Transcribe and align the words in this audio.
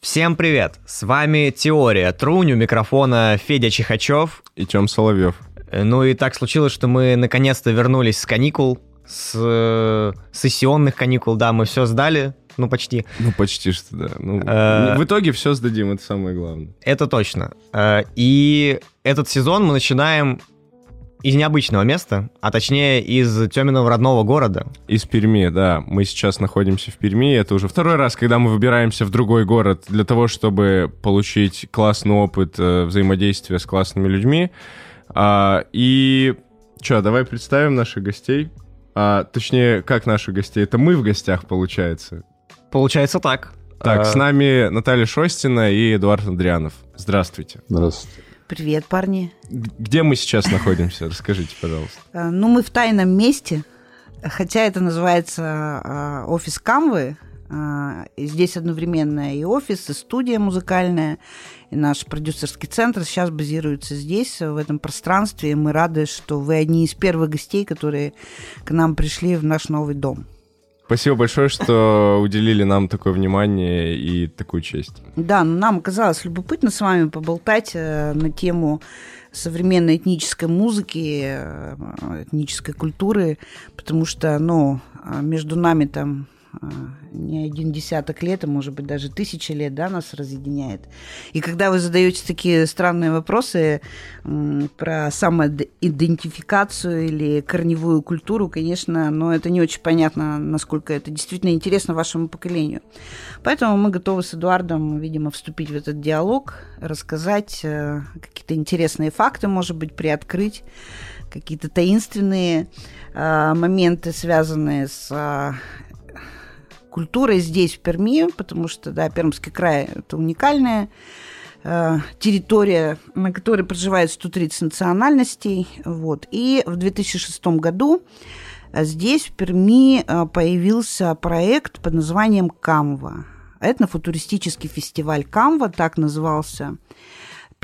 Всем 0.00 0.36
привет! 0.36 0.78
С 0.86 1.02
вами 1.02 1.50
Теория 1.50 2.12
Трунь, 2.12 2.52
у 2.52 2.56
микрофона 2.56 3.38
Федя 3.42 3.70
Чихачев. 3.70 4.42
И 4.54 4.66
Тем 4.66 4.86
Соловьев. 4.86 5.34
Э, 5.70 5.82
Ну 5.82 6.04
и 6.04 6.14
так 6.14 6.34
случилось, 6.34 6.72
что 6.72 6.86
мы 6.88 7.16
наконец-то 7.16 7.70
вернулись 7.70 8.18
с 8.18 8.26
каникул, 8.26 8.78
с 9.06 9.32
э, 9.34 10.12
сессионных 10.32 10.94
каникул, 10.94 11.36
да, 11.36 11.52
мы 11.52 11.64
все 11.64 11.86
сдали, 11.86 12.34
ну 12.56 12.68
почти, 12.68 13.04
Ну, 13.18 13.32
почти 13.32 13.72
что, 13.72 13.96
да. 13.96 14.08
Ну, 14.18 14.40
Э, 14.46 14.96
в 14.96 15.02
итоге 15.04 15.32
все 15.32 15.54
сдадим, 15.54 15.92
это 15.92 16.02
самое 16.04 16.36
главное. 16.36 16.68
это 16.82 17.06
точно. 17.06 17.52
Э, 17.72 18.02
И 18.14 18.78
этот 19.02 19.28
сезон 19.28 19.64
мы 19.64 19.72
начинаем 19.72 20.40
из 21.24 21.34
необычного 21.36 21.82
места, 21.84 22.28
а 22.42 22.50
точнее 22.50 23.02
из 23.02 23.48
Тёминого 23.48 23.88
родного 23.88 24.24
города. 24.24 24.66
Из 24.88 25.06
Перми, 25.06 25.48
да. 25.48 25.82
Мы 25.86 26.04
сейчас 26.04 26.38
находимся 26.38 26.90
в 26.90 26.98
Перми. 26.98 27.34
Это 27.34 27.54
уже 27.54 27.66
второй 27.66 27.96
раз, 27.96 28.14
когда 28.14 28.38
мы 28.38 28.50
выбираемся 28.50 29.06
в 29.06 29.10
другой 29.10 29.46
город 29.46 29.84
для 29.88 30.04
того, 30.04 30.28
чтобы 30.28 30.92
получить 31.02 31.66
классный 31.70 32.12
опыт 32.12 32.56
э, 32.58 32.84
взаимодействия 32.84 33.58
с 33.58 33.64
классными 33.64 34.06
людьми. 34.06 34.50
А, 35.08 35.64
и 35.72 36.34
что, 36.82 37.00
давай 37.00 37.24
представим 37.24 37.74
наших 37.74 38.02
гостей. 38.02 38.50
А, 38.94 39.24
точнее, 39.24 39.80
как 39.80 40.04
наших 40.04 40.34
гостей? 40.34 40.62
Это 40.62 40.76
мы 40.76 40.94
в 40.94 41.02
гостях, 41.02 41.46
получается. 41.46 42.24
Получается 42.70 43.18
так. 43.18 43.54
Так, 43.82 44.00
Э, 44.00 44.04
с 44.04 44.14
нами 44.14 44.68
Наталья 44.68 45.06
Шостина 45.06 45.70
и 45.72 45.96
Эдуард 45.96 46.28
Андрианов. 46.28 46.74
Здравствуйте. 46.96 47.60
Здравствуйте. 47.68 48.23
Привет, 48.46 48.84
парни. 48.84 49.32
Где 49.48 50.02
мы 50.02 50.16
сейчас 50.16 50.50
находимся? 50.50 51.06
Расскажите, 51.06 51.56
пожалуйста. 51.60 51.98
Э, 52.12 52.28
Ну, 52.28 52.48
мы 52.48 52.62
в 52.62 52.68
тайном 52.70 53.08
месте, 53.10 53.64
хотя 54.22 54.60
это 54.60 54.80
называется 54.80 55.82
э, 55.82 56.24
офис 56.26 56.58
Камвы. 56.58 57.16
И 58.16 58.26
Здесь 58.26 58.56
одновременно 58.56 59.36
и 59.36 59.44
офис, 59.44 59.88
и 59.88 59.92
студия 59.92 60.38
музыкальная, 60.38 61.18
и 61.70 61.76
наш 61.76 62.04
продюсерский 62.04 62.66
центр 62.68 63.04
сейчас 63.04 63.30
базируется 63.30 63.94
здесь, 63.94 64.40
в 64.40 64.56
этом 64.56 64.78
пространстве. 64.78 65.54
Мы 65.54 65.72
рады, 65.72 66.06
что 66.06 66.40
вы 66.40 66.56
одни 66.56 66.84
из 66.84 66.94
первых 66.94 67.30
гостей, 67.30 67.64
которые 67.64 68.14
к 68.64 68.70
нам 68.72 68.96
пришли 68.96 69.36
в 69.36 69.44
наш 69.44 69.68
новый 69.68 69.94
дом. 69.94 70.24
Спасибо 70.86 71.16
большое, 71.16 71.48
что 71.48 72.20
уделили 72.22 72.62
нам 72.62 72.88
такое 72.88 73.14
внимание 73.14 73.96
и 73.96 74.26
такую 74.26 74.60
честь. 74.60 75.02
Да, 75.16 75.42
ну, 75.42 75.58
нам 75.58 75.78
оказалось 75.78 76.24
любопытно 76.24 76.70
с 76.70 76.80
вами 76.80 77.08
поболтать 77.08 77.70
э, 77.74 78.12
на 78.12 78.30
тему 78.30 78.82
современной 79.32 79.96
этнической 79.96 80.46
музыки, 80.46 81.22
э, 81.24 81.76
этнической 82.28 82.74
культуры, 82.74 83.38
потому 83.76 84.04
что, 84.04 84.38
ну, 84.38 84.80
э, 85.04 85.22
между 85.22 85.56
нами 85.56 85.86
там 85.86 86.26
не 87.12 87.44
один 87.44 87.72
десяток 87.72 88.22
лет, 88.22 88.44
а 88.44 88.46
может 88.46 88.74
быть 88.74 88.86
даже 88.86 89.10
тысяча 89.10 89.52
лет, 89.54 89.74
да, 89.74 89.88
нас 89.88 90.14
разъединяет. 90.14 90.88
И 91.32 91.40
когда 91.40 91.70
вы 91.70 91.78
задаете 91.78 92.22
такие 92.26 92.66
странные 92.66 93.12
вопросы 93.12 93.80
про 94.76 95.10
самоидентификацию 95.10 97.06
или 97.06 97.40
корневую 97.40 98.02
культуру, 98.02 98.48
конечно, 98.48 99.10
но 99.10 99.34
это 99.34 99.50
не 99.50 99.60
очень 99.60 99.80
понятно, 99.80 100.38
насколько 100.38 100.92
это 100.92 101.10
действительно 101.10 101.50
интересно 101.50 101.94
вашему 101.94 102.28
поколению. 102.28 102.82
Поэтому 103.42 103.76
мы 103.76 103.90
готовы 103.90 104.22
с 104.22 104.34
Эдуардом, 104.34 104.98
видимо, 104.98 105.30
вступить 105.30 105.70
в 105.70 105.76
этот 105.76 106.00
диалог, 106.00 106.54
рассказать 106.80 107.60
э, 107.62 108.02
какие-то 108.20 108.54
интересные 108.54 109.10
факты, 109.10 109.48
может 109.48 109.76
быть, 109.76 109.94
приоткрыть 109.94 110.64
какие-то 111.30 111.68
таинственные 111.68 112.68
э, 113.12 113.54
моменты, 113.54 114.12
связанные 114.12 114.86
с 114.86 115.08
э, 115.10 115.52
культурой 116.94 117.40
здесь, 117.40 117.74
в 117.74 117.80
Перми, 117.80 118.30
потому 118.30 118.68
что, 118.68 118.92
да, 118.92 119.10
Пермский 119.10 119.50
край– 119.50 119.88
это 119.96 120.16
уникальная 120.16 120.88
э, 121.64 121.98
территория, 122.20 122.98
на 123.16 123.32
которой 123.32 123.64
проживает 123.64 124.12
130 124.12 124.62
национальностей. 124.62 125.66
Вот. 125.84 126.28
И 126.30 126.62
в 126.64 126.76
2006 126.76 127.44
году 127.58 128.04
э, 128.72 128.84
здесь, 128.84 129.24
в 129.26 129.32
Перми, 129.32 130.04
э, 130.06 130.26
появился 130.26 131.12
проект 131.16 131.80
под 131.80 131.94
названием 131.94 132.48
«Камва». 132.48 133.24
Этнофутуристический 133.58 134.68
фестиваль 134.68 135.24
«Камва», 135.24 135.70
так 135.70 135.98
назывался 135.98 136.76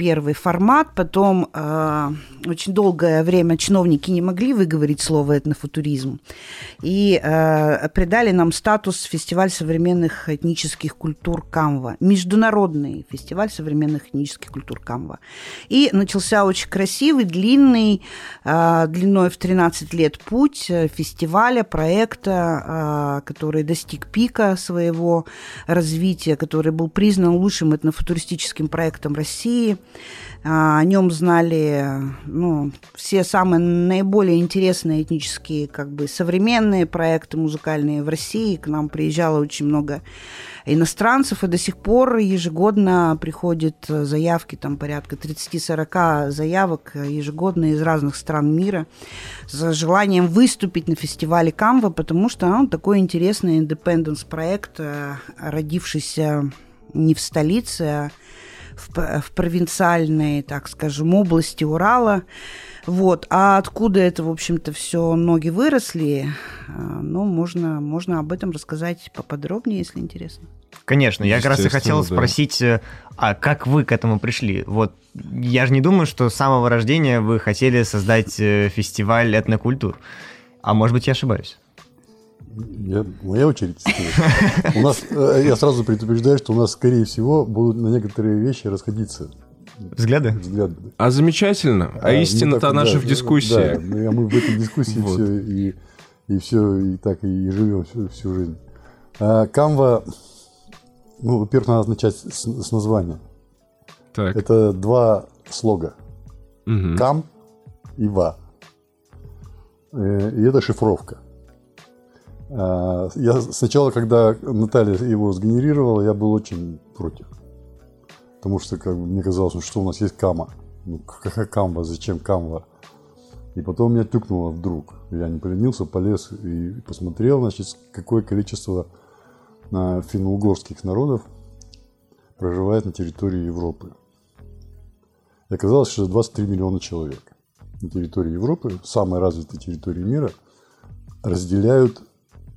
первый 0.01 0.33
формат. 0.33 0.95
Потом 0.95 1.51
э, 1.53 2.11
очень 2.47 2.73
долгое 2.73 3.23
время 3.23 3.59
чиновники 3.59 4.11
не 4.11 4.23
могли 4.23 4.55
выговорить 4.55 5.03
слово 5.03 5.37
этнофутуризм. 5.37 6.21
И 6.83 7.21
э, 7.23 7.89
придали 7.91 8.31
нам 8.31 8.53
статус 8.53 9.03
фестиваль 9.03 9.51
современных 9.51 10.31
этнических 10.31 10.97
культур 10.97 11.45
Камва. 11.51 11.97
Международный 12.01 13.05
фестиваль 13.11 13.51
современных 13.51 14.09
этнических 14.09 14.51
культур 14.51 14.81
Камва. 14.81 15.19
И 15.69 15.91
начался 15.93 16.47
очень 16.47 16.71
красивый, 16.71 17.25
длинный, 17.25 18.01
э, 18.45 18.87
длиной 18.89 19.29
в 19.29 19.37
13 19.37 19.93
лет 19.93 20.19
путь 20.19 20.71
э, 20.71 20.89
фестиваля, 20.89 21.63
проекта, 21.63 23.21
э, 23.21 23.27
который 23.27 23.65
достиг 23.65 24.07
пика 24.07 24.57
своего 24.57 25.27
развития, 25.67 26.37
который 26.37 26.73
был 26.73 26.89
признан 26.89 27.35
лучшим 27.35 27.75
этнофутуристическим 27.75 28.69
проектом 28.69 29.15
России. 29.15 29.77
А, 30.43 30.79
О 30.79 30.85
нем 30.85 31.11
знали 31.11 31.87
ну, 32.25 32.73
все 32.95 33.25
самые 33.25 33.61
наиболее 33.61 34.41
интересные 34.41 35.03
этнические, 35.03 35.69
как 35.69 35.91
бы 35.91 36.09
современные 36.09 36.87
проекты 36.87 37.37
музыкальные 37.37 38.03
в 38.03 38.09
России. 38.09 38.57
К 38.57 38.67
нам 38.67 38.89
приезжало 38.89 39.41
очень 39.41 39.67
много 39.67 40.01
иностранцев, 40.65 41.45
и 41.45 41.47
до 41.47 41.59
сих 41.59 41.77
пор 41.77 42.17
ежегодно 42.17 43.19
приходят 43.21 43.77
заявки, 43.87 44.57
там 44.57 44.79
порядка 44.79 45.17
30-40 45.17 46.31
заявок 46.31 46.93
ежегодно 46.95 47.73
из 47.73 47.83
разных 47.83 48.17
стран 48.17 48.55
мира 48.55 48.87
с 49.47 49.73
желанием 49.73 50.27
выступить 50.27 50.89
на 50.89 50.95
фестивале 50.95 51.53
Камва, 51.53 51.91
потому 51.91 52.29
что 52.29 52.47
он 52.47 52.69
такой 52.69 52.99
интересный 52.99 53.59
индепенденс 53.59 54.25
проект, 54.25 54.79
э, 54.79 55.17
родившийся 55.39 56.51
не 56.95 57.15
в 57.15 57.21
столице, 57.21 57.83
а 57.83 58.11
в, 58.77 59.21
в 59.21 59.31
провинциальной, 59.33 60.43
так 60.43 60.69
скажем, 60.69 61.15
области 61.15 61.65
Урала. 61.65 62.23
Вот. 62.87 63.27
А 63.31 63.59
откуда 63.59 64.01
это, 64.01 64.23
в 64.23 64.31
общем-то, 64.31 64.73
все 64.73 65.15
ноги 65.15 65.49
выросли, 65.49 66.29
э, 66.69 66.73
ну, 66.73 67.25
можно, 67.25 67.81
можно 67.81 68.19
об 68.19 68.33
этом 68.33 68.51
рассказать 68.51 69.11
поподробнее, 69.15 69.79
если 69.79 70.01
интересно. 70.01 70.47
Конечно, 70.85 71.25
я 71.25 71.37
как 71.37 71.47
раз 71.47 71.65
и 71.65 71.69
хотел 71.69 72.01
да. 72.01 72.05
спросить, 72.05 72.63
э, 72.63 72.81
а 73.17 73.35
как 73.35 73.67
вы 73.67 73.85
к 73.85 73.93
этому 73.93 74.19
пришли? 74.19 74.65
Вот 74.67 74.95
я 75.15 75.67
же 75.67 75.73
не 75.73 75.81
думаю, 75.81 76.07
что 76.07 76.29
с 76.31 76.35
самого 76.35 76.69
рождения 76.69 77.21
вы 77.21 77.39
хотели 77.39 77.83
создать 77.83 78.41
э, 78.41 78.71
фестиваль 78.75 79.37
этнокультур. 79.37 79.99
А 80.63 80.75
может 80.75 80.95
быть, 80.95 81.07
я 81.07 81.13
ошибаюсь? 81.13 81.59
Я, 82.57 83.05
моя 83.23 83.47
очередь. 83.47 83.83
У 84.75 84.81
нас, 84.81 85.03
э, 85.11 85.43
я 85.47 85.55
сразу 85.57 85.85
предупреждаю, 85.85 86.37
что 86.39 86.53
у 86.53 86.57
нас, 86.57 86.73
скорее 86.73 87.05
всего, 87.05 87.47
будут 87.47 87.77
на 87.77 87.89
некоторые 87.89 88.41
вещи 88.41 88.67
расходиться 88.67 89.31
Взгляды? 89.79 90.33
взгляды. 90.33 90.75
А 90.99 91.11
замечательно. 91.11 91.93
А, 92.03 92.13
не 92.13 92.23
истина-то 92.25 92.61
так- 92.61 92.75
наша 92.75 92.95
да, 92.95 92.99
в 93.01 93.05
дискуссии. 93.07 93.55
Да, 93.75 93.79
мы, 93.81 94.07
а 94.07 94.11
мы 94.11 94.27
в 94.29 94.35
этой 94.37 94.57
дискуссии 94.57 94.99
Вот. 94.99 95.13
все 95.15 95.39
и, 95.39 95.75
и 96.29 96.39
все 96.39 96.77
и 96.77 96.97
так 96.97 97.23
и 97.23 97.51
живем 97.51 97.85
всю, 97.85 98.09
всю 98.09 98.35
жизнь. 98.35 98.57
А, 99.21 99.47
Canva, 99.47 100.05
ну, 101.23 101.39
во-первых, 101.39 101.69
надо 101.69 101.91
начать 101.91 102.17
с, 102.17 102.45
с 102.47 102.73
названия. 102.73 103.21
Так. 104.13 104.35
Это 104.37 104.73
два 104.73 105.27
слога. 105.49 105.95
Мгм. 106.67 106.97
Кам 106.99 107.25
и 107.97 108.09
ва. 108.09 108.39
Э, 109.93 110.31
И 110.37 110.43
это 110.43 110.61
шифровка. 110.61 111.19
А, 112.51 113.09
Я 113.15 113.41
сначала, 113.41 113.91
когда 113.91 114.37
Наталья 114.43 114.97
его 114.97 115.33
сгенерировала, 115.33 116.03
я 116.03 116.15
был 116.15 116.33
очень 116.33 116.79
против. 116.97 117.27
Потому 118.37 118.59
что 118.59 118.77
как 118.77 118.97
бы, 118.97 119.07
мне 119.07 119.23
казалось, 119.23 119.55
ну, 119.55 119.61
что 119.61 119.81
у 119.81 119.85
нас 119.85 120.01
есть 120.01 120.17
кама. 120.17 120.49
Ну, 120.87 120.99
какая 120.99 121.47
камва, 121.47 121.85
зачем 121.85 122.19
камва? 122.19 122.65
И 123.55 123.63
потом 123.63 123.93
меня 123.93 124.05
тюкнуло 124.05 124.51
вдруг. 124.51 124.95
Я 125.11 125.29
не 125.29 125.39
поленился, 125.39 125.85
полез 125.85 126.33
и 126.33 126.81
посмотрел, 126.87 127.41
значит, 127.41 127.77
какое 127.93 128.23
количество 128.23 128.87
а, 129.73 130.03
финно-угорских 130.03 130.83
народов 130.85 131.23
проживает 132.39 132.87
на 132.87 132.93
территории 132.93 133.45
Европы. 133.45 133.93
И 135.51 135.55
оказалось, 135.55 135.91
что 135.91 136.07
23 136.07 136.47
миллиона 136.47 136.81
человек 136.81 137.23
на 137.83 137.91
территории 137.91 138.33
Европы, 138.33 138.79
самой 138.85 139.21
развитой 139.21 139.59
территории 139.59 140.03
мира, 140.03 140.31
разделяют 141.23 142.03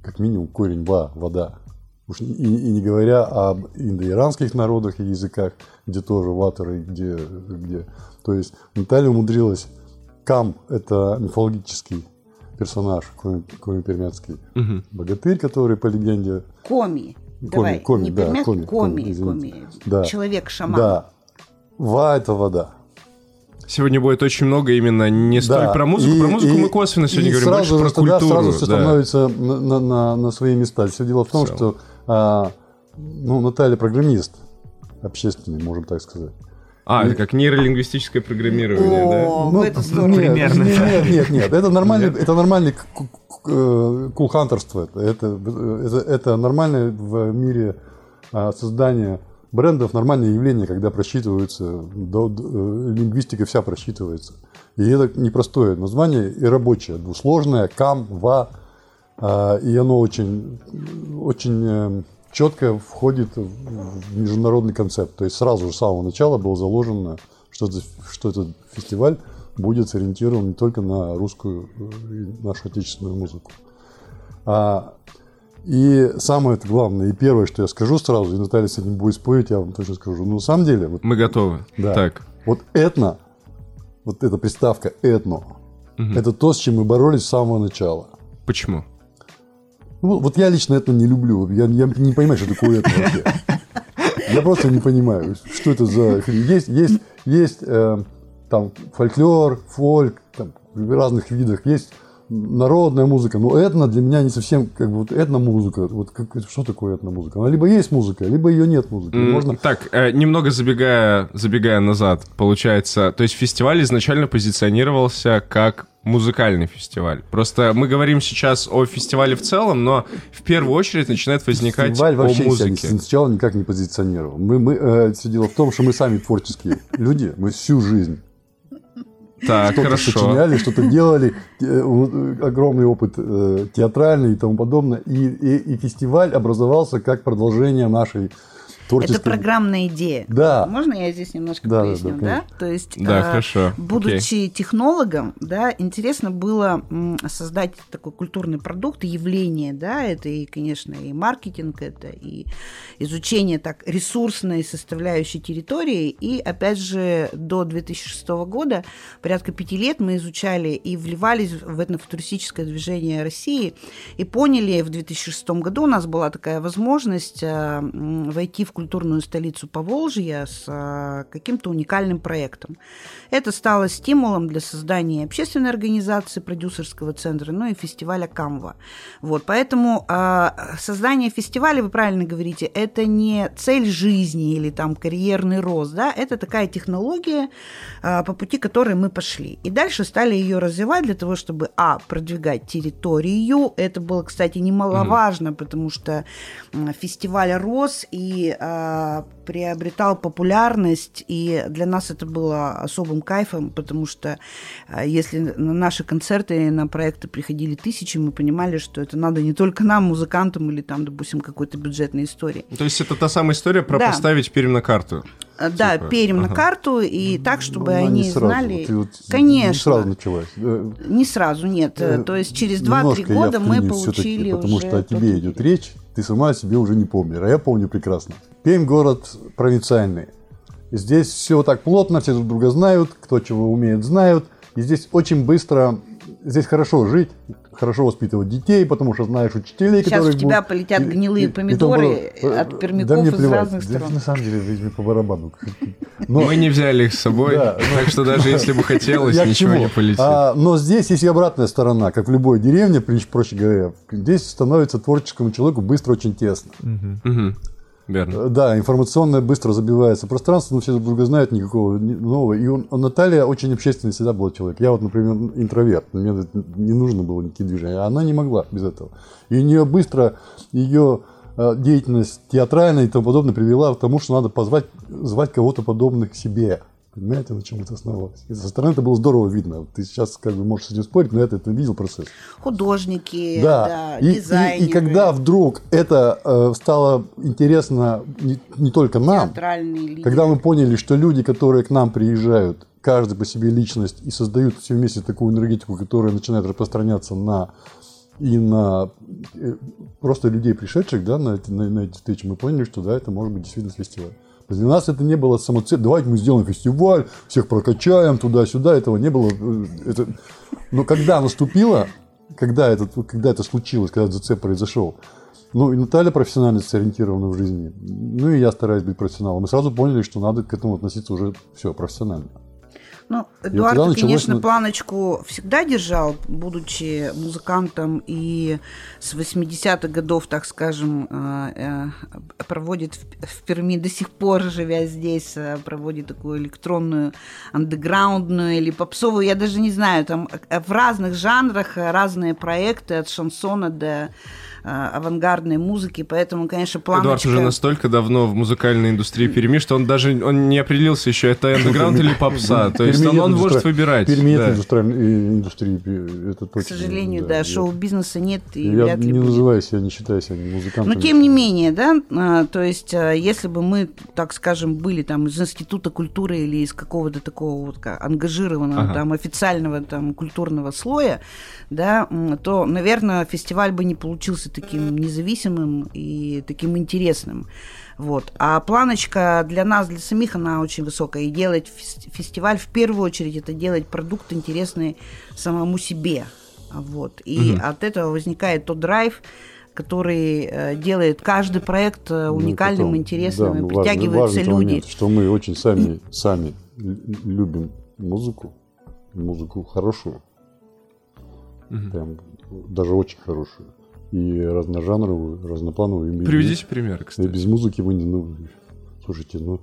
как 0.03 0.19
минимум 0.19 0.47
корень 0.47 0.83
«ва»– 0.85 1.11
вода. 1.15 1.59
Уж 2.07 2.21
и, 2.21 2.25
и 2.25 2.71
не 2.71 2.81
говоря 2.81 3.23
об 3.23 3.67
индоиранских 3.75 4.53
народах 4.53 4.99
и 4.99 5.03
языках, 5.03 5.53
где 5.87 6.01
тоже 6.01 6.29
ваторы, 6.29 6.81
где, 6.81 7.15
где. 7.15 7.87
То 8.23 8.33
есть 8.33 8.53
Наталья 8.75 9.09
умудрилась 9.09 9.67
Кам– 10.25 10.55
это 10.69 11.17
мифологический 11.19 12.05
персонаж, 12.57 13.05
Коми, 13.21 13.43
Коми 13.59 13.81
Пермяцкий 13.81 14.37
богатырь, 14.91 15.37
который 15.37 15.77
по 15.77 15.87
легенде... 15.87 16.43
Коми. 16.67 17.17
Давай, 17.41 17.79
Коми, 17.79 18.03
не 18.03 18.11
да, 18.11 18.25
Пермяцкий, 18.25 18.43
Коми, 18.45 18.65
Коми, 18.65 19.01
Коми, 19.01 19.11
извините. 19.11 19.51
Коми. 19.51 19.67
Да. 19.85 20.03
Человек-шаман. 20.03 20.75
Да. 20.75 21.09
Ва– 21.77 22.15
это 22.17 22.33
вода. 22.33 22.75
Сегодня 23.67 23.99
будет 24.01 24.21
очень 24.23 24.45
много 24.45 24.73
именно 24.73 25.09
не 25.09 25.41
столь 25.41 25.61
Да. 25.67 25.71
про 25.73 25.85
музыку. 25.85 26.15
И- 26.15 26.19
про 26.19 26.27
музыку 26.27 26.53
и- 26.53 26.57
мы 26.61 26.69
косвенно 26.69 27.07
сегодня 27.07 27.29
и 27.29 27.33
говорим, 27.33 27.49
больше 27.49 27.65
сразу 27.69 27.79
про 27.79 27.87
же 27.89 27.93
тогда 27.95 28.19
культуру. 28.19 28.33
сразу 28.41 28.51
все 28.51 28.65
да. 28.67 28.75
становится 28.75 29.27
на, 29.29 29.59
на- 29.59 29.79
на- 29.79 30.15
на 30.17 30.31
свои 30.31 30.55
места. 30.55 30.87
Все 30.87 31.05
дело 31.05 31.23
в 31.23 31.29
том, 31.29 31.45
В 31.45 31.49
целом. 31.49 31.57
что 31.57 31.75
а, 32.07 32.51
ну, 32.97 33.39
Наталья 33.41 33.77
программист, 33.77 34.33
общественный, 35.01 35.63
можем 35.63 35.85
так 35.85 36.01
сказать. 36.01 36.31
А, 36.85 37.05
это 37.05 37.15
как 37.15 37.31
нейролингвистическое 37.31 38.21
программирование, 38.21 39.05
да? 39.09 39.23
О, 39.29 39.49
в 39.49 39.53
Ну, 39.53 39.63
эту 39.63 39.81
сторону. 39.81 40.19
нет, 40.19 40.33
Примерно. 40.33 40.63
Нет, 40.63 40.79
нет, 40.79 41.09
нет, 41.09 41.29
нет. 41.29 41.53
Это 41.53 41.69
нормальный, 41.69 42.09
это 42.09 42.33
нормальный 42.33 42.75
э, 43.47 44.09
кулхантерство. 44.13 44.89
Это, 44.93 44.99
это, 44.99 45.39
это, 45.85 45.97
это 46.09 46.35
нормальное 46.37 46.91
в 46.91 47.31
мире 47.31 47.77
а, 48.33 48.51
создание 48.51 49.21
брендов, 49.53 49.93
нормальное 49.93 50.31
явление, 50.33 50.67
когда 50.67 50.89
просчитываются, 50.89 51.83
до- 51.95 52.27
до- 52.27 52.43
э, 52.43 52.93
лингвистика 52.93 53.45
вся 53.45 53.61
просчитывается. 53.61 54.33
И 54.75 54.83
это 54.89 55.17
непростое 55.17 55.75
название 55.75 56.33
и 56.33 56.43
рабочее, 56.43 56.97
двусложное, 56.97 57.69
кам, 57.73 58.05
ва, 58.09 58.49
а, 59.17 59.57
и 59.57 59.77
оно 59.77 59.99
очень, 59.99 60.59
очень 61.21 61.65
э, 61.65 62.01
четко 62.31 62.79
входит 62.79 63.35
в 63.35 64.17
международный 64.17 64.73
концепт. 64.73 65.15
То 65.15 65.23
есть 65.23 65.37
сразу 65.37 65.67
же 65.67 65.73
с 65.73 65.77
самого 65.77 66.01
начала 66.01 66.39
было 66.39 66.55
заложено, 66.55 67.17
что, 67.51 67.69
что 68.09 68.29
этот 68.29 68.47
фестиваль 68.71 69.19
будет 69.55 69.87
сориентирован 69.87 70.47
не 70.47 70.53
только 70.55 70.81
на 70.81 71.13
русскую 71.13 71.69
э, 71.77 72.43
нашу 72.43 72.69
отечественную 72.69 73.15
музыку. 73.15 73.51
А, 74.45 74.95
и 75.63 76.11
самое 76.17 76.59
главное, 76.63 77.09
и 77.09 77.13
первое, 77.13 77.45
что 77.45 77.61
я 77.61 77.67
скажу 77.67 77.97
сразу, 77.97 78.35
и 78.35 78.39
Наталья 78.39 78.67
с 78.67 78.77
этим 78.77 78.95
будет 78.95 79.15
спорить, 79.15 79.49
я 79.49 79.59
вам 79.59 79.71
точно 79.71 79.95
скажу. 79.95 80.25
Ну, 80.25 80.35
на 80.35 80.39
самом 80.39 80.65
деле, 80.65 80.87
вот, 80.87 81.03
Мы 81.03 81.15
готовы. 81.15 81.65
Да. 81.77 81.93
Так. 81.93 82.23
вот 82.45 82.59
этно, 82.73 83.17
вот 84.03 84.23
эта 84.23 84.37
приставка 84.37 84.93
этно, 85.01 85.43
это 85.97 86.33
то, 86.33 86.53
с 86.53 86.57
чем 86.57 86.75
мы 86.75 86.85
боролись 86.85 87.23
с 87.23 87.29
самого 87.29 87.59
начала. 87.59 88.07
Почему? 88.45 88.83
Ну, 90.01 90.19
вот 90.19 90.37
я 90.37 90.49
лично 90.49 90.73
это 90.73 90.91
не 90.91 91.07
люблю. 91.07 91.49
Я, 91.49 91.65
я 91.65 91.85
не 91.85 92.11
понимаю, 92.11 92.37
что 92.37 92.49
такое 92.49 92.79
это 92.79 92.89
вообще. 92.89 93.23
Я 94.33 94.41
просто 94.41 94.69
не 94.69 94.79
понимаю, 94.79 95.35
что 95.53 95.71
это 95.71 95.85
за 95.85 96.21
хрень. 96.21 96.41
Есть, 96.41 96.67
есть, 96.67 96.99
есть 97.25 97.59
э, 97.61 98.03
там 98.49 98.71
фольклор, 98.93 99.61
фольк, 99.67 100.21
там, 100.35 100.53
в 100.73 100.91
разных 100.91 101.31
видах. 101.31 101.65
Есть 101.65 101.93
народная 102.33 103.05
музыка, 103.05 103.37
но 103.39 103.57
этно 103.57 103.87
для 103.87 104.01
меня 104.01 104.21
не 104.23 104.29
совсем 104.29 104.67
как 104.67 104.89
бы 104.89 104.97
вот 104.99 105.11
этномузыка. 105.11 105.87
Вот 105.87 106.11
как, 106.11 106.27
что 106.49 106.63
такое 106.63 106.95
этномузыка? 106.95 107.39
Она 107.39 107.49
либо 107.49 107.67
есть 107.67 107.91
музыка, 107.91 108.25
либо 108.25 108.49
ее 108.49 108.67
нет 108.67 108.89
музыки. 108.91 109.15
Можно 109.15 109.55
Так, 109.55 109.89
э, 109.91 110.11
немного 110.11 110.51
забегая, 110.51 111.29
забегая 111.33 111.79
назад, 111.79 112.25
получается, 112.37 113.13
то 113.15 113.23
есть 113.23 113.35
фестиваль 113.35 113.81
изначально 113.83 114.27
позиционировался 114.27 115.43
как 115.47 115.87
музыкальный 116.03 116.65
фестиваль. 116.67 117.21
Просто 117.31 117.71
мы 117.73 117.87
говорим 117.87 118.19
сейчас 118.19 118.67
о 118.69 118.85
фестивале 118.85 119.35
в 119.37 119.41
целом, 119.41 119.83
но 119.85 120.05
в 120.33 120.41
первую 120.43 120.73
очередь 120.73 121.07
начинает 121.07 121.45
возникать 121.47 121.91
Фестиваль 121.91 122.15
о 122.15 122.17
вообще 122.17 122.35
себя 122.35 122.45
музыке. 122.45 122.87
не- 122.91 122.99
сначала 122.99 123.29
никак 123.29 123.55
не 123.55 123.63
позиционировал. 123.63 124.37
Мы, 124.37 124.59
мы, 124.59 124.73
э, 124.73 125.13
все 125.13 125.29
дело 125.29 125.47
в 125.47 125.53
том, 125.53 125.71
что 125.71 125.83
мы 125.83 125.93
сами 125.93 126.17
творческие 126.17 126.79
люди, 126.97 127.31
мы 127.37 127.51
всю 127.51 127.79
жизнь 127.79 128.19
Так, 129.47 129.73
что-то 129.73 129.87
хорошо. 129.87 130.11
сочиняли, 130.11 130.57
что-то 130.57 130.83
делали, 130.87 131.33
э, 131.61 132.35
огромный 132.41 132.85
опыт 132.85 133.13
э, 133.17 133.67
театральный 133.73 134.33
и 134.33 134.35
тому 134.35 134.55
подобное. 134.55 134.99
И, 135.05 135.27
и, 135.27 135.73
и 135.73 135.77
фестиваль 135.77 136.31
образовался 136.31 136.99
как 136.99 137.23
продолжение 137.23 137.87
нашей 137.87 138.31
творческой... 138.87 139.15
Это 139.15 139.23
программная 139.23 139.87
идея. 139.87 140.25
Да. 140.27 140.65
Можно 140.65 140.93
я 140.93 141.11
здесь 141.11 141.33
немножко 141.33 141.67
Да, 141.67 141.81
да, 141.81 141.87
поясню, 141.89 142.09
да, 142.11 142.15
да? 142.17 142.19
конечно. 142.19 142.57
То 142.59 142.65
есть, 142.65 143.03
Да, 143.03 143.19
э, 143.19 143.23
хорошо. 143.23 143.73
будучи 143.77 144.47
технологом, 144.49 145.33
да, 145.39 145.73
интересно 145.77 146.31
было 146.31 146.83
создать 147.27 147.73
такой 147.91 148.11
культурный 148.11 148.59
продукт, 148.59 149.03
явление, 149.03 149.73
да, 149.73 150.03
это 150.03 150.29
и, 150.29 150.45
конечно, 150.45 150.93
и 150.93 151.13
маркетинг, 151.13 151.81
это 151.81 152.07
и 152.09 152.45
изучение 152.99 153.59
так 153.59 153.83
ресурсной 153.85 154.63
составляющей 154.63 155.39
территории, 155.39 156.09
и, 156.09 156.39
опять 156.39 156.77
же, 156.77 157.29
до 157.33 157.63
2006 157.63 158.27
года, 158.47 158.83
порядка 159.21 159.51
пяти 159.51 159.77
лет 159.77 159.99
мы 159.99 160.17
изучали 160.17 160.69
и 160.69 160.97
вливались 160.97 161.51
в 161.51 161.79
этнофутуристическое 161.79 162.65
движение 162.65 163.23
России, 163.23 163.73
и 164.17 164.23
поняли, 164.23 164.81
в 164.81 164.89
2006 164.89 165.49
году 165.61 165.83
у 165.83 165.87
нас 165.87 166.05
была 166.05 166.29
такая 166.29 166.59
возможность 166.61 167.43
э, 167.43 167.47
м, 167.47 168.29
войти 168.31 168.65
в 168.65 168.71
культурную 168.73 169.21
столицу 169.21 169.67
Поволжья 169.67 170.45
с 170.45 170.65
э, 170.67 171.25
каким-то 171.31 171.69
уникальным 171.69 172.19
проектом. 172.19 172.77
Это 173.29 173.51
стало 173.51 173.87
стимулом 173.87 174.47
для 174.47 174.59
создания 174.59 175.23
общественной 175.23 175.69
организации, 175.69 176.39
продюсерского 176.41 177.13
центра, 177.13 177.51
ну 177.51 177.67
и 177.67 177.73
фестиваля 177.73 178.27
Камва. 178.27 178.75
Вот, 179.21 179.43
поэтому 179.45 180.05
э, 180.09 180.49
создание 180.79 181.29
фестиваля, 181.29 181.83
вы 181.83 181.89
правильно 181.89 182.23
говорите, 182.23 182.65
это 182.65 183.05
не 183.05 183.49
цель 183.55 183.85
жизни 183.85 184.55
или 184.55 184.71
там 184.71 184.95
карьерный 184.95 185.59
рост, 185.59 185.93
да, 185.93 186.11
это 186.11 186.37
такая 186.37 186.67
технология, 186.67 187.49
э, 188.01 188.23
по 188.23 188.33
пути 188.33 188.57
которой 188.57 188.95
мы 188.95 189.09
пошли. 189.09 189.59
И 189.63 189.69
дальше 189.69 190.03
стали 190.03 190.33
ее 190.33 190.57
развивать 190.57 191.03
для 191.03 191.15
того, 191.15 191.35
чтобы, 191.35 191.69
а, 191.77 191.99
продвигать 192.07 192.65
территорию, 192.65 193.73
это 193.77 194.01
было, 194.01 194.23
кстати, 194.23 194.57
немаловажно, 194.57 195.53
потому 195.53 195.89
что 195.89 196.25
фестиваль 196.99 197.53
рос 197.53 198.05
и 198.11 198.57
э, 198.63 199.23
приобретал 199.45 200.15
популярность, 200.15 201.23
и 201.27 201.65
для 201.69 201.85
нас 201.85 202.11
это 202.11 202.25
было 202.25 202.71
особым 202.73 203.21
кайфом, 203.21 203.69
потому 203.69 204.05
что 204.05 204.37
э, 204.87 205.03
если 205.07 205.39
на 205.39 205.73
наши 205.73 206.03
концерты, 206.03 206.71
на 206.71 206.87
проекты 206.87 207.27
приходили 207.27 207.75
тысячи, 207.75 208.17
мы 208.17 208.31
понимали, 208.31 208.77
что 208.77 209.01
это 209.01 209.17
надо 209.17 209.41
не 209.41 209.53
только 209.53 209.83
нам, 209.83 210.03
музыкантам, 210.05 210.69
или 210.71 210.81
там, 210.81 211.05
допустим, 211.05 211.41
какой-то 211.41 211.77
бюджетной 211.77 212.23
истории. 212.23 212.65
То 212.77 212.83
есть 212.85 213.01
это 213.01 213.15
та 213.15 213.27
самая 213.29 213.53
история 213.53 213.81
про 213.83 213.99
Да. 213.99 214.07
поставить 214.07 214.51
Пермь 214.51 214.71
на 214.71 214.81
карту. 214.81 215.23
Э, 215.59 215.69
Да, 215.69 215.97
Типа, 215.97 216.09
перем 216.09 216.37
на 216.37 216.45
ага. 216.45 216.55
карту, 216.55 216.99
и 217.01 217.37
так, 217.37 217.61
чтобы 217.61 217.91
Ну, 217.91 217.97
они 218.07 218.21
не 218.23 218.31
сразу, 218.31 218.45
знали... 218.47 218.73
вот, 218.79 218.89
и 218.89 218.93
вот 218.93 219.09
Конечно. 219.29 219.67
Не 219.69 219.73
сразу 219.75 220.07
началась. 220.07 220.47
Э, 220.57 220.91
Не 221.07 221.25
сразу, 221.25 221.67
нет. 221.67 222.01
э, 222.01 222.23
То 222.23 222.35
есть 222.35 222.55
через 222.55 222.81
2-3 222.81 222.85
немножко 222.85 223.33
я 223.33 223.39
года 223.39 223.59
мы 223.59 223.87
получили 223.87 224.51
Потому 224.51 224.75
уже 224.77 224.87
что 224.87 224.97
о 224.97 225.03
тебе 225.03 225.37
идет 225.39 225.59
речь, 225.61 225.91
ты 226.15 226.23
сама 226.23 226.49
о 226.49 226.53
себе 226.53 226.77
уже 226.77 226.95
не 226.95 227.05
помнишь, 227.05 227.39
а 227.41 227.47
я 227.47 227.57
помню 227.57 227.87
прекрасно. 227.87 228.35
Пермь 228.63 228.85
город 228.85 229.35
провинциальный. 229.55 230.27
Здесь 230.91 231.27
все 231.27 231.63
так 231.63 231.81
плотно, 231.81 232.21
все 232.21 232.33
друг 232.33 232.47
друга 232.47 232.69
знают, 232.69 233.09
кто 233.19 233.39
чего 233.39 233.71
умеет, 233.71 234.03
знают. 234.03 234.45
И 234.75 234.81
здесь 234.81 235.09
очень 235.11 235.45
быстро, 235.45 235.99
здесь 236.43 236.65
хорошо 236.65 237.05
жить, 237.07 237.29
хорошо 237.77 238.05
воспитывать 238.05 238.49
детей, 238.49 238.85
потому 238.85 239.13
что 239.13 239.23
знаешь 239.25 239.53
учителей, 239.55 240.01
Сейчас 240.03 240.11
которые 240.19 240.33
в 240.33 240.39
тебя 240.39 240.57
будут- 240.61 240.67
полетят 240.67 241.01
и- 241.01 241.03
гнилые 241.05 241.45
и- 241.45 241.49
и 241.49 241.51
тому 241.51 241.67
помидоры 241.67 242.07
подобное. 242.41 242.61
от 242.61 242.79
пермяков 242.79 243.07
да 243.09 243.15
мне 243.21 243.29
из 243.29 243.33
плевать. 243.35 243.59
разных 243.59 243.81
Да, 243.83 243.89
сторон. 243.89 244.13
на 244.13 244.19
самом 244.19 244.43
деле, 244.43 244.59
ведь 244.59 244.95
по 244.95 245.03
барабану. 245.03 245.51
Но- 246.27 246.41
Мы 246.41 246.55
не 246.55 246.69
взяли 246.69 247.05
их 247.05 247.13
с 247.13 247.19
собой, 247.19 247.55
Да, 247.55 247.77
ну, 247.79 247.97
так 247.99 248.09
что 248.09 248.23
даже 248.25 248.49
если 248.49 248.71
бы 248.71 248.83
хотелось, 248.83 249.35
ничего 249.45 249.75
не 249.75 249.89
полетит. 249.89 250.19
А, 250.19 250.53
но 250.55 250.77
здесь 250.77 251.09
есть 251.09 251.23
и 251.23 251.27
обратная 251.27 251.67
сторона, 251.67 252.11
как 252.11 252.27
в 252.27 252.31
любой 252.31 252.59
деревне, 252.59 253.01
проще 253.01 253.55
говоря. 253.55 253.91
Здесь 254.11 254.47
становится 254.49 254.99
творческому 254.99 255.51
человеку 255.51 255.81
быстро 255.81 256.13
очень 256.13 256.35
тесно. 256.35 256.71
Верно. 258.07 258.33
Э, 258.45 258.49
Да, 258.49 258.77
информационное 258.77 259.41
быстро 259.41 259.73
забивается 259.73 260.27
пространство, 260.27 260.75
но 260.75 260.81
все 260.81 260.91
друг 260.91 261.03
друга 261.05 261.25
знают, 261.25 261.51
никакого 261.51 261.97
ни- 261.97 262.13
нового. 262.13 262.53
И 262.53 262.67
он, 262.67 262.85
Наталья 262.91 263.45
очень 263.45 263.73
общественный 263.73 264.11
всегда 264.11 264.33
был 264.33 264.51
человек. 264.51 264.79
Я 264.79 264.91
вот, 264.91 265.01
например, 265.01 265.51
интроверт, 265.55 266.05
мне 266.13 266.31
не 266.75 266.93
нужно 266.93 267.23
было 267.23 267.41
никакие 267.41 267.67
движения, 267.67 267.99
она 267.99 268.23
не 268.23 268.33
могла 268.33 268.65
без 268.71 268.83
этого. 268.83 269.09
И 269.49 269.57
у 269.57 269.61
нее 269.61 269.85
быстро 269.85 270.33
ее 270.71 271.21
э, 271.57 271.75
деятельность 271.77 272.41
театральная 272.51 273.05
и 273.05 273.07
тому 273.07 273.23
подобное 273.25 273.53
привела 273.53 273.93
к 273.95 273.99
тому, 273.99 274.19
что 274.19 274.33
надо 274.35 274.49
позвать, 274.49 274.85
звать 275.09 275.53
кого-то 275.53 275.81
подобных 275.81 276.31
к 276.31 276.35
себе. 276.35 276.81
Понимаете, 277.15 277.53
на 277.53 277.61
чем 277.61 277.79
это 277.81 277.93
основалось? 277.93 278.43
И 278.49 278.55
со 278.55 278.67
стороны 278.67 278.93
это 278.93 279.03
было 279.03 279.15
здорово 279.15 279.47
видно. 279.47 279.85
Ты 279.93 280.03
сейчас 280.03 280.35
как 280.37 280.53
бы 280.53 280.63
можешь 280.63 280.87
с 280.87 280.91
этим 280.91 281.03
спорить, 281.03 281.31
но 281.31 281.41
это 281.41 281.59
видел 281.69 281.93
процесс. 281.93 282.25
Художники, 282.59 283.61
Да. 283.61 283.85
да, 283.87 284.19
И, 284.19 284.31
и- 284.31 284.35
дизайнеры, 284.35 284.85
и 284.85 284.91
когда 284.91 285.31
вдруг 285.31 285.81
это 285.91 286.39
э, 286.43 286.73
стало 286.75 287.25
интересно 287.37 288.23
не, 288.41 288.59
не 288.77 288.89
только 288.89 289.19
нам, 289.19 289.53
когда 289.53 290.47
мы 290.47 290.57
поняли, 290.57 290.95
что 290.95 291.15
люди, 291.15 291.43
которые 291.43 291.83
к 291.83 291.91
нам 291.91 292.09
приезжают, 292.11 292.87
каждый 293.01 293.35
по 293.37 293.45
себе 293.45 293.69
личность 293.69 294.21
и 294.23 294.31
создают 294.31 294.75
все 294.79 294.95
вместе 294.95 295.21
такую 295.21 295.53
энергетику, 295.53 295.95
которая 295.97 296.31
начинает 296.33 296.65
распространяться 296.65 297.35
на 297.35 297.69
и 298.39 298.57
на 298.57 299.11
э, 299.53 299.75
просто 300.19 300.47
людей, 300.47 300.73
пришедших 300.73 301.23
да, 301.23 301.37
на, 301.37 301.55
эти, 301.55 301.69
на, 301.69 301.87
на 301.89 301.99
эти 302.05 302.13
встречи, 302.13 302.47
мы 302.47 302.55
поняли, 302.55 302.83
что 302.85 303.01
да, 303.03 303.15
это 303.15 303.29
может 303.29 303.53
быть 303.53 303.63
действительно 303.63 303.93
фестиваль. 303.93 304.33
Для 304.77 304.87
нас 304.87 305.09
это 305.09 305.23
не 305.23 305.35
было 305.35 305.57
самоцель. 305.57 305.99
Давайте 305.99 306.29
мы 306.29 306.37
сделаем 306.37 306.65
фестиваль, 306.65 307.27
всех 307.47 307.67
прокачаем 307.67 308.37
туда-сюда. 308.37 308.95
Этого 308.95 309.17
не 309.17 309.29
было. 309.29 309.49
Э, 309.49 309.85
Это... 310.05 310.27
Но 310.91 311.03
когда 311.03 311.41
наступило 311.41 312.07
когда, 312.55 312.89
это, 312.89 313.07
когда 313.23 313.51
это 313.51 313.63
случилось, 313.63 314.11
когда 314.11 314.31
зацеп 314.31 314.59
произошел. 314.61 315.15
Ну, 315.73 315.91
и 315.91 315.95
Наталья 315.95 316.31
профессионально 316.31 316.81
сориентирована 316.81 317.47
в 317.47 317.57
жизни. 317.57 317.91
Ну, 317.99 318.51
и 318.51 318.59
я 318.59 318.71
стараюсь 318.71 319.03
быть 319.03 319.17
профессионалом. 319.17 319.63
Мы 319.63 319.67
сразу 319.67 319.91
поняли, 319.91 320.21
что 320.21 320.39
надо 320.39 320.63
к 320.63 320.73
этому 320.73 320.95
относиться 320.95 321.33
уже 321.33 321.53
все 321.75 321.93
профессионально. 321.93 322.49
Ну, 323.29 323.47
Эдуард, 323.63 323.95
тогда 323.95 324.13
конечно, 324.13 324.55
началось- 324.55 324.61
планочку 324.61 325.43
всегда 325.47 325.83
держал, 325.83 326.35
будучи 326.47 327.31
музыкантом 327.35 328.21
и 328.27 328.79
с 329.19 329.33
80-х 329.33 330.07
годов, 330.07 330.47
так 330.47 330.65
скажем, 330.65 331.27
э, 331.29 331.71
э, 331.75 332.63
проводит 332.67 333.15
в 333.41 333.63
Перми 333.63 333.97
до 333.97 334.09
сих 334.09 334.29
пор, 334.29 334.63
живя 334.63 335.05
здесь, 335.05 335.53
э, 335.55 335.77
проводит 335.83 336.27
такую 336.27 336.59
электронную, 336.59 337.33
андеграундную 337.71 338.77
или 338.77 338.91
попсовую, 338.91 339.45
я 339.45 339.55
даже 339.55 339.79
не 339.79 339.91
знаю, 339.91 340.25
там 340.25 340.49
в 340.69 340.91
разных 340.91 341.33
жанрах 341.33 341.97
разные 341.97 342.53
проекты, 342.53 343.15
от 343.15 343.29
шансона 343.29 343.89
до 343.89 344.29
авангардной 344.83 345.77
музыки, 345.77 346.23
поэтому, 346.23 346.67
конечно, 346.67 346.99
планочка... 346.99 347.27
Эдуард 347.27 347.45
уже 347.45 347.61
настолько 347.61 348.09
давно 348.09 348.47
в 348.47 348.53
музыкальной 348.53 349.11
индустрии 349.11 349.47
Перми, 349.47 349.77
что 349.77 349.95
он 349.95 350.05
даже 350.05 350.43
он 350.43 350.69
не 350.69 350.77
определился 350.79 351.29
еще, 351.29 351.49
это 351.51 351.73
андеграунд 351.75 352.19
или 352.19 352.33
попса. 352.33 352.89
То 352.91 353.03
есть 353.05 353.25
он, 353.25 353.53
может 353.53 353.83
выбирать. 353.83 354.27
Перми 354.27 354.49
нет 354.51 354.59
да. 354.59 354.69
индустриальной- 354.71 355.47
индустрии, 355.59 355.99
К 356.73 356.81
сожалению, 356.81 357.45
да, 357.45 357.63
шоу-бизнеса 357.63 358.39
нет 358.39 358.61
и 358.73 358.87
Я 358.87 359.03
вряд 359.05 359.19
ли 359.19 359.27
не 359.27 359.33
будет. 359.39 359.45
называюсь, 359.49 359.89
я 359.91 359.99
не 359.99 360.09
считаю 360.09 360.41
себя 360.41 360.55
музыкантом. 360.73 361.13
Но 361.13 361.19
тем 361.19 361.41
не 361.41 361.49
менее, 361.49 361.91
да, 361.91 362.15
а, 362.31 362.65
то 362.65 362.81
есть, 362.81 363.13
а, 363.13 363.31
если 363.31 363.67
бы 363.67 363.81
мы, 363.81 364.09
так 364.35 364.53
скажем, 364.53 364.95
были 364.95 365.21
там 365.21 365.47
из 365.47 365.59
Института 365.59 366.09
культуры 366.09 366.57
или 366.59 366.77
из 366.77 366.93
какого-то 366.93 367.39
такого 367.39 367.85
вот 367.85 367.97
ка- 367.99 368.17
ангажированного, 368.21 369.01
Ага. 369.03 369.13
там, 369.13 369.33
официального 369.33 370.01
там 370.01 370.33
культурного 370.33 370.91
слоя, 370.91 371.41
да, 371.89 372.27
то, 372.63 372.85
наверное, 372.85 373.45
фестиваль 373.45 373.91
бы 373.91 374.03
не 374.03 374.15
получился 374.15 374.69
таким 374.73 375.15
независимым 375.17 376.09
и 376.13 376.63
таким 376.67 376.97
интересным. 376.97 377.67
Вот. 378.17 378.51
А 378.59 378.79
планочка 378.79 379.65
для 379.67 379.83
нас, 379.85 380.07
для 380.07 380.19
самих, 380.19 380.55
она 380.55 380.81
очень 380.81 381.03
высокая. 381.03 381.43
И 381.43 381.49
делать 381.51 381.87
фес- 381.87 382.29
фестиваль, 382.31 382.77
в 382.77 382.87
первую 382.87 383.23
очередь, 383.23 383.55
это 383.55 383.73
делать 383.73 384.05
продукт 384.07 384.53
интересный 384.53 385.17
самому 385.55 385.97
себе. 385.97 386.45
Вот. 386.93 387.41
И 387.45 387.75
от 387.81 388.03
этого 388.03 388.31
возникает 388.31 388.85
тот 388.85 388.99
драйв, 388.99 389.41
который 389.95 390.61
э, 390.71 390.95
делает 390.95 391.41
каждый 391.41 391.81
проект 391.81 392.29
э, 392.31 392.47
Ну, 392.47 392.55
уникальным, 392.55 393.07
потом, 393.07 393.17
интересным, 393.17 393.71
да, 393.73 393.77
и 393.77 393.81
ну, 393.81 393.87
притягиваются 393.87 394.39
важный 394.39 394.63
люди. 394.63 394.73
момент, 394.85 395.05
что 395.05 395.29
мы 395.29 395.49
очень 395.49 395.75
сами, 395.75 396.19
сами 396.31 396.73
лю- 396.97 397.19
любим 397.45 397.91
музыку, 398.17 398.73
музыку 399.33 399.83
хорошую, 399.83 400.41
прям 401.89 402.37
даже 402.89 403.13
очень 403.13 403.37
хорошую, 403.39 403.87
и 404.33 404.61
разножанровую, 404.65 405.61
разноплановую. 405.63 406.33
И 406.33 406.35
без- 406.37 406.47
Приведите 406.47 406.85
примеры, 406.87 407.21
И 407.21 407.25
кстати. 407.25 407.47
без 407.47 407.65
музыки 407.65 408.01
вы 408.01 408.15
не... 408.15 408.25
Ну, 408.25 408.55
слушайте, 409.23 409.59
ну, 409.59 409.79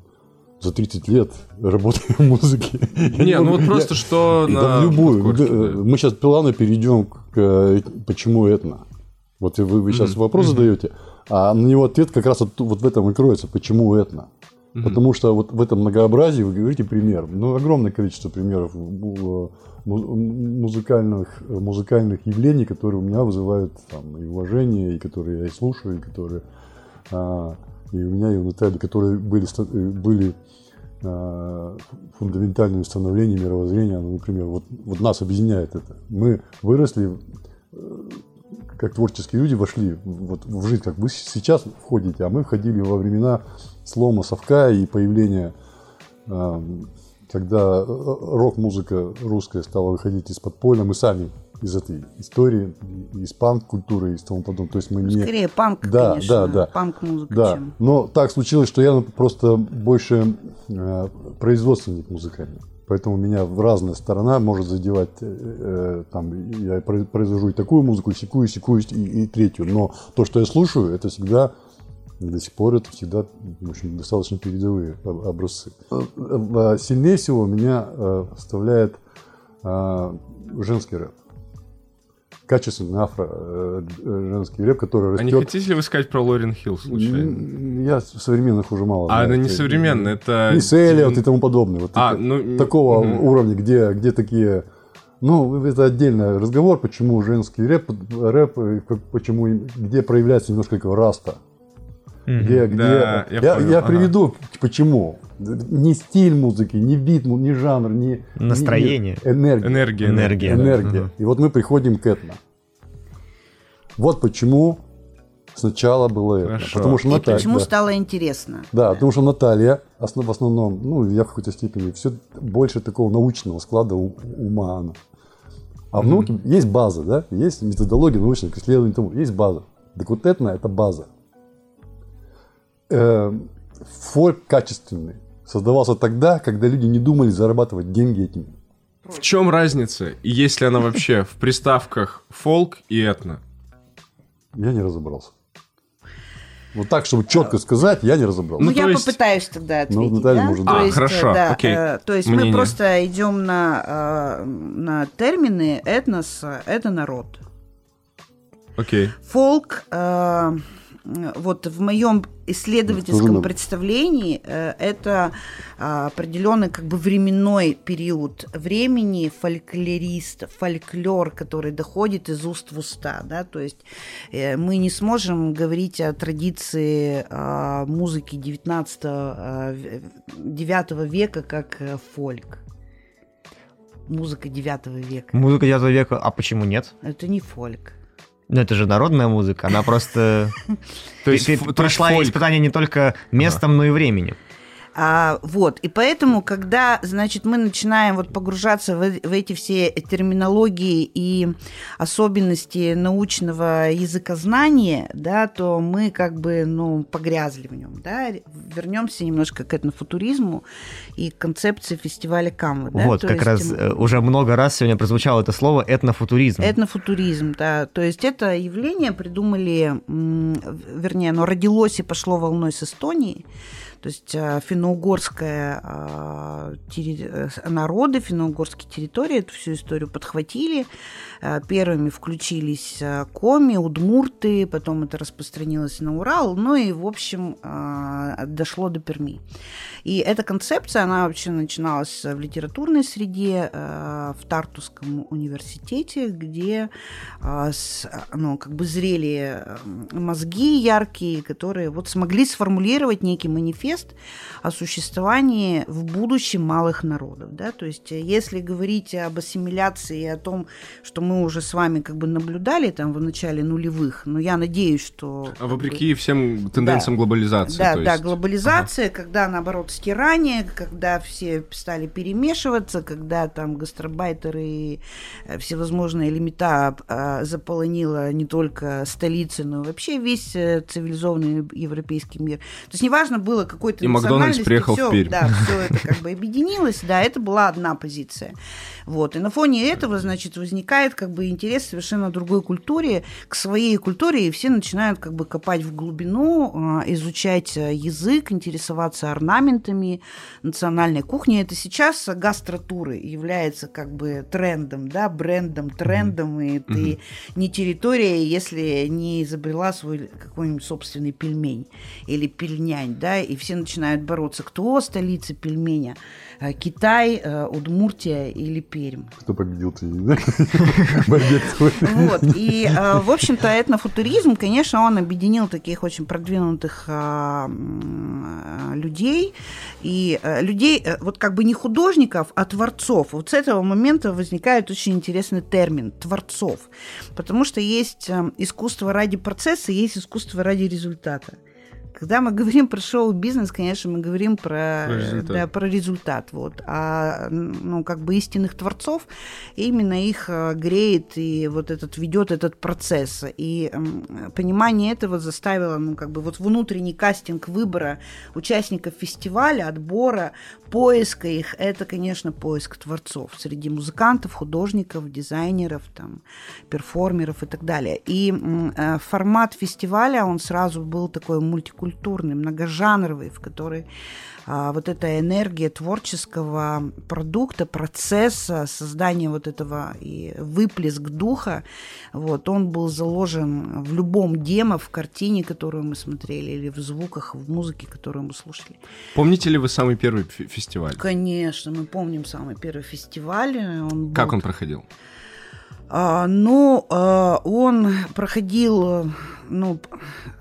за 0.61 0.73
30 0.73 1.07
лет 1.09 1.30
работаю 1.62 2.16
в 2.19 2.21
музыке. 2.21 2.80
Не, 3.19 3.38
ну 3.38 3.52
вот 3.52 3.64
просто 3.64 3.95
что 3.95 4.47
на 4.49 4.83
любую. 4.83 5.85
Мы 5.85 5.97
сейчас 5.97 6.14
плавно 6.14 6.52
перейдем 6.52 7.07
к 7.07 7.16
э, 7.37 7.80
почему 8.07 8.47
этно. 8.47 8.87
Вот 9.38 9.59
вы, 9.59 9.92
сейчас 9.92 10.16
вопрос 10.16 10.49
задаете, 10.49 10.90
а 11.30 11.54
на 11.54 11.64
него 11.66 11.85
ответ 11.85 12.11
как 12.11 12.26
раз 12.26 12.40
вот 12.40 12.50
в 12.59 12.87
этом 12.87 13.09
и 13.09 13.14
кроется, 13.14 13.47
почему 13.47 13.95
этно. 13.95 14.28
Потому 14.72 15.12
что 15.12 15.34
вот 15.34 15.52
в 15.52 15.60
этом 15.60 15.80
многообразии 15.80 16.42
вы 16.42 16.52
говорите 16.52 16.84
пример. 16.84 17.26
Ну, 17.26 17.56
огромное 17.56 17.90
количество 17.90 18.28
примеров 18.28 18.74
му- 18.74 19.50
му- 19.84 20.16
музыкальных, 20.16 21.42
музыкальных 21.48 22.24
явлений, 22.26 22.64
которые 22.64 23.00
у 23.00 23.04
меня 23.04 23.24
вызывают 23.24 23.72
там, 23.90 24.16
и 24.16 24.24
уважение, 24.24 24.94
и 24.94 24.98
которые 24.98 25.40
я 25.40 25.46
и 25.46 25.50
слушаю, 25.50 25.98
и 25.98 26.00
которые 26.00 26.42
а, 27.10 27.56
и 27.92 27.96
у 27.96 28.10
меня, 28.10 28.32
и 28.32 28.36
у 28.36 28.44
Натальи, 28.44 28.78
которые 28.78 29.18
были, 29.18 29.46
э, 29.46 29.90
были 29.90 30.34
а, 31.02 31.76
фундаментальными 32.18 32.82
становлениями 32.82 33.40
мировоззрения. 33.40 33.98
Ну, 33.98 34.12
например, 34.12 34.44
вот, 34.44 34.64
вот 34.84 35.00
нас 35.00 35.22
объединяет 35.22 35.74
это. 35.74 35.96
Мы 36.08 36.42
выросли, 36.62 37.18
э, 37.72 38.08
как 38.76 38.94
творческие 38.94 39.42
люди, 39.42 39.54
вошли 39.54 39.96
вот 40.04 40.44
в 40.44 40.66
жизнь, 40.66 40.82
как 40.82 40.98
вы 40.98 41.08
сейчас 41.08 41.64
входите, 41.84 42.24
а 42.24 42.28
мы 42.30 42.44
входили 42.44 42.80
во 42.80 42.96
времена 42.96 43.42
слома 43.84 44.22
совка 44.22 44.70
и 44.70 44.87
появления, 44.87 45.52
а, 46.28 46.62
когда 47.30 47.84
рок-музыка 47.84 49.12
русская 49.22 49.62
стала 49.62 49.90
выходить 49.90 50.30
из 50.30 50.40
подполья, 50.40 50.84
мы 50.84 50.94
сами 50.94 51.30
из 51.62 51.76
этой 51.76 52.04
истории, 52.18 52.75
из 53.14 53.32
панк-культуры 53.34 54.14
и 54.14 54.16
тому 54.16 54.42
подобное. 54.42 54.72
То 54.72 54.78
есть 54.78 54.90
мы 54.90 55.02
не... 55.02 55.20
Скорее 55.22 55.49
панк, 55.49 55.87
Да, 55.88 56.10
конечно, 56.12 56.34
да, 56.34 56.46
да. 56.46 56.66
панк-музыка, 56.72 57.34
Да, 57.34 57.52
чем... 57.54 57.75
но 57.78 58.06
так 58.08 58.30
случилось, 58.30 58.68
что 58.68 58.80
я 58.80 59.00
просто 59.14 59.56
больше 59.56 60.37
э, 60.68 61.08
производственник 61.38 62.08
музыкальный. 62.08 62.60
Поэтому 62.88 63.16
меня 63.16 63.44
в 63.44 63.60
разная 63.60 63.94
сторона 63.94 64.38
может 64.40 64.66
задевать. 64.66 65.10
э, 65.20 65.26
э, 66.00 66.04
там, 66.10 66.50
я 66.50 66.80
про- 66.80 67.04
произвожу 67.04 67.50
и 67.50 67.52
такую 67.52 67.82
музыку, 67.82 68.10
и 68.10 68.14
секую, 68.14 68.49
и 68.49 68.50
секую, 68.50 68.82
и, 68.82 68.94
и 69.25 69.26
третью. 69.26 69.66
Но 69.66 69.92
то, 70.14 70.25
что 70.25 70.40
я 70.40 70.46
слушаю, 70.46 70.94
это 70.94 71.08
всегда, 71.10 71.52
до 72.20 72.38
сих 72.38 72.52
пор, 72.52 72.74
это 72.76 72.90
всегда 72.90 73.24
в 73.60 73.70
общем, 73.70 73.96
достаточно 73.96 74.38
передовые 74.38 74.94
об- 75.04 75.26
образцы. 75.26 75.72
Э, 75.90 76.00
э, 76.16 76.76
Сильнее 76.78 77.16
всего 77.16 77.46
меня 77.46 77.86
э, 77.90 78.24
вставляет 78.36 78.94
э, 79.64 80.12
женский 80.60 80.96
рэп. 80.96 81.12
Качественный 82.46 82.98
афро 83.00 83.28
э, 83.30 83.82
э, 84.00 84.28
женский 84.32 84.64
рэп, 84.64 84.78
который 84.78 85.18
А 85.18 85.22
не 85.22 85.30
растет. 85.32 85.48
хотите 85.50 85.68
ли 85.70 85.74
вы 85.76 85.82
сказать 85.82 86.10
про 86.10 86.20
Лорен 86.20 86.52
Хилл 86.52 86.76
случайно? 86.78 87.80
Я 87.82 88.00
современных 88.00 88.70
уже 88.72 88.84
мало. 88.84 89.04
А 89.04 89.08
знаю. 89.08 89.26
она 89.26 89.36
не 89.36 89.46
Это- 89.46 89.54
современная, 89.54 90.14
это... 90.14 90.50
Мисс 90.54 90.72
Эллиот 90.72 91.16
и 91.16 91.22
тому 91.22 91.38
подобное. 91.38 91.80
Вот 91.80 91.92
А, 91.94 92.12
это- 92.14 92.20
ну, 92.20 92.58
такого 92.58 93.02
мгм. 93.04 93.20
уровня, 93.24 93.54
где, 93.54 93.92
где 93.92 94.12
такие... 94.12 94.64
Ну, 95.22 95.62
это 95.64 95.84
отдельный 95.84 96.38
разговор, 96.38 96.78
почему 96.78 97.20
женский 97.22 97.62
рэп, 97.66 97.90
рэп 98.20 98.58
э, 98.58 98.80
почему, 99.12 99.46
где 99.76 100.02
проявляется 100.02 100.50
немножко 100.52 100.76
такого 100.76 100.96
раста. 100.96 101.36
Где, 102.38 102.66
где... 102.66 102.76
Да, 102.76 103.26
я 103.30 103.40
я, 103.40 103.54
понял, 103.56 103.70
я 103.70 103.78
ага. 103.78 103.87
приведу, 103.88 104.34
почему. 104.60 105.18
Не 105.38 105.94
стиль 105.94 106.34
музыки, 106.34 106.76
не 106.76 106.96
бит, 106.96 107.25
не 107.26 107.52
жанр, 107.52 107.90
не... 107.90 108.25
Настроение. 108.37 109.16
не- 109.25 109.30
энергия. 109.30 109.66
Энергия. 109.68 110.06
Энергия. 110.08 110.56
да. 110.56 110.62
Энергия. 110.62 111.00
Мгм. 111.00 111.10
И 111.18 111.25
вот 111.25 111.38
мы 111.38 111.50
приходим 111.50 111.99
к 111.99 112.06
этому. 112.06 112.34
Вот 113.96 114.20
почему 114.20 114.78
сначала 115.54 116.08
было 116.08 116.37
это. 116.37 116.46
Хорошо. 116.49 116.78
Потому 116.78 116.99
что 116.99 117.08
И 117.08 117.10
Наталья... 117.12 117.37
почему 117.38 117.58
да. 117.58 117.64
стало 117.64 117.94
интересно? 117.94 118.62
Да, 118.72 118.92
потому 118.94 119.12
что 119.12 119.22
Наталья 119.22 119.82
основ- 119.99 120.25
в 120.26 120.30
основном, 120.30 120.80
ну, 120.82 121.10
я 121.10 121.25
в 121.25 121.28
какой-то 121.28 121.52
степени, 121.52 121.90
все 121.92 122.12
больше 122.40 122.80
такого 122.80 123.10
научного 123.10 123.58
склада 123.58 123.94
у- 123.94 124.14
ума 124.37 124.78
она. 124.78 124.92
А 125.90 126.02
в 126.02 126.06
науке 126.06 126.38
есть 126.44 126.68
база, 126.68 127.02
да, 127.02 127.25
есть 127.30 127.62
методология 127.62 128.20
научных 128.20 128.56
исследований, 128.56 128.94
есть 129.18 129.32
база. 129.34 129.62
Так 129.99 130.08
вот 130.08 130.25
это, 130.25 130.46
это 130.49 130.68
база. 130.68 131.06
Э, 132.90 133.32
фольк 134.12 134.47
качественный 134.47 135.14
создавался 135.47 135.94
тогда, 135.94 136.38
когда 136.38 136.68
люди 136.68 136.87
не 136.87 136.99
думали 136.99 137.30
зарабатывать 137.30 137.92
деньги 137.92 138.25
этим. 138.25 138.47
В 139.04 139.20
чем 139.20 139.50
разница? 139.50 140.11
И 140.23 140.30
есть 140.30 140.61
ли 140.61 140.66
она 140.66 140.78
вообще 140.80 141.25
в 141.25 141.30
приставках 141.37 142.23
фолк 142.28 142.78
и 142.88 143.00
этно? 143.00 143.40
Я 144.54 144.73
не 144.73 144.82
разобрался. 144.82 145.30
Вот 146.75 146.88
так, 146.88 147.04
чтобы 147.06 147.25
четко 147.26 147.59
сказать, 147.59 148.00
я 148.02 148.16
не 148.16 148.25
разобрался. 148.25 148.64
Ну, 148.64 148.70
Ну, 148.70 148.76
я 148.76 148.87
есть- 148.88 149.04
попытаюсь 149.04 149.49
тогда 149.49 149.78
Ну, 149.88 150.04
ответить. 150.04 150.12
Наталья 150.12 150.40
да? 150.42 150.47
может 150.47 150.66
То 150.66 150.73
А, 150.78 150.82
есть, 150.82 150.94
хорошо, 150.94 151.35
да, 151.35 151.50
окей. 151.50 151.75
э, 151.75 151.99
то 152.04 152.12
есть 152.14 152.28
мы 152.28 152.37
Мнение. 152.37 152.52
просто 152.54 153.06
идем 153.06 153.44
на, 153.44 153.85
э, 154.40 154.44
на 154.44 155.06
термины 155.16 155.82
этнос, 155.85 156.42
это 156.66 156.90
народ. 156.90 157.40
Окей. 158.76 159.11
Фолк, 159.25 159.82
э, 159.90 160.52
вот 161.04 161.66
в 161.66 161.80
моем 161.80 162.25
исследовательском 162.47 163.35
на- 163.35 163.40
представлении, 163.40 164.40
э, 164.45 164.75
это 164.78 165.33
э, 165.78 166.07
определенный 166.07 166.69
как 166.69 166.85
бы 166.85 166.97
временной 166.97 167.75
период 167.75 168.45
времени 168.52 169.30
фольклорист, 169.40 170.45
фольклор, 170.59 171.30
который 171.30 171.73
доходит 171.73 172.28
из 172.28 172.45
уст 172.45 172.73
в 172.73 172.78
уста, 172.78 173.23
да, 173.25 173.45
то 173.45 173.61
есть 173.61 173.78
э, 174.33 174.57
мы 174.57 174.76
не 174.76 174.90
сможем 174.90 175.54
говорить 175.54 176.00
о 176.00 176.12
традиции 176.12 177.25
э, 177.28 177.85
музыки 177.87 178.37
19 178.37 179.00
э, 179.04 180.00
9 180.37 181.11
века 181.11 181.42
как 181.42 181.80
э, 181.80 181.97
фольк. 182.14 182.59
Музыка 184.09 184.49
9 184.49 184.87
века. 185.09 185.37
Музыка 185.37 185.66
9 185.66 185.83
века, 185.92 186.19
а 186.19 186.30
почему 186.33 186.64
нет? 186.64 186.95
Это 187.00 187.28
не 187.28 187.38
фольк. 187.38 187.92
Ну, 188.52 188.61
это 188.61 188.75
же 188.75 188.87
народная 188.87 189.28
музыка, 189.28 189.69
она 189.69 189.85
просто... 189.85 190.50
То 191.25 191.30
есть, 191.30 191.49
прошла 191.76 192.21
испытание 192.21 192.59
не 192.59 192.71
только 192.71 193.14
местом, 193.30 193.76
но 193.76 193.85
и 193.85 193.90
временем. 193.90 194.37
А, 195.02 195.38
вот, 195.40 195.78
и 195.78 195.88
поэтому, 195.88 196.42
когда, 196.42 196.99
значит, 197.00 197.47
мы 197.47 197.57
начинаем 197.57 198.16
вот 198.16 198.35
погружаться 198.35 198.99
в, 198.99 199.00
в 199.00 199.33
эти 199.33 199.54
все 199.54 199.90
терминологии 199.90 201.11
и 201.14 201.49
особенности 201.97 202.92
научного 202.92 203.90
языкознания, 203.90 205.09
да, 205.14 205.49
то 205.49 205.80
мы 205.80 206.11
как 206.11 206.38
бы, 206.38 206.66
ну, 206.66 207.02
погрязли 207.04 207.66
в 207.66 207.75
нем, 207.75 208.02
да. 208.04 208.28
Вернемся 208.76 209.25
немножко 209.25 209.64
к 209.64 209.73
этнофутуризму 209.73 210.64
и 211.16 211.30
концепции 211.30 211.97
фестиваля 211.97 212.50
Камвы. 212.50 212.90
Да? 212.90 213.07
Вот, 213.07 213.23
то 213.23 213.28
как 213.28 213.37
есть, 213.37 213.47
раз 213.47 213.71
мы... 213.71 213.95
уже 213.95 214.21
много 214.21 214.54
раз 214.54 214.76
сегодня 214.76 214.99
прозвучало 214.99 215.40
это 215.40 215.52
слово 215.52 215.83
этнофутуризм. 215.88 216.61
Этнофутуризм, 216.61 217.54
да. 217.57 217.87
То 217.87 218.02
есть 218.02 218.23
это 218.23 218.54
явление 218.54 219.12
придумали, 219.12 220.02
вернее, 220.07 221.30
оно 221.30 221.47
родилось 221.47 222.00
и 222.00 222.02
пошло 222.02 222.37
волной 222.37 222.71
с 222.71 222.83
Эстонии. 222.83 223.47
То 224.00 224.09
есть 224.09 224.35
э, 224.35 224.61
финно-угорская 224.66 225.83
э, 225.85 226.75
э, 226.97 227.49
народы, 227.69 228.21
финно-угорские 228.21 228.90
территории 228.90 229.40
эту 229.40 229.52
всю 229.52 229.75
историю 229.75 230.09
подхватили. 230.09 230.87
Первыми 231.69 232.11
включились 232.11 233.02
коми, 233.33 233.76
удмурты, 233.76 234.66
потом 234.66 235.04
это 235.04 235.16
распространилось 235.16 236.00
на 236.00 236.19
Урал, 236.19 236.54
ну 236.54 236.75
и, 236.75 236.92
в 236.92 237.07
общем, 237.07 237.57
дошло 238.47 238.90
до 238.90 239.00
Перми. 239.00 239.40
И 240.04 240.19
эта 240.19 240.42
концепция, 240.42 241.04
она 241.04 241.26
вообще 241.26 241.50
начиналась 241.50 242.25
в 242.25 242.38
литературной 242.38 243.02
среде, 243.02 243.71
в 243.73 244.45
Тартусском 244.50 245.26
университете, 245.30 246.28
где 246.28 246.90
ну, 247.40 248.59
как 248.59 248.75
бы 248.75 248.85
зрели 248.85 249.64
мозги 250.12 250.76
яркие, 250.76 251.42
которые 251.42 251.88
вот 251.88 252.07
смогли 252.07 252.45
сформулировать 252.45 253.23
некий 253.23 253.49
манифест 253.49 253.89
манифест 253.90 254.14
о 254.62 254.70
существовании 254.70 255.85
в 255.87 256.04
будущем 256.04 256.62
малых 256.62 257.02
народов. 257.02 257.54
Да? 257.54 257.73
То 257.73 257.87
есть 257.87 258.12
э, 258.12 258.20
если 258.20 258.61
говорить 258.61 259.14
об 259.14 259.38
ассимиляции 259.38 260.23
и 260.23 260.26
о 260.26 260.37
том, 260.37 260.66
что 261.02 261.23
мы 261.23 261.42
уже 261.42 261.62
с 261.62 261.73
вами 261.73 262.00
как 262.00 262.16
бы 262.16 262.26
наблюдали 262.26 262.90
там 262.90 263.12
в 263.12 263.20
начале 263.20 263.62
нулевых, 263.62 264.23
но 264.26 264.38
я 264.38 264.56
надеюсь, 264.56 265.04
что... 265.04 265.52
А 265.59 265.66
вопреки 265.66 266.12
бы, 266.12 266.18
всем 266.18 266.70
тенденциям 266.70 267.16
да, 267.16 267.18
глобализации. 267.18 267.78
Да, 267.78 267.97
да, 267.97 268.12
есть... 268.12 268.23
глобализация, 268.23 269.06
ага. 269.06 269.14
когда 269.14 269.49
наоборот 269.49 269.90
стирание, 269.90 270.64
когда 270.75 271.18
все 271.20 271.64
стали 271.70 272.06
перемешиваться, 272.06 273.02
когда 273.02 273.49
там 273.49 273.76
гастробайтеры 273.76 274.62
и 274.62 275.00
э, 275.47 275.59
всевозможные 275.59 276.30
лимита 276.30 276.97
а, 277.09 277.44
заполонила 277.44 278.32
не 278.32 278.44
только 278.44 279.04
столицы, 279.06 279.64
но 279.64 279.82
вообще 279.82 280.18
весь 280.18 280.54
э, 280.54 280.82
цивилизованный 280.87 281.66
европейский 281.73 282.42
мир. 282.42 282.59
То 282.59 282.92
есть 282.92 283.02
неважно 283.02 283.38
было, 283.38 283.64
как 283.64 283.79
какой-то 283.80 284.04
И 284.04 284.08
Макдональдс 284.08 284.58
приехал 284.58 284.94
все, 284.94 285.08
в 285.08 285.10
Пермь. 285.10 285.30
Да, 285.30 285.49
все 285.49 285.80
это 285.80 286.08
как 286.08 286.18
бы 286.18 286.30
объединилось, 286.32 287.00
да, 287.02 287.22
это 287.22 287.40
была 287.40 287.68
одна 287.68 287.94
позиция. 287.94 288.52
Вот, 289.06 289.37
и 289.37 289.38
на 289.38 289.49
фоне 289.49 289.88
этого, 289.88 290.18
значит, 290.18 290.58
возникает 290.58 291.14
как 291.14 291.32
бы 291.32 291.49
интерес 291.49 291.87
совершенно 291.87 292.30
другой 292.30 292.62
культуре, 292.62 293.25
к 293.49 293.54
своей 293.54 293.96
культуре, 293.96 294.49
и 294.49 294.50
все 294.50 294.68
начинают 294.68 295.18
как 295.18 295.34
бы 295.34 295.46
копать 295.46 295.82
в 295.82 295.94
глубину, 295.94 296.72
а, 296.75 297.04
изучать 297.06 297.76
э, 297.76 297.94
язык, 297.94 298.52
интересоваться 298.52 299.32
орнаментами 299.32 300.20
национальной 300.62 301.22
кухни. 301.22 301.60
Это 301.60 301.75
сейчас 301.75 302.28
гастротуры 302.28 303.16
является 303.16 303.87
как 303.87 304.14
бы 304.14 304.46
трендом, 304.50 305.08
да, 305.08 305.30
брендом, 305.30 305.88
трендом, 305.88 306.60
и 306.60 306.80
ты 306.80 307.18
не 307.56 307.70
территория, 307.70 308.44
если 308.44 309.06
не 309.08 309.42
изобрела 309.42 309.92
свой 309.94 310.28
какой-нибудь 310.38 310.84
собственный 310.84 311.32
пельмень 311.32 311.87
или 312.26 312.46
пельнянь, 312.46 313.16
да, 313.18 313.40
и 313.40 313.56
все 313.56 313.69
все 313.70 313.76
начинают 313.76 314.22
бороться, 314.22 314.64
кто 314.64 315.00
столица 315.00 315.54
пельменя, 315.54 316.16
э, 316.58 316.72
Китай, 316.72 317.36
э, 317.36 317.66
Удмуртия 317.66 318.48
или 318.48 318.80
Пермь. 318.80 319.22
Кто 319.38 319.54
победил 319.54 319.92
ты, 319.92 320.06
Вот, 321.28 322.42
и, 322.56 322.86
э, 322.86 323.20
в 323.20 323.30
общем-то, 323.30 323.68
этнофутуризм, 323.68 324.56
конечно, 324.56 325.02
он 325.02 325.18
объединил 325.18 325.68
таких 325.68 326.02
очень 326.02 326.26
продвинутых 326.26 327.08
людей, 328.94 329.54
и 330.02 330.40
людей, 330.60 331.04
вот 331.21 331.38
как 331.38 331.54
бы 331.54 331.62
не 331.62 331.75
художников, 331.75 332.49
а 332.56 332.64
творцов. 332.64 333.28
Вот 333.32 333.50
с 333.50 333.54
этого 333.54 333.82
момента 333.82 334.32
возникает 334.32 334.90
очень 334.90 335.12
интересный 335.12 335.60
термин– 335.62 336.10
творцов, 336.21 336.80
потому 337.36 337.64
что 337.64 337.80
есть 337.80 338.30
искусство 338.58 339.12
ради 339.12 339.36
процесса, 339.36 339.92
есть 339.92 340.18
искусство 340.18 340.64
ради 340.64 340.84
результата. 340.84 341.54
Когда 342.21 342.43
мы 342.43 342.50
говорим 342.50 342.87
про 342.87 343.00
шоу-бизнес, 343.00 343.73
конечно, 343.73 344.11
мы 344.11 344.19
говорим 344.19 344.59
про, 344.59 345.06
про 345.06 345.17
результат. 345.17 345.56
Да, 345.56 345.67
про 345.67 345.89
результат 345.89 346.49
вот. 346.52 346.83
А 346.87 347.49
ну, 347.50 348.04
как 348.04 348.21
бы 348.21 348.37
истинных 348.37 348.75
творцов, 348.75 349.26
именно 349.75 350.23
их 350.28 350.50
э, 350.50 350.75
греет 350.75 351.39
и 351.39 351.67
вот 351.67 351.91
этот 351.91 352.19
ведет 352.19 352.50
этот 352.50 352.76
процесс. 352.76 353.43
И 353.56 353.91
понимание 354.54 355.13
этого 355.15 355.39
заставило, 355.39 355.97
ну, 355.97 356.15
как 356.15 356.30
бы 356.30 356.43
вот 356.43 356.59
внутренний 356.59 357.15
кастинг 357.15 357.69
выбора 357.69 358.21
участников 358.54 359.15
фестиваля, 359.19 359.89
отбора, 359.89 360.52
поиска 360.90 361.48
их, 361.48 361.74
это, 361.78 362.04
конечно, 362.04 362.52
поиск 362.52 362.96
творцов 362.96 363.52
среди 363.56 363.88
музыкантов, 363.88 364.52
художников, 364.52 365.30
дизайнеров, 365.30 366.02
там, 366.14 366.42
перформеров 366.88 367.62
и 367.62 367.66
так 367.66 367.84
далее. 367.84 368.20
И 368.26 368.52
э, 368.52 369.18
формат 369.18 369.74
фестиваля, 369.74 370.44
он 370.44 370.58
сразу 370.58 371.02
был 371.02 371.28
такой 371.28 371.60
мультикультурный 371.60 372.54
многожанровый, 372.54 373.50
в 373.50 373.60
который 373.60 374.06
а, 374.73 374.93
вот 374.93 375.09
эта 375.09 375.41
энергия 375.41 375.89
творческого 375.89 377.11
продукта, 377.28 377.87
процесса, 377.87 378.87
создания 378.87 379.49
вот 379.50 379.67
этого 379.67 380.15
и 380.21 380.54
выплеск 380.59 381.23
духа, 381.23 381.83
вот, 382.33 382.69
он 382.69 382.89
был 382.89 383.09
заложен 383.09 384.04
в 384.04 384.15
любом 384.15 384.63
демо, 384.63 384.97
в 384.97 385.09
картине, 385.09 385.65
которую 385.65 386.04
мы 386.04 386.15
смотрели, 386.15 386.71
или 386.71 386.89
в 386.89 386.99
звуках, 386.99 387.56
в 387.56 387.69
музыке, 387.69 388.06
которую 388.06 388.45
мы 388.45 388.54
слушали. 388.54 388.97
Помните 389.35 389.71
ли 389.71 389.78
вы 389.78 389.89
самый 389.89 390.15
первый 390.15 390.45
фестиваль? 390.45 391.17
Конечно, 391.17 391.91
мы 391.91 392.04
помним 392.04 392.45
самый 392.45 392.76
первый 392.76 393.02
фестиваль. 393.02 393.76
Он 393.76 394.26
был... 394.26 394.35
Как 394.35 394.52
он 394.52 394.61
проходил? 394.61 395.04
А, 396.09 396.47
ну, 396.47 397.06
а, 397.11 397.61
он 397.65 398.15
проходил 398.35 399.33
ну, 399.71 400.00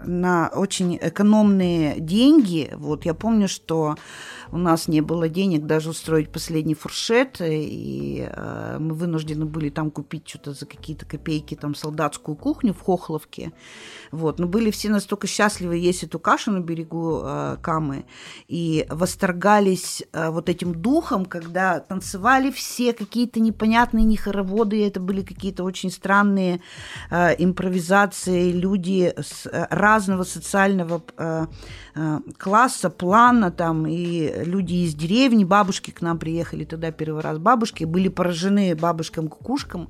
на 0.04 0.50
очень 0.54 0.98
экономные 1.02 2.00
деньги. 2.00 2.72
Вот 2.76 3.06
я 3.06 3.14
помню, 3.14 3.48
что 3.48 3.96
у 4.52 4.58
нас 4.58 4.88
не 4.88 5.02
было 5.02 5.30
денег 5.30 5.66
даже 5.66 5.90
устроить 5.90 6.32
последний 6.32 6.74
фуршет, 6.74 7.38
и 7.42 8.28
э, 8.30 8.78
мы 8.80 8.96
вынуждены 8.96 9.46
были 9.46 9.70
там 9.70 9.92
купить 9.92 10.28
что-то 10.28 10.54
за 10.54 10.66
какие-то 10.66 11.06
копейки, 11.06 11.56
там, 11.56 11.76
солдатскую 11.76 12.36
кухню 12.36 12.74
в 12.74 12.82
Хохловке. 12.82 13.52
Вот. 14.12 14.40
Но 14.40 14.48
были 14.48 14.72
все 14.72 14.90
настолько 14.90 15.28
счастливы 15.28 15.78
есть 15.78 16.04
эту 16.04 16.20
кашу 16.20 16.52
на 16.52 16.60
берегу 16.60 17.22
э, 17.24 17.58
Камы 17.62 18.06
и 18.48 18.86
восторгались 18.90 20.04
э, 20.14 20.30
вот 20.30 20.50
этим 20.50 20.74
духом, 20.74 21.26
когда 21.26 21.80
танцевали 21.80 22.52
все 22.52 22.94
какие-то 22.94 23.40
непонятные 23.40 24.06
не 24.06 24.18
хороводы, 24.18 24.86
это 24.86 25.00
были 25.00 25.22
какие-то 25.22 25.64
очень 25.64 25.92
странные 25.92 26.62
э, 27.12 27.36
импровизации, 27.38 28.52
люди 28.52 29.14
с 29.18 29.46
э, 29.46 29.68
разного 29.70 30.24
социального 30.24 31.04
э, 31.18 31.46
э, 31.96 32.20
класса, 32.38 32.90
плана 32.90 33.52
там, 33.52 33.86
и 33.86 34.39
люди 34.44 34.74
из 34.86 34.96
деревни, 34.96 35.44
бабушки 35.44 35.92
к 35.92 36.02
нам 36.02 36.20
приехали 36.20 36.66
тогда 36.66 36.92
первый 36.92 37.22
раз, 37.22 37.38
бабушки 37.38 37.84
были 37.84 38.08
поражены 38.08 38.76
бабушкам-кукушкам, 38.76 39.90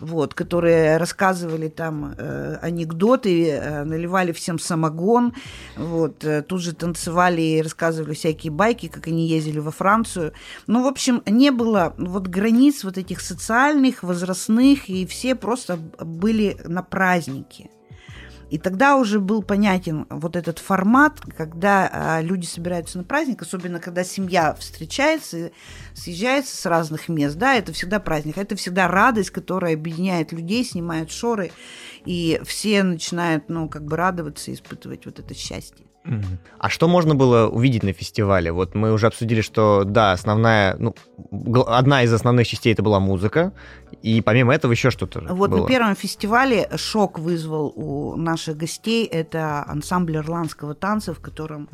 вот, 0.00 0.34
которые 0.34 0.96
рассказывали 0.96 1.68
там 1.68 2.14
э, 2.16 2.58
анекдоты, 2.62 3.50
э, 3.50 3.84
наливали 3.84 4.32
всем 4.32 4.58
самогон, 4.58 5.34
вот, 5.76 6.24
э, 6.24 6.42
тут 6.42 6.60
же 6.60 6.74
танцевали 6.74 7.40
и 7.40 7.62
рассказывали 7.62 8.14
всякие 8.14 8.50
байки, 8.50 8.88
как 8.88 9.06
они 9.06 9.26
ездили 9.26 9.58
во 9.58 9.70
Францию. 9.70 10.32
Ну, 10.66 10.82
в 10.82 10.86
общем, 10.86 11.22
не 11.26 11.50
было 11.50 11.94
вот 11.98 12.28
границ 12.28 12.84
вот 12.84 12.98
этих 12.98 13.20
социальных, 13.20 14.02
возрастных, 14.02 14.88
и 14.88 15.06
все 15.06 15.34
просто 15.34 15.78
были 15.98 16.56
на 16.64 16.82
празднике. 16.82 17.70
И 18.54 18.58
тогда 18.58 18.94
уже 18.94 19.18
был 19.18 19.42
понятен 19.42 20.06
вот 20.10 20.36
этот 20.36 20.60
формат, 20.60 21.20
когда 21.36 21.90
а, 21.92 22.20
люди 22.20 22.46
собираются 22.46 22.98
на 22.98 23.02
праздник, 23.02 23.42
особенно 23.42 23.80
когда 23.80 24.04
семья 24.04 24.54
встречается, 24.54 25.50
съезжается 25.92 26.56
с 26.56 26.64
разных 26.64 27.08
мест, 27.08 27.36
да, 27.36 27.56
это 27.56 27.72
всегда 27.72 27.98
праздник, 27.98 28.38
это 28.38 28.54
всегда 28.54 28.86
радость, 28.86 29.30
которая 29.30 29.74
объединяет 29.74 30.30
людей, 30.30 30.64
снимает 30.64 31.10
шоры, 31.10 31.50
и 32.04 32.40
все 32.44 32.84
начинают, 32.84 33.48
ну, 33.48 33.68
как 33.68 33.86
бы 33.86 33.96
радоваться 33.96 34.54
испытывать 34.54 35.04
вот 35.04 35.18
это 35.18 35.34
счастье. 35.34 35.84
А 36.58 36.68
что 36.68 36.86
можно 36.86 37.14
было 37.14 37.48
увидеть 37.48 37.82
на 37.82 37.94
фестивале? 37.94 38.52
Вот 38.52 38.74
мы 38.74 38.92
уже 38.92 39.06
обсудили, 39.06 39.40
что 39.40 39.84
да, 39.84 40.12
основная, 40.12 40.76
ну, 40.78 40.94
одна 41.66 42.02
из 42.02 42.12
основных 42.12 42.46
частей 42.46 42.74
это 42.74 42.82
была 42.82 43.00
музыка, 43.00 43.52
И 44.04 44.20
помимо 44.20 44.54
этого 44.54 44.72
еще 44.72 44.90
что-то 44.90 45.20
Вот 45.30 45.48
было. 45.48 45.62
на 45.62 45.66
первом 45.66 45.96
фестивале 45.96 46.68
шок 46.76 47.18
вызвал 47.18 47.72
у 47.74 48.16
наших 48.16 48.58
гостей. 48.58 49.06
Это 49.06 49.64
ансамбль 49.66 50.16
ирландского 50.16 50.74
танца, 50.74 51.14
в 51.14 51.20
котором 51.20 51.70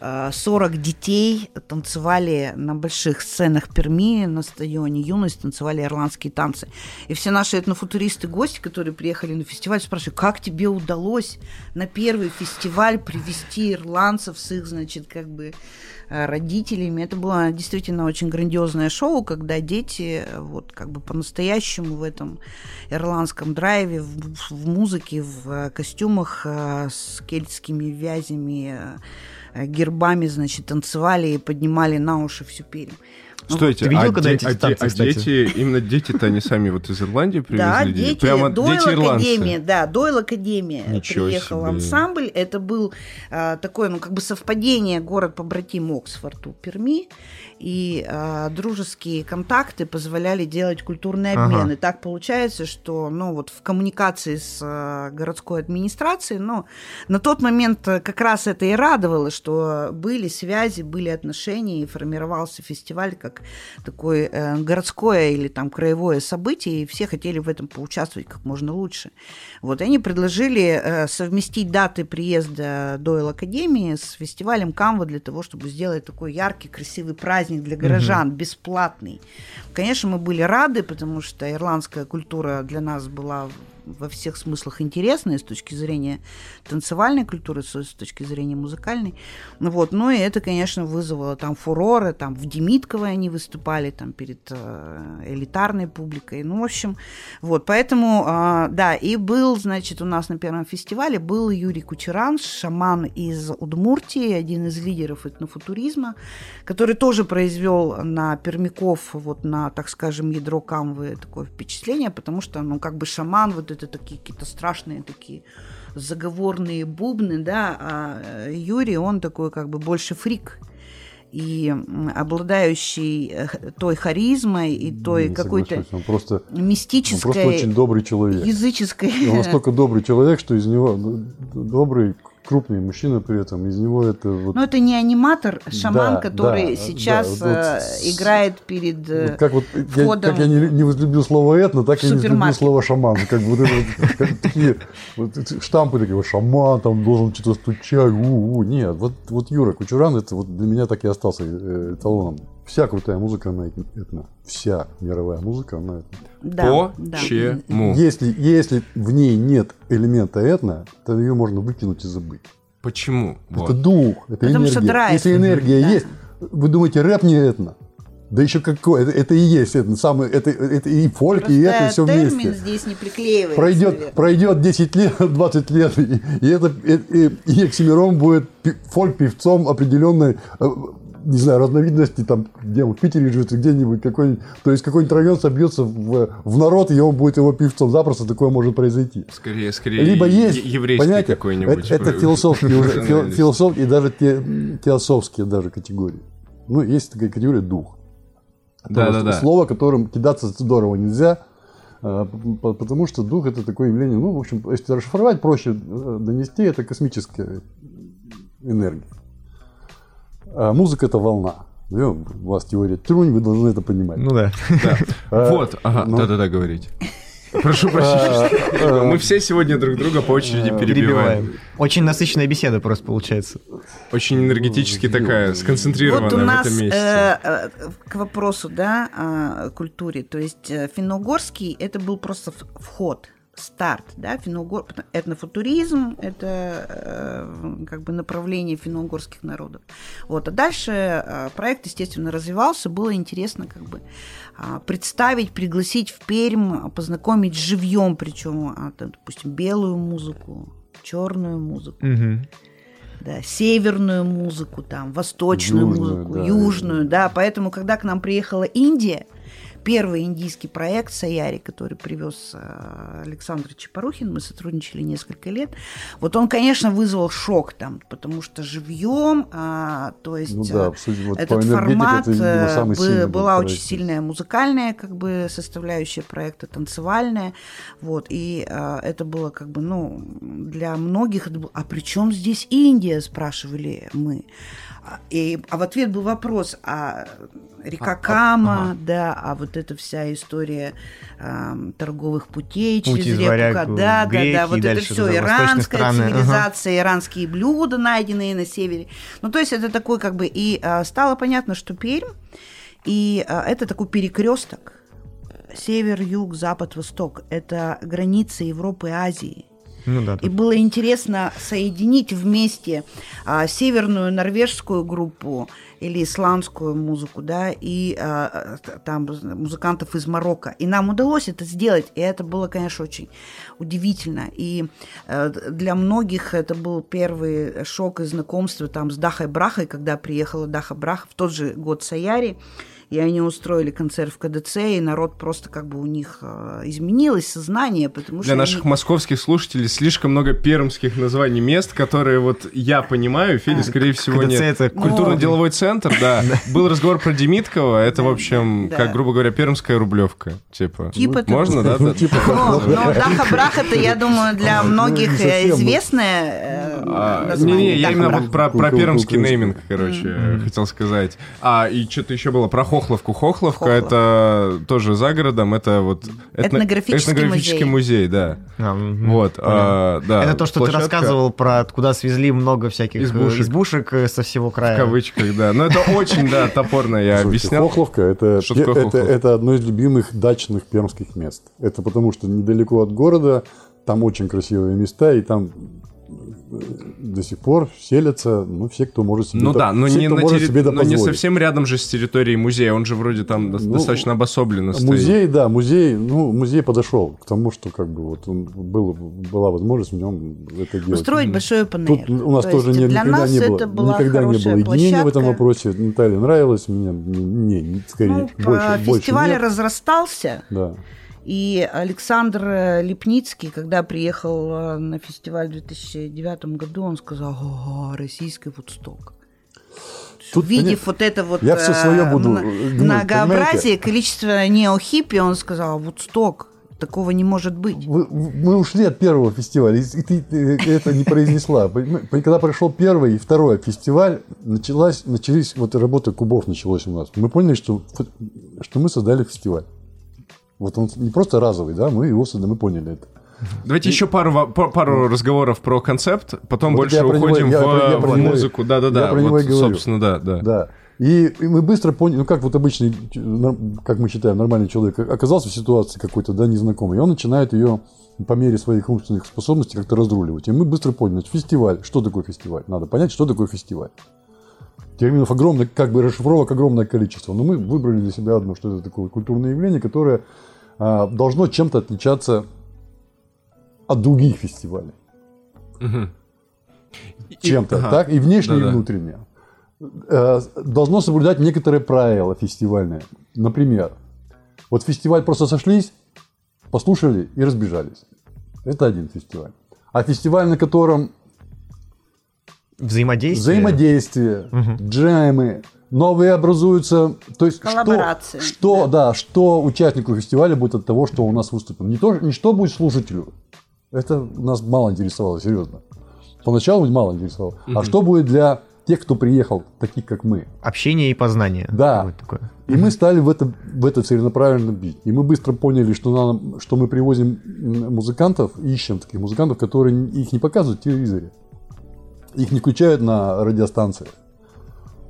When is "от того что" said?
500.94-501.44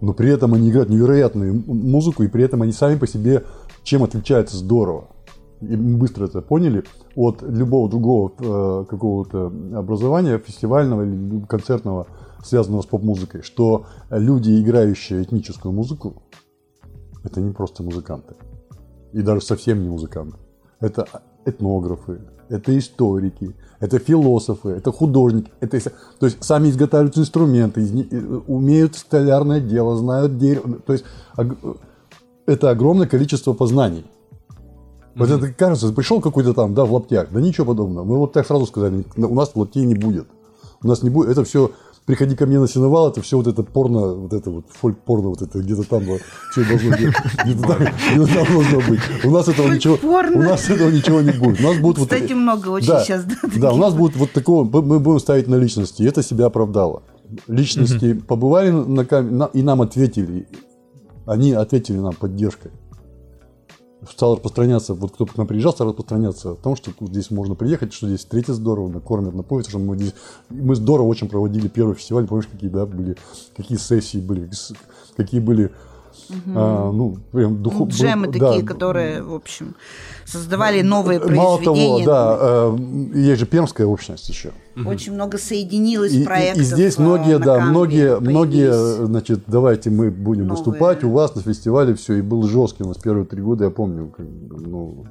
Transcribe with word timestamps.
Но 0.00 0.12
при 0.12 0.30
этом 0.30 0.54
они 0.54 0.70
играют 0.70 0.90
невероятную 0.90 1.54
музыку, 1.66 2.22
и 2.22 2.28
при 2.28 2.44
этом 2.44 2.62
они 2.62 2.72
сами 2.72 2.98
по 2.98 3.06
себе 3.06 3.44
чем 3.82 4.02
отличаются 4.02 4.56
здорово. 4.56 5.08
И 5.60 5.76
мы 5.76 5.96
быстро 5.96 6.26
это 6.26 6.42
поняли 6.42 6.84
от 7.14 7.40
любого 7.42 7.88
другого 7.88 8.32
э, 8.38 8.84
какого-то 8.88 9.46
образования, 9.74 10.38
фестивального 10.38 11.02
или 11.02 11.46
концертного, 11.46 12.08
связанного 12.44 12.82
с 12.82 12.86
поп-музыкой, 12.86 13.42
что 13.42 13.86
люди, 14.10 14.60
играющие 14.60 15.22
этническую 15.22 15.72
музыку, 15.72 16.22
это 17.24 17.40
не 17.40 17.52
просто 17.52 17.82
музыканты. 17.82 18.34
И 19.12 19.22
даже 19.22 19.40
совсем 19.40 19.82
не 19.82 19.88
музыканты. 19.88 20.36
Это 20.80 21.08
этнографы, 21.46 22.20
это 22.48 22.76
историки, 22.78 23.54
это 23.80 23.98
философы, 23.98 24.70
это 24.70 24.92
художники. 24.92 25.50
Это, 25.61 25.78
то 26.18 26.26
есть 26.26 26.42
сами 26.42 26.68
изготавливают 26.70 27.18
инструменты, 27.18 27.82
э, 27.82 28.40
умеют 28.46 28.96
столярное 28.96 29.61
дело, 29.61 29.96
знают 29.96 30.38
дерево. 30.38 30.78
То 30.87 30.92
есть 30.92 31.04
ог- 31.37 31.56
это 32.46 32.70
огромное 32.70 33.06
количество 33.06 33.52
познаний. 33.52 34.06
Вот 35.14 35.30
это 35.30 35.50
кажется, 35.50 35.92
пришел 35.92 36.20
какой-то 36.20 36.52
там, 36.52 36.74
да, 36.74 36.85
в 36.85 36.92
лаптях. 36.92 37.28
Да 37.30 37.40
ничего 37.40 37.68
подобного. 37.68 38.04
Мы 38.04 38.18
вот 38.18 38.32
так 38.32 38.46
сразу 38.46 38.66
сказали, 38.66 39.04
у 39.16 39.35
нас 39.35 39.52
лаптей 39.54 39.87
не 39.87 39.94
будет. 39.94 40.26
У 40.82 40.88
нас 40.88 41.02
не 41.02 41.09
будет. 41.09 41.30
Это 41.30 41.42
все 41.44 41.70
приходи 42.07 42.37
ко 42.37 42.47
мне 42.47 42.59
на 42.61 42.69
сеновал, 42.69 43.09
это 43.11 43.21
все 43.21 43.37
вот 43.37 43.47
это 43.49 43.62
порно, 43.62 44.14
вот 44.14 44.33
это 44.33 44.51
вот 44.51 44.66
фольк-порно, 44.71 45.29
вот 45.31 45.42
это 45.42 45.59
где-то 45.59 45.83
там 45.83 46.05
вот, 46.05 46.21
все 46.53 46.64
должно 46.64 46.90
быть, 46.90 47.14
где-то 47.45 47.62
там, 47.62 47.79
где-то 48.14 48.35
там 48.35 48.47
должно 48.55 48.81
быть. 48.88 49.01
У 49.25 49.31
нас 49.31 49.49
этого 49.49 49.69
ничего, 49.73 49.99
у 50.03 50.42
нас 50.42 50.71
этого 50.71 50.90
ничего 50.90 51.21
не 51.21 51.33
будет. 51.33 51.61
У 51.61 51.64
нас 51.64 51.77
будут 51.79 51.99
вот 51.99 52.09
Кстати, 52.11 52.33
много 52.33 52.69
очень 52.69 52.87
да, 52.88 53.05
сейчас. 53.05 53.25
да, 53.25 53.35
Да, 53.57 53.73
у 53.73 53.77
нас 53.77 53.92
вот. 53.92 53.99
будет 53.99 54.16
вот 54.16 54.33
такого, 54.33 54.64
мы 54.83 55.01
будем 55.01 55.19
ставить 55.21 55.49
на 55.49 55.57
личности, 55.57 56.03
и 56.03 56.07
это 56.07 56.23
себя 56.23 56.47
оправдало. 56.47 57.03
личности 57.49 58.14
побывали 58.14 58.71
на, 58.71 59.05
кам- 59.05 59.37
на- 59.37 59.51
и 59.53 59.62
нам 59.62 59.83
ответили. 59.83 60.47
Они 61.27 61.53
ответили 61.53 61.99
нам 61.99 62.14
поддержкой. 62.14 62.71
Стал 64.11 64.35
распространяться, 64.35 64.95
вот 64.95 65.12
кто 65.12 65.27
к 65.27 65.37
нам 65.37 65.47
приезжал, 65.47 65.73
стал 65.73 65.88
распространяться 65.88 66.53
о 66.53 66.55
том, 66.55 66.77
что 66.77 66.92
здесь 67.01 67.31
можно 67.31 67.55
приехать, 67.55 67.92
что 67.92 68.07
здесь 68.07 68.21
встретить 68.21 68.55
здорово, 68.55 68.88
накормят, 68.88 69.35
напоят, 69.35 69.69
что 69.69 69.79
мы 69.79 69.97
здесь... 69.97 70.14
Мы 70.49 70.75
здорово 70.77 71.07
очень 71.07 71.29
проводили 71.29 71.69
первый 71.69 71.95
фестиваль, 71.95 72.27
помнишь, 72.27 72.47
какие, 72.51 72.71
да, 72.71 72.87
были, 72.87 73.16
какие 73.57 73.79
сессии 73.79 74.19
были, 74.19 74.51
какие 75.16 75.40
были, 75.40 75.73
а, 76.55 76.90
ну, 76.92 77.16
прям 77.33 77.62
духу... 77.62 77.85
Ну, 77.85 77.90
Джемы 77.90 78.26
да, 78.29 78.33
такие, 78.38 78.64
которые, 78.64 79.22
в 79.22 79.35
общем, 79.35 79.74
создавали 80.24 80.83
новые 80.83 81.20
Мало 81.20 81.59
того, 81.62 81.74
произведения. 81.74 82.07
да, 82.07 82.37
э, 82.40 82.76
есть 83.14 83.40
же 83.40 83.46
пермская 83.46 83.87
общность 83.87 84.29
еще. 84.29 84.50
Очень 84.85 85.14
много 85.14 85.38
соединилось 85.38 86.12
И, 86.12 86.24
проектов. 86.24 86.62
и 86.62 86.64
здесь 86.64 86.98
э, 86.98 87.02
многие, 87.02 87.38
на 87.38 87.44
да, 87.44 87.57
Камбе 87.59 87.70
многие, 87.70 88.20
многие, 88.20 89.07
значит, 89.07 89.44
давайте 89.46 89.90
мы 89.90 90.11
будем 90.11 90.46
Новые. 90.46 90.57
выступать 90.64 91.05
у 91.05 91.11
вас 91.11 91.35
на 91.35 91.42
фестивале, 91.42 91.94
все, 91.94 92.14
и 92.14 92.22
был 92.22 92.42
жесткий 92.48 92.83
у 92.83 92.88
нас 92.88 92.98
первые 92.98 93.26
три 93.26 93.40
года, 93.40 93.64
я 93.64 93.70
помню, 93.70 94.09
как 94.09 94.26
ну, 94.26 95.07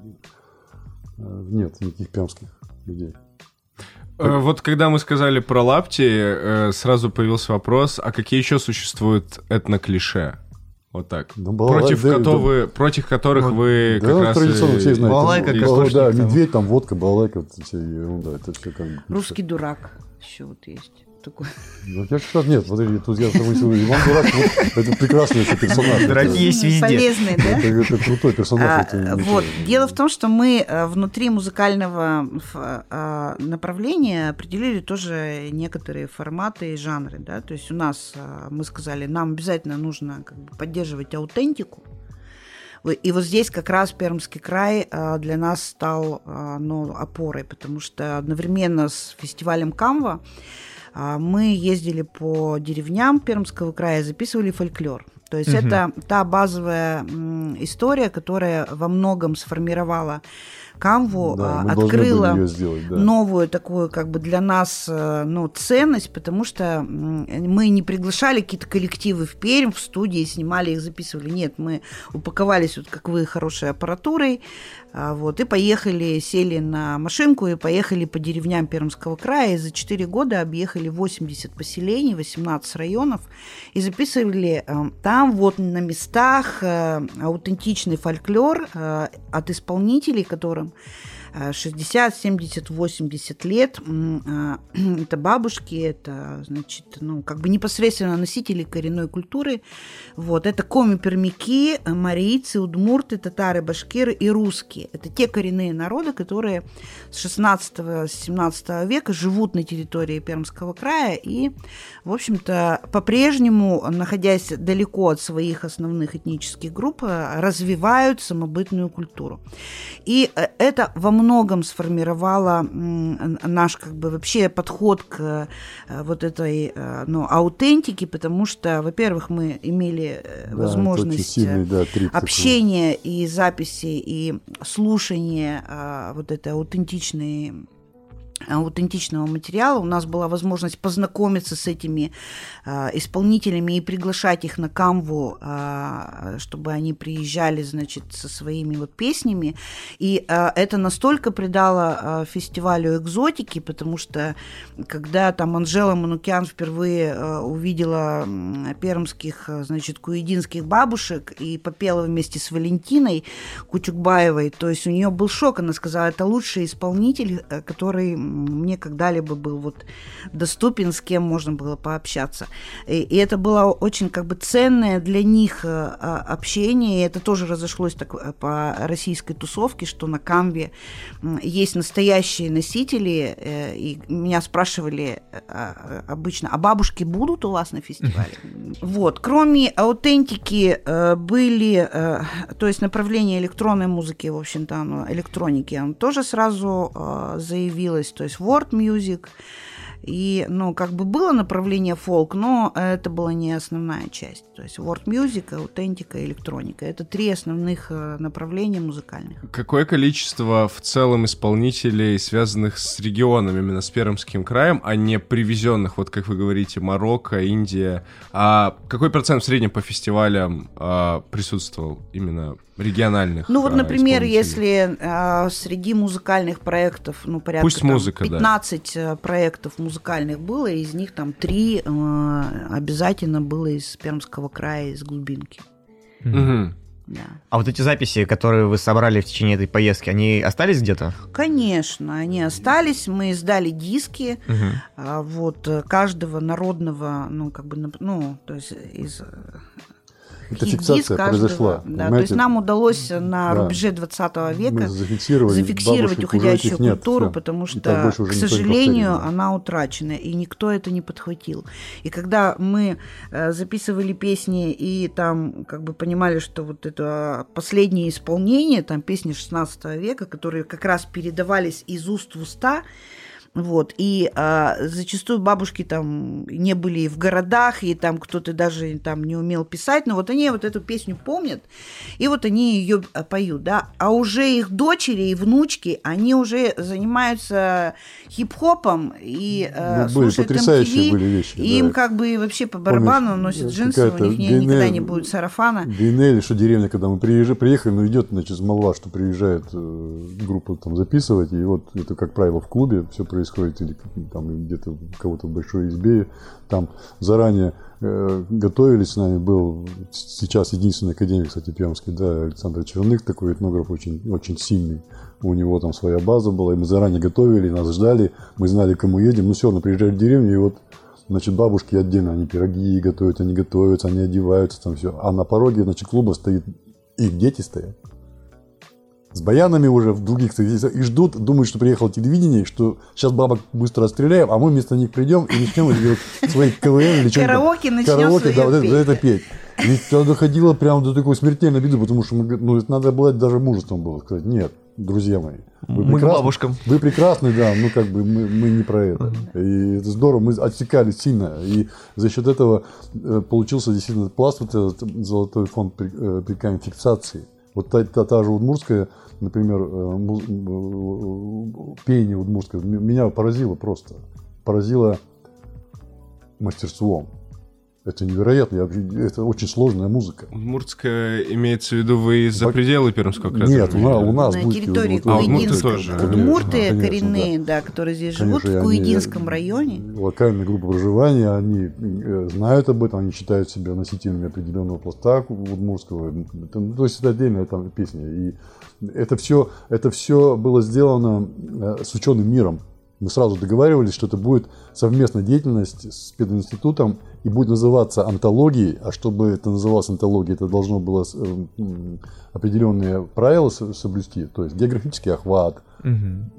э, 1.17 1.43
нет 1.49 1.79
никаких 1.81 2.09
пермских 2.09 2.47
людей. 2.85 3.13
Э, 4.19 4.37
Вот 4.37 4.61
когда 4.61 4.89
мы 4.89 4.99
сказали 4.99 5.39
про 5.39 5.63
лапти, 5.63 6.71
сразу 6.71 7.09
появился 7.09 7.53
вопрос, 7.53 7.99
а 8.03 8.11
какие 8.11 8.39
еще 8.39 8.59
существуют 8.59 9.39
этноклише? 9.49 10.39
Вот 10.95 11.09
так. 11.09 11.27
Ну, 11.35 11.51
балалай- 11.51 11.79
против, 11.81 12.03
да, 12.03 12.09
кото- 12.13 12.23
да. 12.23 12.37
вы- 12.37 12.67
против 12.67 13.07
которых 13.07 13.51
вы 13.51 13.99
Да, 14.01 14.07
как 14.07 14.15
ну, 14.15 14.21
раз... 14.23 14.37
традиционно 14.37 14.79
все 14.79 14.95
знают. 14.95 15.13
балалайка, 15.13 15.51
Там, 15.51 15.59
кокошник 15.59 15.93
да, 15.93 16.11
там. 16.11 16.19
медведь, 16.25 16.51
там 16.51 16.65
водка, 16.67 16.95
балалайка, 16.95 17.39
вот 17.41 17.51
вся 17.51 17.77
ерунда, 17.77 18.35
это 18.35 18.53
все 18.53 18.71
как 18.71 18.87
бы... 18.87 19.03
Русский 19.09 19.43
дурак 19.43 19.91
еще 20.21 20.45
вот 20.45 20.65
есть. 20.65 21.04
Такой. 21.25 21.47
Ну, 21.87 22.05
я 22.07 22.19
как 22.19 22.45
нет, 22.45 22.67
смотри, 22.67 22.99
тут 22.99 23.17
я 23.17 23.27
мыслю, 23.27 23.73
Иван 23.73 23.99
Дурак, 24.05 24.27
вот, 24.75 24.85
это 24.85 24.95
прекрасный 24.95 25.43
персонаж. 25.43 26.05
Дураки 26.05 26.37
есть 26.37 26.63
везде. 26.63 26.81
Полезный, 26.81 27.35
да? 27.35 27.57
Это, 27.57 27.67
это 27.67 27.97
крутой 27.97 28.33
персонаж. 28.33 28.69
А, 28.69 28.81
это 28.83 29.15
вот. 29.15 29.43
ничего. 29.43 29.65
Дело 29.65 29.87
в 29.87 29.93
том, 29.93 30.07
что 30.07 30.27
мы 30.27 30.63
э, 30.67 30.85
внутри 30.85 31.31
музыкального 31.31 32.29
а, 32.53 33.35
направления 33.39 34.29
определили 34.29 34.81
тоже 34.81 35.49
некоторые 35.51 36.05
форматы 36.07 36.73
и 36.73 36.77
жанры. 36.77 37.17
Да? 37.17 37.41
То 37.41 37.53
есть 37.53 37.71
у 37.71 37.73
нас, 37.73 38.13
а, 38.15 38.47
мы 38.51 38.63
сказали, 38.63 39.07
нам 39.07 39.31
обязательно 39.31 39.77
нужно 39.77 40.21
как 40.23 40.37
бы, 40.37 40.55
поддерживать 40.55 41.15
аутентику. 41.15 41.81
И 43.01 43.11
вот 43.11 43.23
здесь 43.23 43.49
как 43.49 43.71
раз 43.71 43.93
Пермский 43.93 44.39
край 44.39 44.87
а, 44.91 45.17
для 45.17 45.37
нас 45.37 45.63
стал 45.63 46.21
ну, 46.59 46.93
опорой, 46.95 47.43
потому 47.43 47.79
что 47.79 48.19
одновременно 48.19 48.89
с 48.89 49.15
фестивалем 49.17 49.71
Камва 49.71 50.21
мы 50.95 51.53
ездили 51.55 52.01
по 52.01 52.57
деревням 52.57 53.19
Пермского 53.19 53.71
края, 53.71 54.03
записывали 54.03 54.51
фольклор. 54.51 55.05
То 55.29 55.37
есть 55.37 55.53
это 55.53 55.91
та 56.07 56.23
базовая 56.23 57.03
история, 57.59 58.09
которая 58.09 58.67
во 58.71 58.87
многом 58.87 59.35
сформировала 59.35 60.21
Камву, 60.79 61.35
Да, 61.37 61.61
а, 61.61 61.71
открыла 61.71 62.47
сделать, 62.47 62.87
да. 62.89 62.97
новую 62.97 63.47
такую 63.47 63.89
как 63.89 64.09
бы 64.09 64.19
для 64.19 64.41
нас 64.41 64.87
э, 64.89 65.23
ну, 65.25 65.47
ценность, 65.47 66.11
потому 66.11 66.43
что 66.43 66.85
мы 66.87 67.69
не 67.69 67.81
приглашали 67.81 68.41
какие-то 68.41 68.67
коллективы 68.67 69.25
в 69.25 69.35
Пермь, 69.35 69.71
в 69.71 69.79
студии, 69.79 70.23
снимали 70.25 70.71
их, 70.71 70.81
записывали. 70.81 71.29
Нет, 71.29 71.53
мы 71.57 71.81
упаковались, 72.13 72.77
вот 72.77 72.87
как 72.89 73.07
вы, 73.09 73.25
хорошей 73.25 73.69
аппаратурой, 73.69 74.41
а, 74.84 74.84
вот, 74.95 75.41
и 75.41 75.43
поехали, 75.43 76.19
сели 76.19 76.59
на 76.59 76.97
машинку 76.97 77.47
и 77.47 77.55
поехали 77.55 78.05
по 78.05 78.17
деревням 78.17 78.65
Пермского 78.65 79.17
края. 79.17 79.55
И 79.55 79.57
за 79.57 79.71
4 79.71 80.05
года 80.07 80.39
объехали 80.39 80.87
80 80.87 81.51
поселений, 81.51 82.15
18 82.15 82.75
районов 82.77 83.21
и 83.73 83.81
записывали 83.81 84.63
э, 84.65 84.73
там 85.03 85.33
вот 85.33 85.57
на 85.57 85.79
местах 85.79 86.59
э, 86.61 87.05
аутентичный 87.21 87.97
фольклор 87.97 88.69
э, 88.73 89.07
от 89.31 89.49
исполнителей, 89.49 90.23
которым 90.23 90.71
60, 91.51 92.15
70, 92.15 92.69
80 92.69 93.45
лет. 93.45 93.79
Э, 93.79 94.57
Это 95.05 95.17
бабушки, 95.17 95.75
это, 95.75 96.43
значит, 96.47 96.97
ну, 97.01 97.21
как 97.21 97.39
бы 97.39 97.49
непосредственно 97.49 98.17
носители 98.17 98.63
коренной 98.63 99.07
культуры. 99.07 99.61
Вот, 100.15 100.47
это 100.47 100.63
коми-пермяки, 100.63 101.79
марийцы, 101.85 102.59
удмурты, 102.59 103.17
татары, 103.17 103.61
башкиры 103.61 104.13
и 104.13 104.29
русские. 104.29 104.89
Это 104.93 105.09
те 105.09 105.27
коренные 105.27 105.73
народы, 105.73 106.13
которые 106.13 106.63
с 107.11 107.25
16-17 107.25 108.87
века 108.87 109.13
живут 109.13 109.55
на 109.55 109.63
территории 109.63 110.19
Пермского 110.19 110.73
края 110.73 111.15
и, 111.15 111.51
в 112.03 112.13
общем-то, 112.13 112.81
по-прежнему, 112.91 113.85
находясь 113.89 114.53
далеко 114.57 115.09
от 115.09 115.21
своих 115.21 115.65
основных 115.65 116.15
этнических 116.15 116.71
групп, 116.71 117.03
э, 117.03 117.39
развивают 117.39 118.21
самобытную 118.21 118.89
культуру. 118.89 119.41
И 120.05 120.31
э, 120.35 120.47
это 120.57 120.91
во 120.95 121.11
многом 121.11 121.24
сформировало 121.63 122.59
м, 122.59 123.37
наш 123.43 123.77
как 123.77 123.95
бы 123.95 124.09
вообще 124.09 124.49
подход 124.49 125.03
к 125.03 125.47
э, 125.89 126.03
вот 126.03 126.23
этой 126.23 126.71
э, 126.75 127.03
ну, 127.07 127.25
аутентике, 127.29 128.07
потому 128.07 128.45
что, 128.45 128.81
во-первых, 128.81 129.29
мы 129.29 129.59
имели 129.61 130.21
э, 130.23 130.47
Да, 130.51 130.57
возможность 130.57 131.29
сильный, 131.31 131.65
да, 131.65 131.85
общения 132.11 132.93
и 132.93 133.27
записи 133.27 134.01
и 134.05 134.39
слушания 134.63 136.13
вот 136.15 136.31
этой 136.31 136.53
аутентичной 136.53 137.53
аутентичного 138.47 139.25
материала. 139.25 139.79
У 139.79 139.85
нас 139.85 140.05
была 140.05 140.27
возможность 140.27 140.77
познакомиться 140.77 141.55
с 141.55 141.67
этими 141.67 142.11
а, 142.65 142.89
исполнителями 142.93 143.77
и 143.77 143.81
приглашать 143.81 144.45
их 144.45 144.57
на 144.57 144.69
камву, 144.69 145.37
а, 145.41 146.35
чтобы 146.37 146.71
они 146.71 146.93
приезжали, 146.93 147.63
значит, 147.63 148.03
со 148.11 148.27
своими 148.27 148.75
вот 148.75 148.91
песнями. 148.93 149.55
И 149.99 150.25
это 150.27 150.77
настолько 150.77 151.31
придало 151.31 152.25
фестивалю 152.29 152.97
экзотики, 152.97 153.59
потому 153.59 153.97
что 153.97 154.35
когда 154.87 155.31
там 155.31 155.55
Анжела 155.55 155.95
Манукян 155.95 156.45
впервые 156.45 157.39
увидела 157.39 158.27
пермских, 158.79 159.49
значит, 159.61 159.99
куединских 159.99 160.65
бабушек 160.65 161.33
и 161.39 161.57
попела 161.57 162.03
вместе 162.03 162.39
с 162.39 162.51
Валентиной 162.51 163.23
Кучукбаевой, 163.67 164.49
то 164.49 164.69
есть 164.69 164.85
у 164.87 164.91
нее 164.91 165.09
был 165.09 165.27
шок, 165.27 165.59
она 165.59 165.73
сказала, 165.73 166.07
это 166.07 166.25
лучший 166.25 166.65
исполнитель, 166.65 167.43
э, 167.49 167.61
который 167.61 168.15
мне 168.25 168.77
когда-либо 168.77 169.35
был 169.35 169.57
вот 169.57 169.85
доступен, 170.33 170.91
с 170.91 171.01
кем 171.01 171.23
можно 171.23 171.53
было 171.53 171.75
пообщаться. 171.75 172.47
И, 172.87 173.01
и 173.01 173.15
это 173.17 173.37
было 173.37 173.71
очень 173.71 174.09
как 174.09 174.25
бы 174.25 174.35
ценное 174.35 174.99
для 174.99 175.23
них 175.23 175.65
э, 175.65 175.67
а, 175.67 176.23
общение, 176.27 177.01
и 177.01 177.05
это 177.05 177.19
тоже 177.19 177.45
разошлось 177.45 177.93
так 177.93 178.13
э, 178.15 178.33
по 178.33 178.75
российской 178.79 179.33
тусовке, 179.33 179.85
что 179.85 180.07
на 180.07 180.19
Камбе 180.19 180.71
м, 181.21 181.39
есть 181.41 181.75
настоящие 181.75 182.51
носители, 182.51 183.35
э, 183.37 183.75
и 183.75 183.99
меня 184.07 184.41
спрашивали 184.41 185.21
а, 185.47 186.03
обычно, 186.07 186.49
а 186.51 186.57
бабушки 186.57 187.03
будут 187.03 187.45
у 187.45 187.51
вас 187.51 187.71
на 187.71 187.81
фестивале? 187.81 188.31
Вот, 188.81 189.19
кроме 189.19 189.69
аутентики 189.69 190.79
были, 191.15 191.89
то 192.57 192.67
есть 192.67 192.81
направление 192.81 193.39
электронной 193.39 193.87
музыки, 193.87 194.27
в 194.27 194.37
общем-то, 194.37 194.75
оно, 194.75 195.05
электроники, 195.09 195.75
оно 195.75 195.93
тоже 195.93 196.23
сразу 196.23 196.91
заявилось, 197.37 198.11
то 198.15 198.23
есть 198.23 198.39
world 198.39 198.69
music, 198.71 199.27
и, 200.05 200.45
ну, 200.49 200.73
как 200.73 200.91
бы 200.91 201.03
было 201.03 201.31
направление 201.31 201.95
фолк, 201.95 202.35
но 202.35 202.71
это 202.75 203.09
была 203.09 203.33
не 203.33 203.53
основная 203.53 204.07
часть. 204.09 204.45
То 204.55 204.61
есть 204.61 204.77
world 204.77 205.05
music, 205.05 205.55
аутентика, 205.55 206.23
электроника. 206.23 206.85
Это 206.85 207.03
три 207.03 207.29
основных 207.29 207.87
э, 207.89 208.17
направления 208.19 208.79
музыкальных. 208.79 209.39
Какое 209.51 209.85
количество 209.85 210.67
в 210.67 210.81
целом 210.81 211.25
исполнителей, 211.25 212.19
связанных 212.19 212.77
с 212.77 212.99
регионом, 212.99 213.57
именно 213.57 213.81
с 213.81 213.89
Пермским 213.89 214.43
краем, 214.43 214.79
а 214.83 214.95
не 214.95 215.17
привезенных, 215.17 215.97
вот 215.97 216.11
как 216.11 216.27
вы 216.27 216.35
говорите, 216.35 216.79
Марокко, 216.79 217.41
Индия? 217.41 218.05
А 218.31 218.77
какой 218.87 219.09
процент 219.09 219.41
в 219.41 219.45
среднем 219.45 219.71
по 219.71 219.81
фестивалям 219.81 220.69
а, 220.75 221.21
присутствовал 221.31 221.99
именно 222.13 222.57
региональных? 222.77 223.49
Ну 223.49 223.61
вот, 223.61 223.73
а, 223.73 223.75
например, 223.75 224.23
если 224.23 224.97
э, 224.99 225.49
среди 225.49 225.93
музыкальных 225.93 226.59
проектов, 226.59 227.21
ну, 227.25 227.39
порядка 227.39 227.65
Пусть 227.65 227.79
там, 227.79 227.91
музыка, 227.91 228.23
да. 228.23 228.37
15 228.37 228.91
э, 228.95 229.15
проектов 229.17 229.77
музыкальных 229.77 230.39
было, 230.39 230.67
из 230.67 230.93
них 230.93 231.11
там 231.11 231.33
три 231.33 231.81
э, 231.83 232.41
обязательно 232.69 233.41
было 233.41 233.67
из 233.67 233.95
Пермского 233.97 234.49
края, 234.49 234.89
из 234.89 235.03
глубинки. 235.03 235.61
Мгм. 236.21 236.75
Да. 237.07 237.21
А 237.51 237.57
вот 237.57 237.67
эти 237.67 237.83
записи, 237.83 238.25
которые 238.25 238.65
вы 238.65 238.79
собрали 238.79 239.21
в 239.21 239.25
течение 239.25 239.55
этой 239.55 239.67
поездки, 239.67 240.09
они 240.09 240.41
остались 240.41 240.81
где-то? 240.81 241.13
Конечно, 241.33 242.15
они 242.15 242.41
остались. 242.41 243.07
Мы 243.07 243.29
издали 243.29 243.69
диски 243.69 244.39
а, 244.97 245.21
вот 245.21 245.67
э, 245.67 245.83
каждого 245.83 246.39
народного, 246.39 247.27
ну 247.29 247.51
как 247.51 247.67
бы, 247.67 247.91
ну 247.99 248.39
то 248.47 248.55
есть 248.55 248.73
из 248.93 249.21
эта 250.51 250.65
хит-диск 250.65 250.79
фиксация 250.81 251.17
каждого. 251.17 251.39
произошла. 251.39 251.83
Да, 251.85 252.09
то 252.09 252.19
есть 252.19 252.35
нам 252.35 252.57
удалось 252.57 253.09
на 253.09 253.53
Да. 253.53 253.63
рубеже 253.63 253.91
20 253.91 254.53
века 254.53 254.73
Мы 254.73 254.87
зафиксировать 254.87 256.17
уже 256.17 256.25
уходящую 256.25 256.79
нет, 256.79 256.95
культуру, 256.95 257.25
всё. 257.25 257.33
потому 257.33 257.65
что, 257.65 257.79
к 257.81 258.33
сожалению, 258.33 259.15
она 259.15 259.53
утрачена, 259.55 260.13
и 260.13 260.33
никто 260.33 260.71
это 260.71 260.91
не 260.91 261.01
подхватил. 261.01 261.65
И 262.03 262.09
когда 262.09 262.55
мы 262.57 262.97
э, 263.31 263.51
записывали 263.51 264.13
песни 264.13 264.71
и 264.71 265.07
там 265.07 265.65
как 265.65 265.83
бы 265.83 265.93
понимали, 265.93 266.39
что 266.39 266.63
вот 266.63 266.85
это 266.85 267.45
последнее 267.53 268.09
исполнение, 268.09 268.81
там 268.83 269.01
песни 269.01 269.33
16 269.33 269.85
века, 269.97 270.25
которые 270.25 270.63
как 270.63 270.85
раз 270.85 271.05
передавались 271.05 271.83
из 271.87 272.07
уст 272.09 272.35
в 272.35 272.41
уста, 272.41 272.83
вот, 273.55 273.93
и 273.97 274.29
а, 274.35 274.75
зачастую 274.81 275.39
бабушки 275.39 275.83
там 275.83 276.45
не 276.47 276.73
были 276.73 277.01
и 277.01 277.07
в 277.07 277.17
городах, 277.17 277.83
и 277.83 277.95
там 277.95 278.17
кто-то 278.17 278.51
даже 278.51 278.99
там 278.99 279.23
не 279.23 279.37
умел 279.37 279.63
писать, 279.63 280.05
но 280.07 280.15
вот 280.15 280.29
они 280.29 280.49
вот 280.49 280.65
эту 280.65 280.81
песню 280.81 281.17
помнят, 281.23 281.63
и 282.17 282.27
вот 282.27 282.43
они 282.43 282.77
ее 282.77 283.01
поют, 283.29 283.63
да. 283.63 283.89
А 283.97 284.11
уже 284.11 284.49
их 284.49 284.71
дочери 284.71 285.29
и 285.29 285.35
внучки, 285.35 286.01
они 286.03 286.35
уже 286.35 286.73
занимаются 286.75 287.93
хип-хопом 288.29 289.13
и 289.21 289.71
э, 289.73 289.97
Ну, 289.99 290.03
были 290.03 290.29
слушают 290.29 290.47
потрясающие 290.49 291.07
MTV, 291.07 291.11
были 291.11 291.25
вещи, 291.25 291.57
и 291.57 291.79
им 291.79 291.87
да. 291.87 291.93
как 291.93 292.15
бы 292.17 292.37
вообще 292.37 292.67
по 292.67 292.77
барабану 292.77 293.29
Помнишь, 293.29 293.43
носят 293.43 293.71
э, 293.71 293.73
джинсы, 293.73 294.11
у 294.11 294.17
них 294.17 294.37
не- 294.37 294.59
никогда 294.59 294.89
не 294.89 294.99
будет 294.99 295.27
сарафана. 295.27 295.85
Бейнели, 295.85 296.41
что 296.41 296.55
деревня, 296.55 296.89
когда 296.89 297.07
мы 297.07 297.17
приезжали, 297.19 297.55
приехали, 297.55 297.93
ну 297.93 298.05
идет, 298.05 298.27
значит, 298.31 298.59
молва, 298.59 298.93
что 298.93 299.09
приезжает 299.09 299.63
э, 299.71 300.21
группа 300.45 300.75
там 300.75 300.97
записывать, 300.97 301.53
и 301.53 301.63
вот 301.63 301.83
это, 301.93 302.15
как 302.15 302.33
правило, 302.33 302.59
в 302.59 302.67
клубе 302.67 303.05
все 303.11 303.23
происходит, 303.23 303.44
или 303.81 303.95
там 304.31 304.65
где-то 304.65 304.97
кого-то 305.17 305.47
в 305.47 305.51
большой 305.51 305.89
избе, 305.89 306.27
там 306.67 306.89
заранее 307.19 307.73
э, 308.01 308.43
готовились 308.49 309.09
с 309.09 309.15
нами, 309.17 309.37
был 309.37 309.87
сейчас 310.11 310.73
единственный 310.73 311.13
академик, 311.13 311.49
кстати, 311.49 311.71
Пермский, 311.71 312.13
да, 312.13 312.43
Александр 312.43 312.83
Черных, 312.83 313.23
такой 313.23 313.53
этнограф 313.53 313.89
очень, 313.91 314.21
очень 314.31 314.57
сильный, 314.57 315.01
у 315.41 315.53
него 315.53 315.79
там 315.79 315.93
своя 315.93 316.19
база 316.19 316.51
была, 316.51 316.73
и 316.73 316.77
мы 316.77 316.85
заранее 316.85 317.19
готовили, 317.19 317.69
нас 317.69 317.93
ждали, 317.93 318.31
мы 318.57 318.67
знали, 318.67 318.93
к 318.93 319.01
кому 319.01 319.19
едем, 319.19 319.47
ну 319.47 319.53
все, 319.53 319.67
равно 319.67 319.81
приезжали 319.81 320.11
в 320.11 320.17
деревню, 320.17 320.53
и 320.53 320.57
вот 320.57 320.75
Значит, 321.27 321.55
бабушки 321.55 321.95
отдельно, 321.95 322.33
они 322.33 322.45
пироги 322.45 322.99
готовят, 322.99 323.41
они 323.41 323.55
готовятся, 323.55 324.09
они 324.09 324.19
одеваются, 324.19 324.79
там 324.79 324.95
все. 324.95 325.17
А 325.19 325.31
на 325.31 325.43
пороге, 325.43 325.81
значит, 325.81 326.07
клуба 326.07 326.33
стоит, 326.33 326.63
их 327.17 327.37
дети 327.37 327.61
стоят. 327.61 327.97
С 329.35 329.41
баянами 329.41 329.87
уже 329.87 330.13
в 330.13 330.23
других 330.23 330.57
и 330.57 331.01
ждут, 331.01 331.35
думают, 331.35 331.67
что 331.67 331.77
приехало 331.77 332.09
телевидение, 332.09 332.63
что 332.63 332.97
сейчас 333.15 333.33
бабок 333.33 333.59
быстро 333.73 334.05
расстреляем, 334.05 334.49
а 334.49 334.57
мы 334.57 334.69
вместо 334.69 334.95
них 334.95 335.11
придем 335.11 335.43
и 335.43 335.59
начнем 335.59 335.93
свои 336.49 336.71
КВН 336.71 337.01
или 337.01 337.27
что-нибудь. 337.27 337.33
Караоке 337.33 337.91
начнем 337.91 338.15
Караоке, 338.15 338.53
да, 338.53 338.63
вот 338.63 338.73
это, 338.75 338.81
петь. 338.81 338.91
вот 338.91 338.97
это 338.97 339.15
петь. 339.17 339.41
И 339.83 339.99
это 340.07 340.23
доходило 340.23 340.73
прямо 340.73 341.01
до 341.01 341.13
такой 341.13 341.35
смертельной 341.35 341.81
беды, 341.81 341.97
потому 341.97 342.23
что 342.23 342.35
мы, 342.35 342.55
ну, 342.55 342.77
это 342.77 342.89
надо 342.89 343.11
было 343.11 343.33
даже 343.33 343.59
мужеством 343.59 344.03
было 344.03 344.19
сказать, 344.19 344.45
нет, 344.45 344.71
друзья 344.95 345.41
мои. 345.41 345.57
Вы 345.85 346.05
Мы 346.05 346.19
к 346.19 346.23
прекрасны- 346.23 346.37
бабушкам. 346.37 346.75
Вы 346.85 346.99
прекрасны, 346.99 347.51
да, 347.51 347.73
ну 347.75 347.89
как 347.93 348.05
бы 348.07 348.23
мы, 348.23 348.47
мы 348.47 348.69
не 348.69 348.83
про 348.83 349.03
это. 349.03 349.33
И 349.53 349.97
это 349.97 350.09
здорово, 350.11 350.39
мы 350.39 350.53
отсекали 350.53 351.11
сильно. 351.11 351.57
И 351.61 351.89
за 352.15 352.29
счет 352.29 352.47
этого 352.47 352.83
э, 353.13 353.41
получился 353.49 353.91
действительно 353.91 354.29
пласт, 354.29 354.61
вот 354.61 354.69
этот 354.69 355.25
золотой 355.25 355.65
фонд 355.65 355.93
при, 355.95 356.09
э, 356.13 356.41
при 356.41 356.53
камень 356.53 356.79
фиксации. 356.79 357.43
Вот 357.75 357.89
та, 357.89 358.05
та, 358.05 358.23
та 358.23 358.41
же 358.41 358.51
удмуртская, 358.51 359.09
например, 359.41 359.81
э, 359.81 360.17
э, 360.17 361.95
пение 362.05 362.37
удмуртское, 362.37 362.81
меня 362.81 363.29
поразило 363.29 363.75
просто. 363.75 364.15
Поразило 364.63 365.17
мастерством. 366.59 367.27
Это 368.05 368.23
невероятно, 368.23 368.75
я 368.75 369.25
это 369.25 369.43
очень 369.43 369.67
сложная 369.67 370.07
музыка. 370.07 370.45
Удмуртская 370.51 371.39
имеется 371.41 371.95
в 371.95 371.97
виду 371.97 372.19
вы 372.19 372.51
за 372.51 372.67
пределы 372.69 373.11
Пермского 373.11 373.49
края? 373.49 373.67
Нет, 373.67 373.95
у 373.95 373.97
нас, 373.97 374.21
у 374.21 374.31
нас 374.31 374.53
на 374.53 374.61
будет- 374.61 374.75
территории 374.83 375.13
вот- 375.15 375.25
вот- 375.25 375.33
А, 375.33 375.37
Куединска. 375.43 375.81
тоже, 375.81 376.13
Удмурты 376.13 376.71
конечно, 376.89 377.01
коренные, 377.01 377.57
да, 377.59 377.81
которые 377.81 378.13
здесь 378.13 378.35
живут, 378.35 378.61
Конечно, 378.61 378.77
и 378.77 378.83
в 378.83 378.87
они- 378.89 378.99
Куединском 378.99 379.49
районе. 379.49 380.01
Локальная 380.19 380.65
группа 380.67 380.85
проживания, 380.89 381.49
они 381.49 381.89
э, 381.99 382.49
знают 382.53 382.89
об 382.89 383.03
этом, 383.03 383.21
они 383.21 383.31
считают 383.31 383.71
себя 383.71 383.95
носителями 383.95 384.45
определенного 384.45 384.99
пласта 384.99 385.43
удмурского. 385.49 386.29
Это, 386.29 386.79
ну, 386.79 386.93
то 386.93 387.05
есть 387.05 387.19
это 387.19 387.29
отдельная 387.31 387.65
там 387.65 387.89
песня. 387.89 388.21
И 388.27 388.53
это 389.01 389.35
все, 389.37 389.69
это 389.89 390.11
все 390.11 390.55
было 390.55 390.81
сделано 390.81 391.47
э, 391.99 392.03
с 392.03 392.13
ученым 392.15 392.49
миром. 392.51 392.79
Мы 393.25 393.31
сразу 393.31 393.55
договаривались, 393.55 394.13
что 394.13 394.27
это 394.27 394.37
будет 394.37 394.67
совместная 394.93 395.41
деятельность 395.41 396.13
с 396.13 396.31
пединститутом 396.33 397.17
и 397.43 397.49
будет 397.49 397.69
называться 397.69 398.27
антологией. 398.27 398.99
А 399.01 399.11
чтобы 399.11 399.47
это 399.47 399.71
называлось 399.71 400.09
антологией, 400.11 400.53
это 400.53 400.67
должно 400.67 400.99
было 400.99 401.23
с- 401.23 401.33
э, 401.33 401.43
м, 401.79 402.19
определенные 402.53 403.23
правила 403.23 403.69
со- 403.69 403.93
соблюсти. 403.93 404.45
То 404.45 404.65
есть 404.65 404.75
географический 404.75 405.33
охват, 405.33 405.81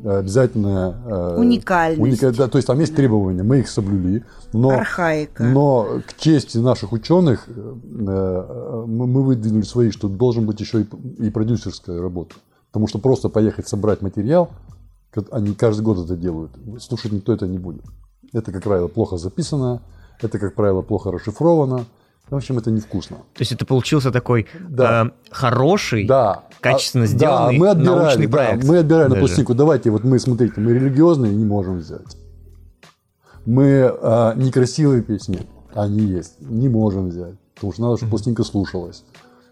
обязательно 0.04 1.02
э, 1.06 1.36
Уникальность. 1.38 2.00
уника- 2.02 2.36
да, 2.36 2.48
то 2.48 2.58
есть 2.58 2.66
там 2.66 2.80
есть 2.80 2.96
требования, 2.96 3.44
мы 3.44 3.60
их 3.60 3.68
соблюли, 3.68 4.24
но, 4.52 4.70
Архаика. 4.70 5.44
но 5.44 6.00
к 6.04 6.16
чести 6.20 6.58
наших 6.58 6.90
ученых 6.90 7.44
э, 7.46 7.52
э, 7.54 8.84
мы 8.88 9.22
выдвинули 9.22 9.62
свои, 9.62 9.90
что 9.90 10.08
должен 10.08 10.46
быть 10.46 10.58
еще 10.60 10.84
и, 11.18 11.30
продюсерская 11.30 12.00
работа. 12.00 12.34
Потому 12.72 12.88
что 12.88 12.98
просто 12.98 13.28
поехать 13.28 13.68
собрать 13.68 14.02
материал, 14.02 14.50
они 15.30 15.54
каждый 15.54 15.82
год 15.82 15.98
это 16.04 16.16
делают, 16.16 16.52
слушать 16.80 17.12
никто 17.12 17.32
это 17.32 17.46
не 17.46 17.58
будет. 17.58 17.84
Это, 18.32 18.52
как 18.52 18.62
правило, 18.62 18.88
плохо 18.88 19.16
записано, 19.16 19.82
это, 20.20 20.38
как 20.38 20.54
правило, 20.54 20.82
плохо 20.82 21.10
расшифровано. 21.12 21.84
В 22.28 22.34
общем, 22.34 22.58
это 22.58 22.72
невкусно. 22.72 23.18
То 23.34 23.40
есть 23.40 23.52
это 23.52 23.64
получился 23.64 24.10
такой 24.10 24.46
Да. 24.68 25.06
э, 25.06 25.10
хороший, 25.30 26.06
Да. 26.06 26.42
качественно 26.60 27.04
А- 27.04 27.06
сделанный 27.06 27.54
да, 27.54 27.60
мы 27.60 27.68
отбирали, 27.68 27.98
научный 27.98 28.26
да, 28.26 28.32
проект. 28.32 28.64
мы 28.64 28.78
отбирали 28.78 29.08
на 29.10 29.16
пластинку. 29.16 29.54
Давайте, 29.54 29.90
вот 29.90 30.02
мы, 30.02 30.18
смотрите, 30.18 30.60
мы 30.60 30.72
религиозные 30.72 31.32
не 31.34 31.44
можем 31.44 31.78
взять. 31.78 32.16
Мы 33.44 33.84
а, 34.02 34.34
некрасивые 34.34 35.02
песни, 35.02 35.40
они 35.74 36.00
есть, 36.00 36.40
не 36.40 36.68
можем 36.68 37.10
взять. 37.10 37.34
Потому 37.54 37.72
что 37.72 37.82
надо, 37.82 37.96
чтобы 37.96 38.10
пластинка 38.10 38.42
слушалась. 38.42 39.04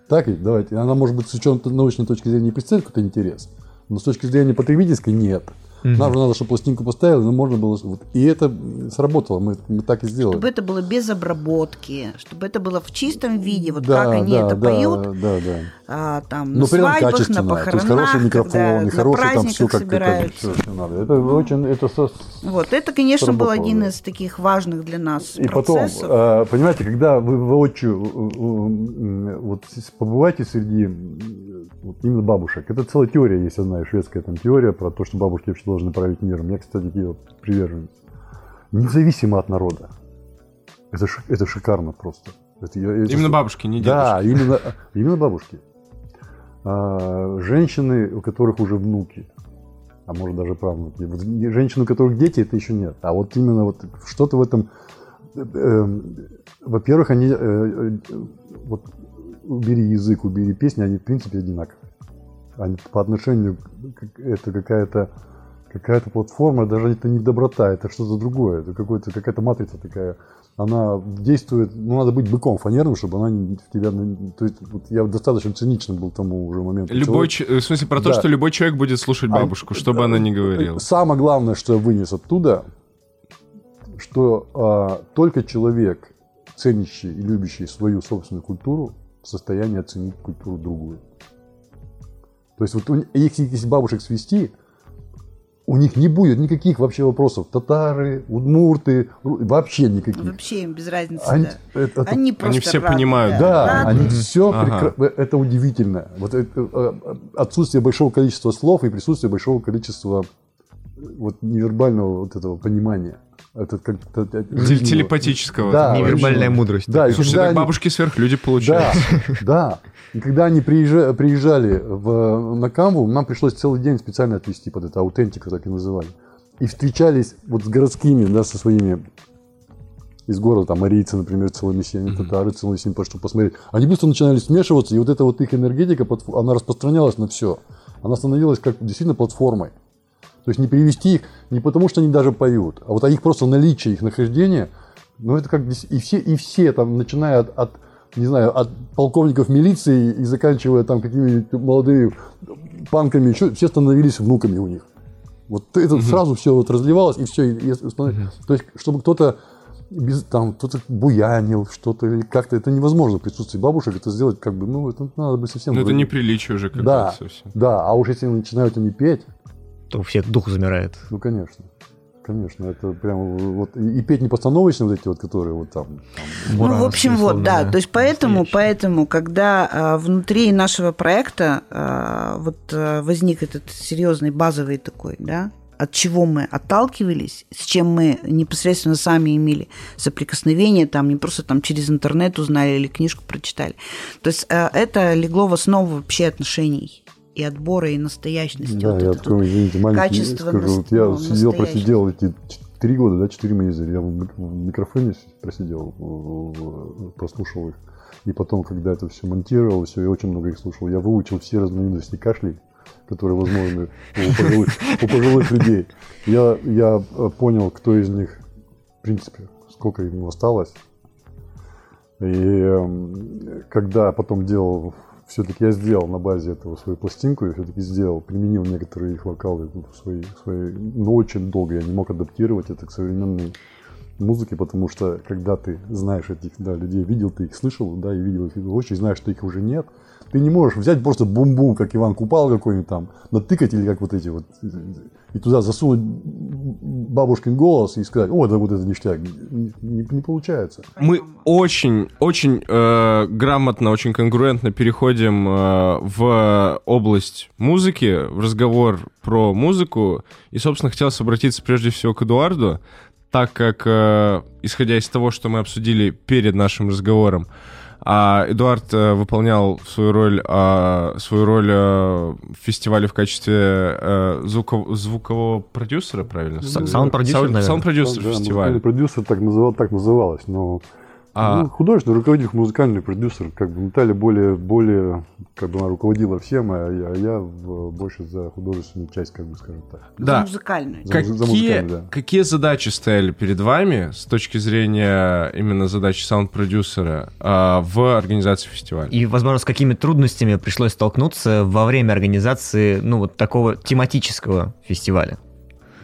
Так 0.08 0.26
ведь? 0.26 0.42
Давайте. 0.42 0.76
Она, 0.76 0.94
может 0.94 1.16
быть, 1.16 1.28
с 1.28 1.34
учетом 1.34 1.60
научной 1.76 2.06
точки 2.06 2.28
зрения 2.28 2.52
представит 2.52 2.84
какой-то 2.84 3.06
интерес, 3.06 3.48
но 3.88 3.98
с 3.98 4.02
точки 4.02 4.26
зрения 4.26 4.54
потребительской 4.54 5.12
нет. 5.12 5.44
Нам 5.84 6.12
же 6.14 6.18
надо, 6.18 6.34
чтобы 6.34 6.48
пластинку 6.48 6.82
поставили, 6.82 7.22
но 7.22 7.30
можно 7.30 7.58
было... 7.58 7.78
вот. 7.82 8.00
И 8.14 8.24
это 8.24 8.50
сработало, 8.90 9.38
мы, 9.38 9.56
мы 9.68 9.82
так 9.82 10.02
и 10.02 10.08
сделали. 10.08 10.34
Чтобы 10.34 10.48
это 10.48 10.62
было 10.62 10.80
без 10.80 11.10
обработки, 11.10 12.12
чтобы 12.16 12.46
это 12.46 12.58
было 12.58 12.80
в 12.80 12.90
чистом 12.90 13.38
виде, 13.38 13.70
вот 13.70 13.82
да, 13.84 14.04
как 14.04 14.14
они 14.14 14.32
да, 14.32 14.46
это 14.46 14.56
да, 14.56 14.64
поют, 14.70 15.20
да, 15.20 15.36
да. 15.44 15.58
а, 15.86 16.20
там 16.22 16.54
Ну, 16.54 16.60
на 16.60 16.66
при 16.66 16.78
этом 16.78 16.90
свадьбах, 16.90 17.02
на 17.02 17.10
качественно. 17.10 17.48
То 17.48 17.54
есть 17.54 17.64
похоронах, 17.64 17.86
хороший 18.08 18.24
микрофон, 18.24 18.84
на 18.84 18.90
хороший 18.90 19.22
там 19.22 19.30
праздниках 19.32 19.54
все 19.54 19.68
как, 19.68 19.80
собираются. 19.80 20.52
всё, 20.52 20.62
что 20.62 20.70
надо. 20.72 21.02
Это 21.02 21.12
очень, 21.20 21.66
это 21.66 21.88
со- 21.88 22.10
Вот, 22.42 22.72
это, 22.72 22.92
конечно, 22.92 23.32
был 23.34 23.50
один 23.50 23.80
да. 23.80 23.88
из 23.88 24.00
таких 24.00 24.38
важных 24.38 24.84
для 24.86 24.98
нас 24.98 25.36
И 25.36 25.46
потом, 25.48 25.76
процессов. 25.80 26.08
э, 26.10 26.44
понимаете, 26.50 26.84
когда 26.84 27.20
вы 27.20 27.36
воочию 27.36 27.98
вот 29.40 29.64
побываете 29.98 30.44
среди 30.44 30.86
вот 31.82 31.96
именно 32.02 32.22
бабушек, 32.22 32.70
это 32.70 32.84
целая 32.84 33.08
теория 33.08 33.42
есть 33.44 33.58
одна, 33.58 33.84
шведская 33.84 34.22
там 34.22 34.36
теория 34.36 34.72
про 34.72 34.90
то, 34.90 35.04
что 35.04 35.18
бабушки 35.18 35.50
вообще 35.50 35.64
должны 35.74 35.92
править 35.92 36.22
миром. 36.22 36.50
Я, 36.50 36.58
кстати, 36.58 36.90
ее 36.94 37.14
приверженец. 37.40 37.90
Независимо 38.72 39.38
от 39.38 39.48
народа. 39.48 39.90
Это, 40.92 41.06
ши- 41.06 41.22
это 41.28 41.46
шикарно 41.46 41.92
просто. 41.92 42.30
Это, 42.60 42.78
я- 42.78 42.92
это 42.92 43.12
Именно 43.12 43.30
бабушки, 43.30 43.66
не 43.66 43.80
Да, 43.80 44.22
дедушки. 44.22 44.42
именно, 44.42 44.58
именно 44.94 45.16
бабушки. 45.16 45.58
А, 46.64 47.38
женщины, 47.40 48.08
у 48.14 48.20
которых 48.20 48.60
уже 48.60 48.76
внуки, 48.76 49.26
а 50.06 50.14
может 50.14 50.36
даже 50.36 50.54
правнуки. 50.54 51.04
Вот 51.04 51.20
женщины, 51.20 51.84
у 51.84 51.86
которых 51.86 52.18
дети, 52.18 52.40
это 52.40 52.56
еще 52.56 52.72
нет. 52.72 52.96
А 53.02 53.12
вот 53.12 53.36
именно 53.36 53.64
вот 53.64 53.84
что-то 54.06 54.36
в 54.38 54.42
этом... 54.42 54.70
э, 55.34 55.44
э, 55.54 56.00
во-первых, 56.64 57.10
они... 57.10 57.32
э, 57.36 57.98
вот 58.66 58.82
убери 59.44 59.82
язык, 59.82 60.24
убери 60.24 60.54
песни, 60.54 60.82
они 60.82 60.96
в 60.98 61.02
принципе 61.04 61.38
одинаковые. 61.38 61.90
Они 62.56 62.76
по 62.92 63.00
отношению... 63.00 63.56
к- 63.94 64.20
Это 64.20 64.52
какая-то 64.52 65.10
какая-то 65.74 66.10
платформа, 66.10 66.66
даже 66.66 66.88
это 66.88 67.08
не 67.08 67.18
доброта, 67.18 67.72
это 67.72 67.90
что-то 67.90 68.16
другое, 68.16 68.60
это 68.60 68.72
какой-то, 68.74 69.10
какая-то 69.10 69.42
матрица 69.42 69.76
такая, 69.76 70.16
она 70.56 71.00
действует, 71.18 71.70
ну, 71.74 71.98
надо 71.98 72.12
быть 72.12 72.30
быком 72.30 72.58
фанерным, 72.58 72.94
чтобы 72.96 73.18
она 73.18 73.28
не- 73.30 73.56
в 73.56 73.70
тебя, 73.72 73.90
то 74.38 74.44
есть, 74.44 74.56
вот 74.60 74.84
я 74.90 75.04
достаточно 75.04 75.52
циничным 75.52 75.96
был 75.98 76.10
тому 76.10 76.46
уже 76.46 76.62
моменту. 76.62 76.94
Любой, 76.94 77.26
Человек- 77.28 77.30
ч- 77.30 77.60
в 77.60 77.64
смысле, 77.64 77.86
про 77.88 78.00
то, 78.00 78.08
Да. 78.10 78.14
что 78.14 78.28
любой 78.28 78.50
человек 78.52 78.78
будет 78.78 79.00
слушать 79.00 79.30
А, 79.32 79.34
бабушку, 79.40 79.74
что 79.74 79.92
бы 79.92 80.04
она 80.04 80.18
ни 80.18 80.30
говорила. 80.30 80.78
Самое 80.78 81.18
главное, 81.18 81.54
что 81.54 81.74
я 81.74 81.78
вынес 81.80 82.12
оттуда, 82.12 82.64
что 83.98 84.46
а, 84.54 85.02
только 85.14 85.42
человек, 85.42 86.12
ценящий 86.56 87.10
и 87.12 87.20
любящий 87.20 87.66
свою 87.66 88.00
собственную 88.00 88.42
культуру, 88.42 88.92
в 89.22 89.28
состоянии 89.28 89.78
оценить 89.80 90.14
культуру 90.22 90.56
другую. 90.58 90.98
То 92.58 92.64
есть 92.64 92.74
вот 92.74 92.88
у 92.90 93.04
если 93.14 93.66
бабушек 93.66 94.00
свести, 94.00 94.52
у 95.66 95.76
них 95.78 95.96
не 95.96 96.08
будет 96.08 96.38
никаких 96.38 96.78
вообще 96.78 97.04
вопросов. 97.04 97.46
Татары, 97.50 98.22
удмурты, 98.28 99.08
вообще 99.22 99.84
никаких. 99.84 100.22
Вообще 100.22 100.62
им 100.64 100.74
без 100.74 100.88
разницы, 100.88 101.24
Они, 101.26 101.44
да. 101.44 101.80
это- 101.80 102.02
это- 102.02 102.10
Они 102.10 102.32
просто 102.32 102.60
все 102.60 102.78
рады, 102.80 102.94
понимают. 102.94 103.38
да, 103.38 103.84
рады. 103.84 103.90
они 104.00 104.08
все 104.08 104.52
Ага. 104.54 104.94
это 105.16 105.36
удивительно. 105.38 106.08
Вот 106.18 106.34
это, 106.34 106.68
э, 106.72 106.92
отсутствие 107.36 107.80
большого 107.80 108.10
количества 108.10 108.50
слов 108.50 108.84
и 108.84 108.90
присутствие 108.90 109.30
большого 109.30 109.60
количества 109.60 110.24
вот 111.18 111.36
невербального 111.42 112.20
вот 112.20 112.36
этого 112.36 112.56
понимания. 112.56 113.16
Это 113.54 113.78
как. 113.78 113.96
Телепатического. 114.12 115.72
Да. 115.72 115.96
Невербальная 115.96 116.50
мудрость. 116.50 116.90
Да, 116.90 117.10
Слушай, 117.12 117.34
так 117.34 117.46
они- 117.48 117.56
бабушки 117.56 117.88
сверхлюди 117.88 118.36
Да, 118.36 118.42
получаются. 118.44 119.00
да. 119.42 119.78
И 120.14 120.20
когда 120.20 120.44
они 120.44 120.60
приезжа- 120.60 121.12
приезжали 121.12 121.82
в, 121.84 122.54
на 122.54 122.70
Камву, 122.70 123.06
нам 123.06 123.26
пришлось 123.26 123.54
целый 123.54 123.80
день 123.80 123.98
специально 123.98 124.36
отвезти 124.36 124.70
под 124.70 124.84
это, 124.84 125.00
аутентика 125.00 125.50
так 125.50 125.66
и 125.66 125.68
называли. 125.68 126.08
И 126.60 126.66
встречались 126.66 127.34
вот 127.48 127.64
с 127.64 127.68
городскими, 127.68 128.24
да, 128.24 128.44
со 128.44 128.56
своими 128.56 129.04
из 130.26 130.38
города, 130.38 130.68
там, 130.68 130.84
арийцы, 130.84 131.16
например, 131.16 131.50
целыми 131.50 131.82
семьями, 131.82 132.16
татары 132.16 132.50
целыми 132.52 132.78
семьями, 132.78 133.04
чтобы 133.04 133.22
посмотреть. 133.22 133.54
Они 133.72 133.86
быстро 133.86 134.06
начинали 134.06 134.38
смешиваться, 134.38 134.94
и 134.94 134.98
вот 134.98 135.08
эта 135.08 135.24
вот 135.24 135.40
их 135.40 135.52
энергетика, 135.52 136.06
она 136.32 136.54
распространялась 136.54 137.18
на 137.18 137.28
все. 137.28 137.58
Она 138.02 138.16
становилась 138.16 138.58
как 138.58 138.76
действительно 138.80 139.14
платформой. 139.14 139.70
То 140.44 140.50
есть 140.50 140.60
не 140.60 140.68
перевести 140.68 141.16
их 141.16 141.22
не 141.50 141.60
потому, 141.60 141.88
что 141.88 142.00
они 142.00 142.10
даже 142.10 142.30
поют, 142.30 142.82
а 142.86 142.92
вот 142.92 143.02
а 143.02 143.10
их 143.10 143.22
просто 143.22 143.46
наличие, 143.46 143.94
их 143.94 144.02
нахождение, 144.02 144.68
ну 145.18 145.36
это 145.36 145.48
как 145.48 145.62
и 145.66 145.98
все, 145.98 146.18
и 146.18 146.36
все 146.36 146.72
там, 146.72 146.98
начиная 146.98 147.40
от, 147.40 147.58
от, 147.58 147.70
не 148.16 148.26
знаю, 148.26 148.56
от 148.58 148.68
полковников 148.96 149.48
милиции 149.48 150.12
и 150.12 150.24
заканчивая 150.24 150.84
там 150.84 151.00
какими-нибудь 151.00 151.52
молодыми 151.52 152.12
панками, 152.90 153.30
еще, 153.30 153.50
все 153.52 153.68
становились 153.68 154.20
внуками 154.20 154.58
у 154.58 154.66
них. 154.66 154.82
Вот 155.48 155.76
это 155.76 156.00
сразу 156.00 156.34
все 156.34 156.54
вот 156.54 156.70
разливалось, 156.70 157.18
и 157.18 157.24
все. 157.24 157.44
И, 157.50 157.68
и 157.68 157.72
становилось- 157.72 158.32
То 158.46 158.54
есть, 158.54 158.64
чтобы 158.76 159.00
кто-то 159.00 159.36
без, 159.90 160.22
там 160.24 160.54
кто-то 160.54 160.80
буянил 160.88 161.66
что-то 161.70 162.06
или 162.06 162.22
как-то, 162.22 162.56
это 162.56 162.70
невозможно 162.70 163.18
в 163.18 163.22
присутствии 163.22 163.58
бабушек 163.58 163.94
это 163.96 164.10
сделать, 164.10 164.40
как 164.40 164.54
бы, 164.54 164.66
ну, 164.66 164.88
это 164.88 165.08
надо 165.16 165.36
быть 165.36 165.50
совсем... 165.50 165.74
Ну, 165.74 165.82
это 165.82 165.92
неприличие 165.92 166.56
уже 166.56 166.68
какое-то 166.68 166.86
Да, 166.90 167.12
совсем. 167.12 167.50
да, 167.54 167.86
а 167.86 167.92
уж 167.92 168.08
если 168.08 168.26
начинают 168.26 168.76
они 168.78 168.90
петь, 168.90 169.22
То 169.90 169.98
у 170.00 170.02
всех 170.02 170.28
дух 170.30 170.48
замирает. 170.48 170.98
ну, 171.10 171.18
конечно. 171.18 171.64
Конечно, 172.24 172.68
это 172.68 172.92
прям 172.92 173.36
вот 173.36 173.76
и 173.76 174.00
петь 174.00 174.22
не 174.22 174.28
постановочно 174.28 174.86
вот 174.86 174.98
эти 174.98 175.06
вот, 175.06 175.18
которые 175.18 175.52
вот 175.52 175.70
там. 175.70 176.00
там, 176.16 176.56
ну, 176.56 176.78
в 176.78 176.84
общем, 176.84 177.16
вот, 177.16 177.42
да. 177.42 177.70
То 177.70 177.76
есть 177.76 177.90
поэтому, 177.90 178.40
настоящий. 178.40 178.52
поэтому, 178.52 179.06
когда 179.06 179.68
а, 179.70 179.98
внутри 179.98 180.50
нашего 180.50 180.92
проекта 180.92 181.64
а, 181.70 182.38
вот 182.38 182.56
а, 182.72 183.02
возник 183.02 183.42
этот 183.42 183.70
серьезный 183.70 184.30
базовый 184.30 184.78
такой, 184.78 185.16
да, 185.18 185.50
от 185.76 185.92
чего 185.92 186.24
мы 186.24 186.44
отталкивались, 186.44 187.44
с 187.54 187.66
чем 187.66 187.88
мы 187.88 188.18
непосредственно 188.22 188.94
сами 188.94 189.36
имели 189.36 189.68
соприкосновение, 189.96 190.86
там 190.86 191.10
не 191.10 191.16
просто 191.16 191.42
там 191.42 191.60
через 191.60 191.90
интернет 191.90 192.38
узнали 192.38 192.70
или 192.70 192.86
книжку 192.86 193.22
прочитали. 193.26 193.74
То 194.22 194.28
есть 194.28 194.46
а, 194.48 194.70
это 194.72 195.12
легло 195.12 195.46
в 195.46 195.52
основу 195.52 195.96
вообще 195.96 196.26
отношений 196.26 197.03
и 197.34 197.42
отбора, 197.42 197.90
и 197.90 197.98
настоящности. 197.98 198.76
да, 198.76 198.92
Вот 198.92 199.02
я 199.02 199.12
такой, 199.12 199.46
извините, 199.46 199.78
маленький, 199.78 200.08
качество 200.08 200.48
скажу, 200.48 200.76
вот 200.76 200.92
я 200.92 201.04
ну, 201.06 201.18
сидел, 201.18 201.52
просидел 201.52 202.08
эти 202.08 202.34
три 202.80 202.96
года, 202.96 203.18
да, 203.18 203.28
четыре 203.28 203.54
месяца, 203.54 203.84
я 203.84 204.00
в 204.00 204.04
мик- 204.04 204.36
в 204.36 204.54
микрофоне 204.54 205.14
просидел, 205.40 205.94
прослушал 207.16 207.68
их. 207.70 207.74
И 208.24 208.32
потом, 208.32 208.62
когда 208.62 208.92
это 208.92 209.08
все 209.08 209.26
монтировал, 209.26 209.84
все, 209.84 210.02
я 210.02 210.10
очень 210.10 210.30
много 210.30 210.48
их 210.48 210.58
слушал. 210.58 210.88
Я 210.88 210.98
выучил 210.98 211.38
все 211.40 211.58
разновидности 211.58 212.16
кашлей, 212.16 212.58
которые 213.08 213.36
возможны 213.38 213.88
у 214.16 214.36
пожилых, 214.36 214.68
у 215.02 215.06
пожилых 215.06 215.50
людей. 215.50 215.86
Я, 216.26 216.58
я 216.64 217.02
э, 217.18 217.30
понял, 217.38 217.70
кто 217.70 217.98
из 217.98 218.08
них, 218.08 218.38
в 218.98 219.02
принципе, 219.02 219.48
сколько 219.70 220.02
ему 220.02 220.28
осталось. 220.28 220.72
И 222.20 222.24
эм, 222.24 223.64
когда 223.68 224.12
потом 224.12 224.46
делал, 224.46 224.94
все-таки 225.26 225.64
я 225.64 225.72
сделал 225.72 226.06
на 226.06 226.18
базе 226.18 226.52
этого 226.52 226.76
свою 226.76 226.96
пластинку, 226.96 227.46
я 227.46 227.52
все-таки 227.52 227.80
сделал, 227.80 228.20
применил 228.20 228.64
некоторые 228.64 229.14
их 229.14 229.24
вокалы 229.24 229.68
в 229.68 229.94
свои, 229.96 230.22
в 230.22 230.38
свои, 230.42 230.72
но 230.72 231.14
очень 231.14 231.50
долго 231.50 231.76
я 231.76 231.82
не 231.82 231.92
мог 231.92 232.10
адаптировать 232.10 232.70
это 232.70 232.86
к 232.86 232.90
современной 232.90 233.52
музыке, 234.18 234.56
потому 234.56 234.88
что 234.88 235.20
когда 235.26 235.56
ты 235.56 235.80
знаешь 235.88 236.30
этих 236.30 236.52
да, 236.58 236.74
людей, 236.74 237.02
видел 237.04 237.30
ты 237.30 237.44
их, 237.44 237.54
слышал, 237.54 237.94
да, 237.96 238.14
и 238.14 238.20
видел 238.20 238.46
их 238.46 238.56
очень, 238.56 238.96
знаешь, 238.96 239.18
что 239.18 239.30
их 239.30 239.42
уже 239.42 239.60
нет, 239.60 239.86
ты 240.34 240.40
не 240.40 240.50
можешь 240.50 240.76
взять 240.76 241.00
просто 241.00 241.24
бум-бум, 241.24 241.76
как 241.76 241.94
Иван 241.94 242.16
Купал 242.16 242.48
какой-нибудь 242.48 242.88
там, 242.88 243.08
натыкать 243.30 243.72
или 243.72 243.86
как 243.86 244.00
вот 244.00 244.14
эти 244.14 244.28
вот, 244.30 244.44
и 245.32 245.38
туда 245.38 245.62
засунуть 245.62 246.00
бабушкин 246.00 247.54
голос 247.56 247.96
и 247.98 248.02
сказать, 248.02 248.30
о, 248.32 248.48
да 248.48 248.58
вот 248.58 248.72
это 248.72 248.84
ништяк. 248.84 249.20
Не, 249.20 249.72
не- 249.80 250.08
не 250.10 250.22
получается. 250.22 250.82
Мы 250.98 251.20
очень, 251.44 252.08
очень 252.18 252.64
э, 252.66 253.26
грамотно, 253.28 253.92
очень 253.92 254.12
конгруентно 254.12 254.72
переходим 254.72 255.46
э, 255.46 255.98
в 256.00 256.80
область 256.84 257.50
музыки, 257.56 258.26
в 258.28 258.40
разговор 258.40 258.98
про 259.22 259.54
музыку. 259.54 260.24
И, 260.50 260.58
собственно, 260.58 260.90
хотелось 260.90 261.20
обратиться 261.20 261.62
прежде 261.62 261.90
всего 261.90 262.12
к 262.12 262.22
Эдуарду, 262.22 262.80
так 263.30 263.52
как, 263.52 263.82
э, 263.86 264.42
исходя 264.62 264.98
из 264.98 265.08
того, 265.08 265.30
что 265.30 265.48
мы 265.48 265.60
обсудили 265.60 266.10
перед 266.10 266.56
нашим 266.56 266.88
разговором, 266.88 267.46
а 268.04 268.44
Эдуард 268.48 268.92
э, 268.92 269.14
выполнял 269.14 269.80
свою 269.86 270.12
роль, 270.12 270.42
а, 270.46 271.14
свою 271.18 271.44
роль 271.46 271.68
э, 271.70 271.74
в 271.74 272.36
фестивале 272.62 273.06
в 273.06 273.12
качестве 273.14 273.54
э, 274.00 274.42
звуков- 274.44 274.94
звукового 274.94 275.60
продюсера, 275.60 276.24
правильно? 276.24 276.58
Са- 276.60 276.86
саунд-продюсер, 276.86 277.36
Саунд- 277.38 277.42
наверное. 277.52 277.62
Саунд-продюсер 277.62 278.22
фестиваля. 278.22 278.78
продюсер 278.80 279.24
так, 279.24 279.40
называл, 279.40 279.72
так 279.74 279.90
называлось, 279.90 280.42
но 280.46 280.80
А- 281.34 281.62
ну, 281.62 281.68
художественный 281.68 282.16
руководитель, 282.16 282.50
музыкальный 282.52 283.02
продюсер, 283.02 283.50
как 283.50 283.70
бы 283.70 283.80
Наталья 283.82 284.14
более, 284.14 284.54
более, 284.54 285.24
как 285.56 285.70
бы 285.70 285.80
она 285.80 285.88
руководила 285.88 286.38
всем, 286.38 286.70
а 286.70 286.88
я, 286.90 287.08
а 287.08 287.14
я 287.16 287.40
больше 287.40 288.24
за 288.24 288.50
художественную 288.50 289.08
часть, 289.10 289.32
как 289.32 289.46
бы 289.46 289.56
скажем 289.56 289.82
так. 289.90 290.00
За 290.18 290.24
Да. 290.24 290.40
музыкальную. 290.42 291.04
За- 291.04 291.12
Какие, 291.12 291.32
за 291.32 291.46
музыкальный, 291.46 291.90
да. 291.90 292.04
какие 292.10 292.42
задачи 292.42 292.88
стояли 292.90 293.32
перед 293.32 293.60
вами 293.60 294.10
с 294.12 294.24
точки 294.26 294.58
зрения 294.58 295.48
именно 295.48 295.88
задач 295.88 296.24
саунд-продюсера 296.24 297.30
а, 297.40 297.80
в 297.82 298.16
организации 298.16 298.68
фестиваля? 298.68 299.08
И, 299.10 299.26
возможно, 299.26 299.58
с 299.58 299.64
какими 299.64 299.94
трудностями 299.94 300.54
пришлось 300.56 300.92
столкнуться 300.92 301.64
во 301.64 301.84
время 301.86 302.12
организации, 302.12 303.00
ну, 303.00 303.18
вот 303.18 303.36
такого 303.36 303.76
тематического 303.76 304.72
фестиваля. 304.86 305.38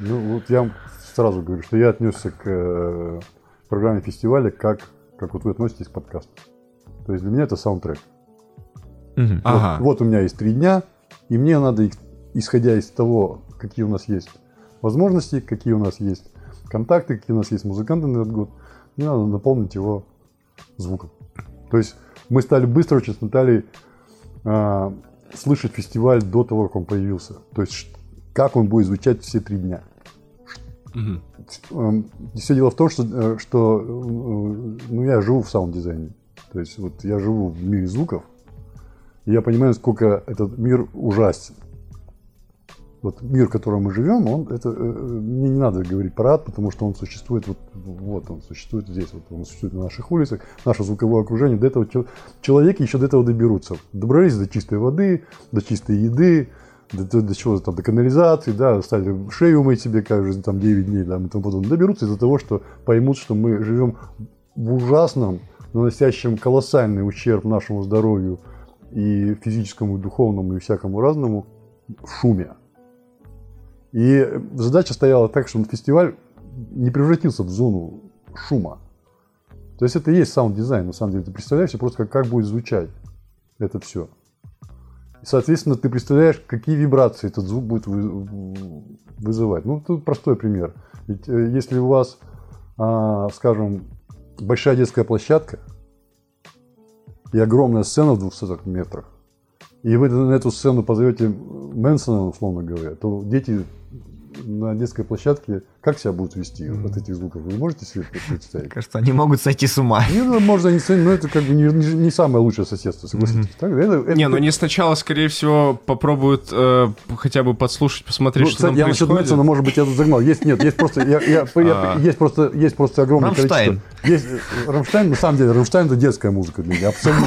Ну, 0.00 0.18
вот 0.18 0.44
я 0.48 0.60
вам 0.62 0.72
сразу 1.14 1.42
говорю, 1.42 1.62
что 1.62 1.76
я 1.76 1.90
отнесся 1.90 2.30
к 2.30 2.42
э, 2.46 3.20
программе 3.68 4.00
фестиваля 4.00 4.50
как, 4.50 4.80
как 5.20 5.34
вот 5.34 5.44
вы 5.44 5.50
относитесь 5.50 5.86
к 5.86 5.90
подкасту. 5.90 6.30
То 7.04 7.12
есть 7.12 7.22
для 7.22 7.30
меня 7.30 7.44
это 7.44 7.54
саундтрек. 7.54 7.98
Мгм. 9.16 9.42
Ага. 9.44 9.82
Вот, 9.82 10.00
вот 10.00 10.00
у 10.00 10.04
меня 10.06 10.20
есть 10.20 10.38
три 10.38 10.54
дня, 10.54 10.82
и 11.28 11.36
мне 11.36 11.58
надо, 11.58 11.90
исходя 12.32 12.74
из 12.74 12.88
того, 12.88 13.42
какие 13.58 13.84
у 13.84 13.88
нас 13.88 14.08
есть 14.08 14.30
возможности, 14.80 15.40
какие 15.40 15.74
у 15.74 15.78
нас 15.78 16.00
есть 16.00 16.24
контакты, 16.70 17.18
какие 17.18 17.34
у 17.34 17.38
нас 17.38 17.50
есть 17.50 17.66
музыканты 17.66 18.06
на 18.06 18.22
этот 18.22 18.32
год, 18.32 18.50
мне 18.96 19.06
надо 19.06 19.26
наполнить 19.26 19.74
его 19.74 20.06
звуком. 20.78 21.10
То 21.70 21.76
есть 21.76 21.96
мы 22.30 22.40
стали 22.40 22.64
быстро 22.64 22.96
очень 22.96 23.12
с 23.12 23.20
Натальей 23.20 23.66
а, 24.44 24.94
слышать 25.34 25.72
фестиваль 25.72 26.22
до 26.22 26.44
того, 26.44 26.68
как 26.68 26.76
он 26.76 26.84
появился. 26.86 27.34
То 27.54 27.60
есть 27.60 27.88
как 28.32 28.56
он 28.56 28.68
будет 28.68 28.86
звучать 28.86 29.22
все 29.22 29.40
три 29.40 29.58
дня. 29.58 29.82
Мгм. 30.94 31.22
Все 32.34 32.54
дело 32.54 32.70
в 32.70 32.74
том, 32.74 32.88
что, 32.88 33.04
э, 33.04 33.38
что 33.38 33.80
э, 33.80 34.78
ну, 34.88 35.04
я 35.04 35.20
живу 35.20 35.42
в 35.42 35.50
саунд-дизайне. 35.50 36.10
То 36.52 36.60
есть 36.60 36.78
вот 36.78 37.04
я 37.04 37.18
живу 37.18 37.48
в 37.48 37.62
мире 37.62 37.86
звуков, 37.86 38.24
и 39.24 39.32
я 39.32 39.40
понимаю, 39.40 39.70
насколько 39.70 40.24
этот 40.26 40.58
мир 40.58 40.88
ужасен. 40.94 41.54
Вот 43.02 43.22
мир, 43.22 43.46
в 43.46 43.50
котором 43.50 43.84
мы 43.84 43.92
живем, 43.92 44.28
он, 44.28 44.48
это, 44.48 44.68
э, 44.68 44.72
мне 44.74 45.48
не 45.48 45.58
надо 45.58 45.82
говорить 45.82 46.14
про 46.14 46.36
потому 46.36 46.70
что 46.70 46.86
он 46.86 46.94
существует 46.94 47.46
вот, 47.46 47.56
вот 47.72 48.30
он 48.30 48.42
существует 48.42 48.88
здесь, 48.88 49.08
вот 49.12 49.22
он 49.30 49.46
существует 49.46 49.74
на 49.74 49.84
наших 49.84 50.12
улицах, 50.12 50.42
наше 50.66 50.84
звуковое 50.84 51.22
окружение. 51.22 51.56
До 51.56 51.66
этого 51.66 51.86
чел- 51.86 52.06
человеки 52.42 52.82
еще 52.82 52.98
до 52.98 53.06
этого 53.06 53.24
доберутся. 53.24 53.76
Добрались 53.94 54.36
до 54.36 54.46
чистой 54.46 54.78
воды, 54.78 55.24
до 55.50 55.62
чистой 55.62 55.96
еды, 55.96 56.50
до, 56.92 57.04
до- 57.04 57.22
до 57.22 57.34
чего 57.34 57.58
там, 57.60 57.74
до 57.74 57.82
канализации, 57.82 58.52
да, 58.52 58.82
стали 58.82 59.28
шею 59.30 59.62
мыть 59.62 59.80
себе 59.80 60.02
каждые 60.02 60.42
там 60.42 60.58
9 60.58 60.86
дней, 60.86 61.04
да, 61.04 61.18
и 61.18 61.28
тому 61.28 61.44
подобное. 61.44 61.70
Доберутся 61.70 62.06
из-за 62.06 62.18
того, 62.18 62.38
что 62.38 62.62
поймут, 62.84 63.16
что 63.16 63.34
мы 63.34 63.62
живем 63.62 63.96
в 64.56 64.74
ужасном, 64.74 65.40
наносящем 65.72 66.36
колоссальный 66.36 67.06
ущерб 67.06 67.44
нашему 67.44 67.82
здоровью 67.82 68.40
и 68.90 69.34
физическому, 69.34 69.98
и 69.98 70.00
духовному, 70.00 70.56
и 70.56 70.58
всякому 70.58 71.00
разному 71.00 71.46
шуме. 72.04 72.54
И 73.92 74.28
задача 74.54 74.94
стояла 74.94 75.28
так, 75.28 75.48
чтобы 75.48 75.66
фестиваль 75.66 76.16
не 76.70 76.90
превратился 76.90 77.42
в 77.42 77.48
зону 77.48 78.02
шума. 78.34 78.78
То 79.78 79.84
есть 79.84 79.96
это 79.96 80.10
и 80.10 80.16
есть 80.16 80.32
саунд-дизайн, 80.32 80.86
на 80.86 80.92
самом 80.92 81.12
деле. 81.12 81.24
Ты 81.24 81.32
представляешь 81.32 81.70
себе 81.70 81.80
просто, 81.80 81.98
как, 81.98 82.10
как 82.10 82.26
будет 82.26 82.46
звучать 82.46 82.90
это 83.58 83.78
все. 83.80 84.08
И, 85.22 85.26
соответственно, 85.26 85.76
ты 85.76 85.88
представляешь, 85.88 86.42
какие 86.46 86.76
вибрации 86.76 87.28
этот 87.28 87.44
звук 87.44 87.64
будет 87.64 87.86
вы- 87.86 88.26
вызывать. 89.18 89.64
Ну, 89.64 89.80
тут 89.80 90.04
простой 90.04 90.36
пример. 90.36 90.74
Ведь 91.06 91.28
э, 91.28 91.50
если 91.50 91.78
у 91.78 91.86
вас, 91.86 92.18
а, 92.78 93.28
скажем, 93.30 93.84
большая 94.38 94.76
детская 94.76 95.04
площадка 95.04 95.58
и 97.32 97.38
огромная 97.38 97.82
сцена 97.82 98.14
в 98.14 98.18
200 98.18 98.66
метрах, 98.68 99.06
и 99.82 99.96
вы 99.96 100.08
на 100.08 100.32
эту 100.32 100.50
сцену 100.50 100.82
позовете 100.82 101.28
Мэнсона, 101.28 102.26
условно 102.26 102.62
говоря, 102.62 102.94
то 102.94 103.22
дети 103.24 103.64
на 104.44 104.74
детской 104.74 105.04
площадке 105.04 105.62
как 105.80 105.98
себя 105.98 106.12
будут 106.12 106.36
вести 106.36 106.68
от 106.68 106.96
этих 106.96 107.14
звуков? 107.16 107.42
Вы 107.42 107.56
можете 107.56 107.84
себе 107.86 108.04
представить? 108.28 108.70
Кажется, 108.70 108.98
они 108.98 109.12
могут 109.12 109.40
сойти 109.40 109.66
с 109.66 109.78
ума. 109.78 110.04
Не, 110.10 110.22
ну, 110.22 110.38
можно 110.40 110.68
не 110.68 110.78
ценить, 110.78 111.04
но 111.04 111.10
это 111.12 111.28
как 111.28 111.42
бы 111.42 111.54
не, 111.54 111.64
не- 111.64 111.94
не 111.94 112.10
самое 112.10 112.42
лучшее 112.44 112.66
соседство, 112.66 113.06
согласитесь. 113.06 113.48
Так, 113.58 113.70
это- 113.72 113.94
это- 114.00 114.14
Не, 114.14 114.28
ну 114.28 114.36
они 114.36 114.50
сначала, 114.50 114.94
скорее 114.94 115.28
всего, 115.28 115.80
попробуют 115.86 116.48
э, 116.52 116.88
хотя 117.16 117.42
бы 117.42 117.54
подслушать, 117.54 118.04
посмотреть, 118.04 118.44
Ну, 118.44 118.50
что 118.50 118.56
кстати, 118.58 118.70
там 118.72 118.78
я 118.78 118.86
насчет 118.86 118.98
происходит. 119.08 119.20
Мэнсона, 119.30 119.42
может 119.42 119.64
быть, 119.64 119.76
я 119.76 119.84
тут 119.84 119.94
загнал. 119.96 120.20
Есть, 120.20 120.44
нет, 120.44 120.62
есть 120.62 120.76
просто, 120.76 121.00
я, 121.00 121.20
я- 121.20 121.46
я- 121.46 121.46
А. 121.54 121.98
есть 122.00 122.18
просто, 122.18 122.50
есть 122.54 122.76
просто 122.76 123.02
огромное 123.02 123.30
Рамштайн. 123.30 123.80
количество. 124.02 124.32
Есть 124.34 124.42
э, 124.66 124.70
Рамштайн, 124.70 125.10
на 125.10 125.16
самом 125.16 125.38
деле, 125.38 125.52
Рамштайн 125.52 125.86
это 125.86 125.96
детская 125.96 126.30
музыка 126.30 126.62
для 126.62 126.74
меня, 126.76 126.88
абсолютно. 126.90 127.26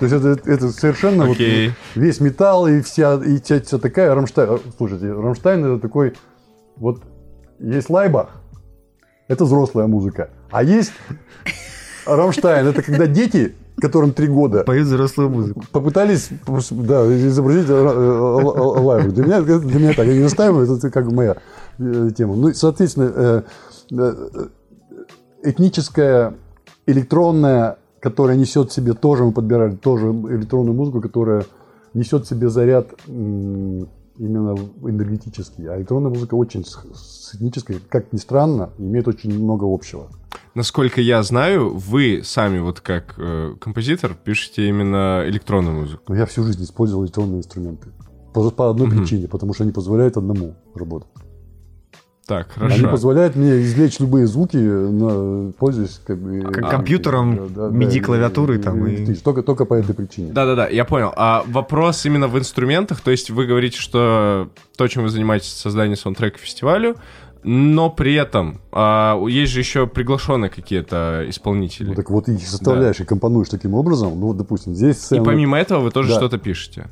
То 0.00 0.06
есть 0.06 0.16
это, 0.16 0.50
это 0.50 0.68
совершенно 0.70 1.26
вот 1.26 1.34
Окей. 1.34 1.72
весь 1.94 2.20
металл 2.20 2.66
и 2.66 2.80
вся, 2.80 3.14
и 3.16 3.38
вся, 3.38 3.60
вся 3.60 3.76
такая 3.76 4.14
Рамштайн. 4.14 4.58
Слушайте, 4.78 5.12
Рамштайн 5.12 5.62
это 5.62 5.78
такой, 5.78 6.14
вот 6.76 7.02
есть 7.58 7.90
Laibach, 7.90 8.30
это 9.28 9.44
взрослая 9.44 9.86
музыка, 9.86 10.30
а 10.50 10.62
есть 10.62 10.92
Рамштайн, 12.06 12.66
это 12.66 12.82
когда 12.82 13.06
дети, 13.06 13.54
которым 13.78 14.14
три 14.14 14.26
года, 14.26 14.64
Поют 14.64 14.86
взрослую 14.86 15.28
музыку. 15.28 15.62
попытались 15.70 16.30
да, 16.70 17.04
изобразить 17.14 17.68
э, 17.68 17.72
э, 17.72 18.20
Laibach. 18.80 19.12
Для 19.12 19.24
меня, 19.24 19.42
для 19.42 19.78
меня 19.78 19.92
так, 19.92 20.06
я 20.06 20.14
не 20.14 20.22
настаиваю, 20.22 20.64
это 20.74 20.90
как 20.90 21.08
бы 21.08 21.14
моя 21.14 21.36
э, 21.78 22.10
тема. 22.16 22.36
Ну, 22.36 22.54
соответственно, 22.54 23.44
этническая, 25.42 26.34
электронная, 26.86 27.76
которая 28.00 28.36
несет 28.36 28.70
в 28.70 28.74
себе, 28.74 28.94
тоже 28.94 29.24
мы 29.24 29.32
подбирали, 29.32 29.76
тоже 29.76 30.06
электронную 30.06 30.74
музыку, 30.74 31.00
которая 31.00 31.44
несет 31.94 32.24
в 32.24 32.28
себе 32.28 32.48
заряд 32.48 32.88
именно 33.06 34.56
энергетический. 34.82 35.68
А 35.68 35.78
электронная 35.78 36.10
музыка 36.10 36.34
очень 36.34 36.64
с, 36.64 37.34
этнической, 37.34 37.78
как 37.88 38.12
ни 38.12 38.18
странно, 38.18 38.70
имеет 38.78 39.08
очень 39.08 39.32
много 39.32 39.64
общего. 39.72 40.08
Насколько 40.54 41.00
я 41.00 41.22
знаю, 41.22 41.74
вы 41.74 42.22
сами 42.24 42.58
вот 42.58 42.80
как 42.80 43.14
э, 43.18 43.54
композитор 43.60 44.14
пишете 44.14 44.68
именно 44.68 45.22
электронную 45.26 45.80
музыку. 45.80 46.02
Но 46.08 46.16
я 46.16 46.26
всю 46.26 46.42
жизнь 46.42 46.62
использовал 46.64 47.04
электронные 47.04 47.38
инструменты. 47.38 47.88
По, 48.34 48.50
по 48.50 48.70
одной 48.70 48.90
причине, 48.90 49.28
потому 49.28 49.54
что 49.54 49.64
они 49.64 49.72
позволяют 49.72 50.16
одному 50.16 50.56
работать. 50.74 51.08
Так, 52.30 52.46
Они 52.58 52.68
хорошо. 52.76 52.90
позволяют 52.92 53.34
мне 53.34 53.60
извлечь 53.60 53.98
любые 53.98 54.28
звуки, 54.28 54.56
на- 54.56 55.50
пользуясь 55.58 56.00
как 56.06 56.16
бы... 56.16 56.42
К- 56.42 56.58
а, 56.58 56.70
компьютером, 56.70 57.34
MIDI-клавиатурой 57.34 58.58
и- 58.58 58.62
там 58.62 58.86
и- 58.86 58.92
и- 58.94 59.12
и- 59.12 59.14
Только, 59.16 59.42
только 59.42 59.64
по 59.64 59.74
этой 59.74 59.96
причине. 59.96 60.32
Да-да-да, 60.32 60.68
я 60.68 60.84
понял. 60.84 61.12
А 61.16 61.42
вопрос 61.48 62.06
именно 62.06 62.28
в 62.28 62.38
инструментах, 62.38 63.00
то 63.00 63.10
есть 63.10 63.30
вы 63.30 63.46
говорите, 63.46 63.78
что 63.80 64.48
то, 64.76 64.86
чем 64.86 65.02
вы 65.02 65.08
занимаетесь, 65.08 65.48
создание 65.52 65.96
саундтрека 65.96 66.38
фестивалю, 66.38 66.94
но 67.42 67.90
при 67.90 68.14
этом 68.14 68.60
а, 68.70 69.20
есть 69.26 69.50
же 69.50 69.58
еще 69.58 69.88
приглашенные 69.88 70.50
какие-то 70.50 71.24
исполнители. 71.28 71.88
Ну, 71.88 71.94
так 71.96 72.10
вот 72.10 72.28
их 72.28 72.46
составляешь 72.46 73.00
и 73.00 73.04
компонуешь 73.04 73.48
таким 73.48 73.74
образом. 73.74 74.20
Ну, 74.20 74.34
допустим, 74.34 74.72
здесь 74.76 74.98
И 74.98 75.00
сцена... 75.00 75.24
помимо 75.24 75.58
этого 75.58 75.80
вы 75.80 75.90
тоже 75.90 76.10
Да. 76.10 76.14
что-то 76.14 76.38
пишете 76.38 76.86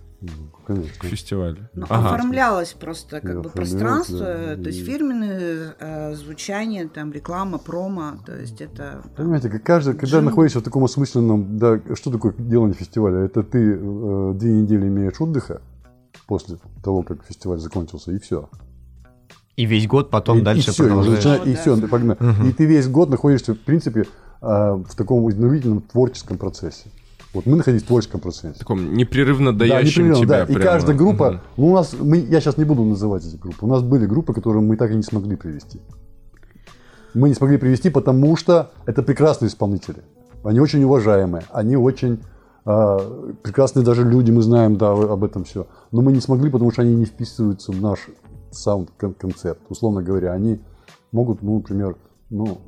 Ну, 0.69 0.83
к 0.83 0.99
Конечно. 0.99 1.09
фестивалю. 1.09 1.69
Ну, 1.75 1.87
Ага. 1.89 2.09
оформлялось 2.15 2.75
просто 2.75 3.21
как 3.21 3.35
Да, 3.37 3.41
бы 3.41 3.51
пространство, 3.51 4.19
да. 4.19 4.55
то 4.57 4.69
есть 4.69 4.85
фирменное 4.85 5.75
э, 5.81 6.15
звучание, 6.15 6.89
там 6.89 7.11
реклама, 7.13 7.59
промо, 7.59 8.19
то 8.27 8.37
есть 8.39 8.61
это 8.61 9.03
Понимаете, 9.17 9.49
как 9.49 9.63
каждый, 9.63 9.95
когда 9.95 10.19
Джин. 10.19 10.25
находишься 10.27 10.61
в 10.61 10.63
таком 10.63 10.85
осмысленном, 10.85 11.57
да, 11.59 11.81
что 11.95 12.11
такое 12.11 12.35
делание 12.37 12.75
фестиваля? 12.75 13.21
Это 13.21 13.43
ты 13.43 13.59
э, 13.81 14.33
две 14.37 14.53
недели 14.53 14.87
имеешь 14.89 15.21
отдыха 15.21 15.63
после 16.27 16.59
того, 16.85 17.03
как 17.03 17.25
фестиваль 17.25 17.59
закончился, 17.59 18.13
и 18.13 18.19
все. 18.19 18.49
И 19.57 19.65
весь 19.65 19.87
год 19.89 20.11
потом 20.11 20.39
и, 20.39 20.43
дальше 20.43 20.71
и 20.71 20.73
все, 20.73 20.85
и, 20.85 20.87
продолжаешь. 20.87 21.47
и 21.47 21.55
Да. 21.55 21.61
все, 21.61 21.77
ты 21.77 21.89
погнал. 21.89 22.17
И 22.47 22.53
ты 22.53 22.65
весь 22.67 22.87
год 22.89 23.11
находишься, 23.11 23.55
в 23.55 23.59
принципе, 23.59 24.07
а, 24.41 24.75
в 24.75 24.95
таком 24.95 25.29
изнурительном 25.31 25.81
творческом 25.81 26.39
процессе. 26.39 26.91
Вот 27.35 27.45
мы 27.47 27.57
находились 27.57 27.83
в 27.83 27.87
творческом 27.87 28.21
процессе. 28.21 28.59
Таком 28.59 28.95
непрерывно 28.95 29.53
Да, 29.53 29.67
дающем 29.67 30.05
непременно, 30.09 30.15
тебя 30.27 30.39
да. 30.47 30.53
И 30.53 30.55
прямо. 30.55 30.71
каждая 30.71 30.97
группа, 30.97 31.31
Мгм. 31.31 31.41
ну, 31.59 31.67
у 31.69 31.75
нас, 31.75 31.95
мы, 31.99 32.17
я 32.19 32.41
сейчас 32.41 32.57
не 32.57 32.65
буду 32.65 32.85
называть 32.85 33.25
эти 33.27 33.37
группы, 33.37 33.59
у 33.67 33.69
нас 33.69 33.83
были 33.83 34.07
группы, 34.07 34.33
которые 34.33 34.63
мы 34.63 34.77
так 34.77 34.91
и 34.91 34.95
не 34.95 35.03
смогли 35.03 35.37
привести. 35.37 35.81
Мы 37.15 37.29
не 37.29 37.35
смогли 37.35 37.59
привести, 37.59 37.91
потому 37.91 38.37
что 38.37 38.71
это 38.87 39.03
прекрасные 39.03 39.49
исполнители. 39.49 40.03
Они 40.45 40.61
очень 40.61 40.83
уважаемые, 40.85 41.45
они 41.51 41.77
очень 41.77 42.21
а, 42.65 42.99
прекрасные 43.43 43.85
даже 43.85 44.05
люди, 44.05 44.31
мы 44.31 44.43
знаем, 44.43 44.77
да, 44.77 44.93
об 44.93 45.25
этом 45.25 45.45
все. 45.45 45.67
Но 45.91 46.03
мы 46.03 46.13
не 46.13 46.21
смогли, 46.21 46.51
потому 46.51 46.71
что 46.71 46.83
они 46.83 46.95
не 46.95 47.07
вписываются 47.07 47.73
в 47.73 47.81
наш 47.81 48.09
саунд-концепт. 48.51 49.61
Условно 49.69 50.03
говоря, 50.03 50.33
они 50.33 50.61
могут, 51.13 51.43
ну, 51.43 51.57
например, 51.57 51.97
ну, 52.31 52.59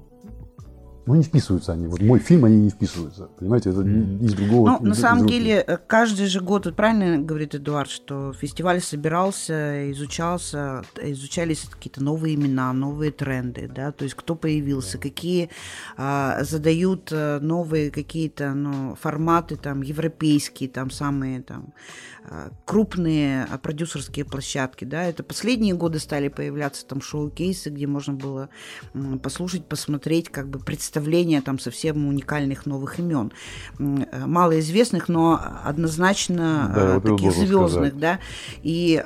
ну, 1.07 1.15
не 1.15 1.23
вписываются 1.23 1.73
они. 1.73 1.87
Вот 1.87 2.01
мой 2.01 2.19
фильм, 2.19 2.45
они 2.45 2.57
не 2.61 2.71
вписываются. 2.71 3.29
Понимаете, 3.39 3.71
это 3.71 3.81
из 3.81 4.35
другого. 4.35 4.71
Ну, 4.71 4.77
из- 4.77 4.83
на 4.83 4.93
из 4.93 5.01
самом 5.01 5.23
руки. 5.23 5.35
деле, 5.35 5.81
каждый 5.87 6.27
же 6.27 6.41
год, 6.41 6.67
вот 6.67 6.77
правильно 6.77 7.19
говорит 7.19 7.55
Эдуард, 7.55 7.91
что 7.91 8.33
фестиваль 8.33 8.81
собирался, 8.81 9.91
изучался, 9.93 10.83
изучались 11.03 11.67
какие-то 11.71 12.03
новые 12.03 12.35
имена, 12.35 12.73
новые 12.73 13.11
тренды, 13.11 13.69
да, 13.75 13.93
то 13.93 14.05
есть 14.05 14.15
кто 14.15 14.35
появился, 14.35 14.99
какие 14.99 15.51
а, 15.97 16.45
задают 16.45 17.11
э, 17.13 17.39
новые 17.41 17.91
какие-то 17.91 18.55
ну, 18.55 18.97
форматы, 19.01 19.57
там, 19.57 19.83
европейские, 19.83 20.69
там, 20.69 20.91
самые 20.91 21.43
там 21.43 21.73
крупные 22.65 23.45
а, 23.51 23.59
продюсерские 23.59 24.25
площадки, 24.25 24.85
да, 24.85 25.03
это 25.05 25.23
последние 25.23 25.75
годы 25.75 25.99
стали 25.99 26.29
появляться 26.29 26.87
там 26.87 27.01
шоу-кейсы, 27.01 27.71
где 27.71 27.87
можно 27.87 28.15
было 28.15 28.49
послушать, 29.23 29.67
посмотреть, 29.67 30.29
как 30.29 30.49
бы 30.49 30.59
представление 30.61 31.41
там 31.43 31.59
совсем 31.59 32.07
уникальных 32.07 32.67
новых 32.67 32.99
имен, 32.99 33.33
э, 33.79 34.27
малоизвестных, 34.27 35.09
но 35.09 35.41
однозначно 35.65 36.73
Да, 36.75 36.95
вот 36.95 37.05
это 37.05 37.17
таких 37.17 37.33
звездных, 37.33 37.71
сказать. 37.71 37.99
да, 37.99 38.21
и 38.63 39.03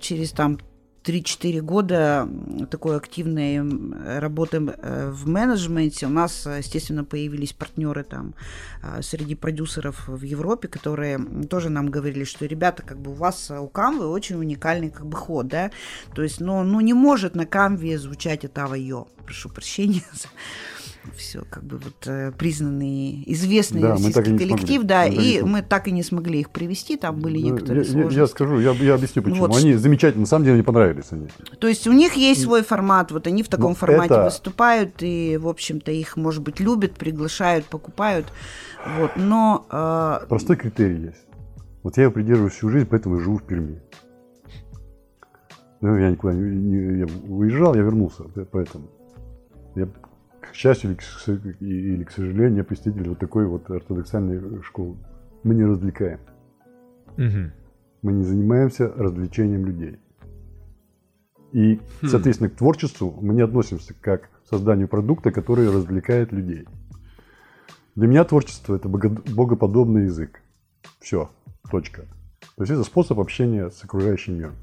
через 0.00 0.32
там 0.32 0.58
3-4 1.06 1.60
года 1.60 2.28
такой 2.68 2.96
активной 2.96 3.60
работы 4.18 4.56
э, 4.56 5.10
в 5.12 5.28
менеджменте. 5.28 6.06
У 6.06 6.10
нас, 6.10 6.46
э, 6.46 6.58
естественно, 6.58 7.04
появились 7.04 7.52
партнеры 7.52 8.02
там 8.02 8.34
э, 8.82 9.02
среди 9.02 9.36
продюсеров 9.36 10.08
в 10.08 10.22
Европе, 10.24 10.66
которые 10.66 11.20
тоже 11.48 11.70
нам 11.70 11.90
говорили, 11.90 12.24
что 12.24 12.44
ребята, 12.44 12.82
как 12.82 12.98
бы 12.98 13.12
у 13.12 13.14
вас 13.14 13.50
э, 13.50 13.58
у 13.58 13.68
Canva 13.68 14.06
очень 14.06 14.36
уникальный 14.36 14.90
как 14.90 15.06
бы 15.06 15.16
ход, 15.16 15.46
да, 15.46 15.70
то 16.14 16.22
есть, 16.22 16.40
ну, 16.40 16.64
ну 16.64 16.80
не 16.80 16.92
может 16.92 17.36
на 17.36 17.42
Canva 17.42 17.96
звучать 17.98 18.44
это 18.44 18.66
Йо, 18.74 19.06
прошу 19.24 19.48
прощения 19.48 20.02
за 20.12 20.28
все 21.16 21.44
как 21.48 21.62
бы 21.62 21.78
вот 21.78 22.34
признанный, 22.36 23.22
известный 23.26 23.80
Да, 23.80 23.90
российский 23.90 24.36
коллектив, 24.36 24.82
да, 24.82 25.06
Мы 25.06 25.14
и 25.14 25.40
мы 25.40 25.62
так 25.62 25.86
и 25.86 25.92
не 25.92 26.02
смогли 26.02 26.40
их 26.40 26.50
привести, 26.50 26.96
там 26.96 27.20
были 27.20 27.38
Ну, 27.38 27.52
некоторые 27.52 27.82
я, 27.82 27.86
я- 27.86 27.92
сложности. 27.92 28.18
я 28.18 28.26
скажу, 28.26 28.58
я, 28.58 28.72
я 28.72 28.94
объясню 28.94 29.22
почему. 29.22 29.46
Вот 29.46 29.56
они 29.56 29.74
замечательно, 29.74 30.22
на 30.22 30.26
самом 30.26 30.44
деле, 30.44 30.56
мне 30.56 30.64
понравились 30.64 30.95
они. 31.10 31.28
То 31.58 31.68
есть 31.68 31.86
у 31.86 31.92
них 31.92 32.14
есть 32.14 32.42
свой 32.42 32.62
формат, 32.62 33.10
вот 33.12 33.26
они 33.26 33.42
в 33.42 33.48
таком 33.48 33.70
Ну, 33.70 33.74
формате 33.74 34.14
это- 34.14 34.24
выступают, 34.24 35.02
и, 35.02 35.36
в 35.36 35.48
общем-то, 35.48 35.90
их, 35.92 36.16
может 36.16 36.42
быть, 36.42 36.60
любят, 36.60 36.92
приглашают, 36.94 37.66
покупают. 37.66 38.26
Вот, 38.98 39.12
но 39.16 39.66
э, 39.70 40.26
Простой 40.28 40.56
критерий 40.56 41.06
есть. 41.06 41.24
Вот 41.82 41.96
я 41.96 42.04
его 42.04 42.12
придерживаюсь 42.12 42.54
всю 42.54 42.68
жизнь, 42.68 42.86
поэтому 42.90 43.16
и 43.16 43.20
живу 43.20 43.38
в 43.38 43.42
Перми. 43.42 43.80
Ну, 45.80 45.96
я 45.96 46.10
никуда 46.10 46.32
не, 46.32 46.42
не- 46.56 46.98
я 47.00 47.06
уезжал, 47.28 47.74
я 47.74 47.82
вернулся, 47.82 48.24
поэтому. 48.50 48.88
Я, 49.74 49.86
к 50.40 50.54
счастью 50.54 50.90
или 50.90 50.96
к, 50.96 51.62
или 51.62 52.04
к 52.04 52.10
сожалению, 52.10 52.56
я 52.58 52.64
представитель 52.64 53.10
вот 53.10 53.18
такой 53.18 53.46
вот 53.46 53.70
ортодоксальной 53.70 54.62
школы. 54.62 54.96
Мы 55.42 55.54
не 55.54 55.64
развлекаем. 55.64 56.20
Мгм. 57.16 57.52
Мы 58.02 58.12
не 58.12 58.24
занимаемся 58.24 58.88
развлечением 58.96 59.66
людей. 59.66 59.98
И, 61.52 61.80
соответственно, 62.02 62.50
к 62.50 62.56
творчеству 62.56 63.16
мы 63.20 63.34
не 63.34 63.42
относимся 63.42 63.94
как 64.00 64.22
к 64.22 64.48
созданию 64.48 64.88
продукта, 64.88 65.30
который 65.30 65.70
развлекает 65.70 66.32
людей. 66.32 66.66
Для 67.94 68.08
меня 68.08 68.24
творчество– 68.24 68.74
это 68.76 68.88
бого- 68.88 69.22
богоподобный 69.34 70.04
язык. 70.04 70.40
Все. 71.00 71.30
Точка. 71.70 72.02
То 72.56 72.62
есть 72.62 72.72
это 72.72 72.84
способ 72.84 73.18
общения 73.18 73.70
с 73.70 73.82
окружающим 73.84 74.38
миром. 74.38 74.54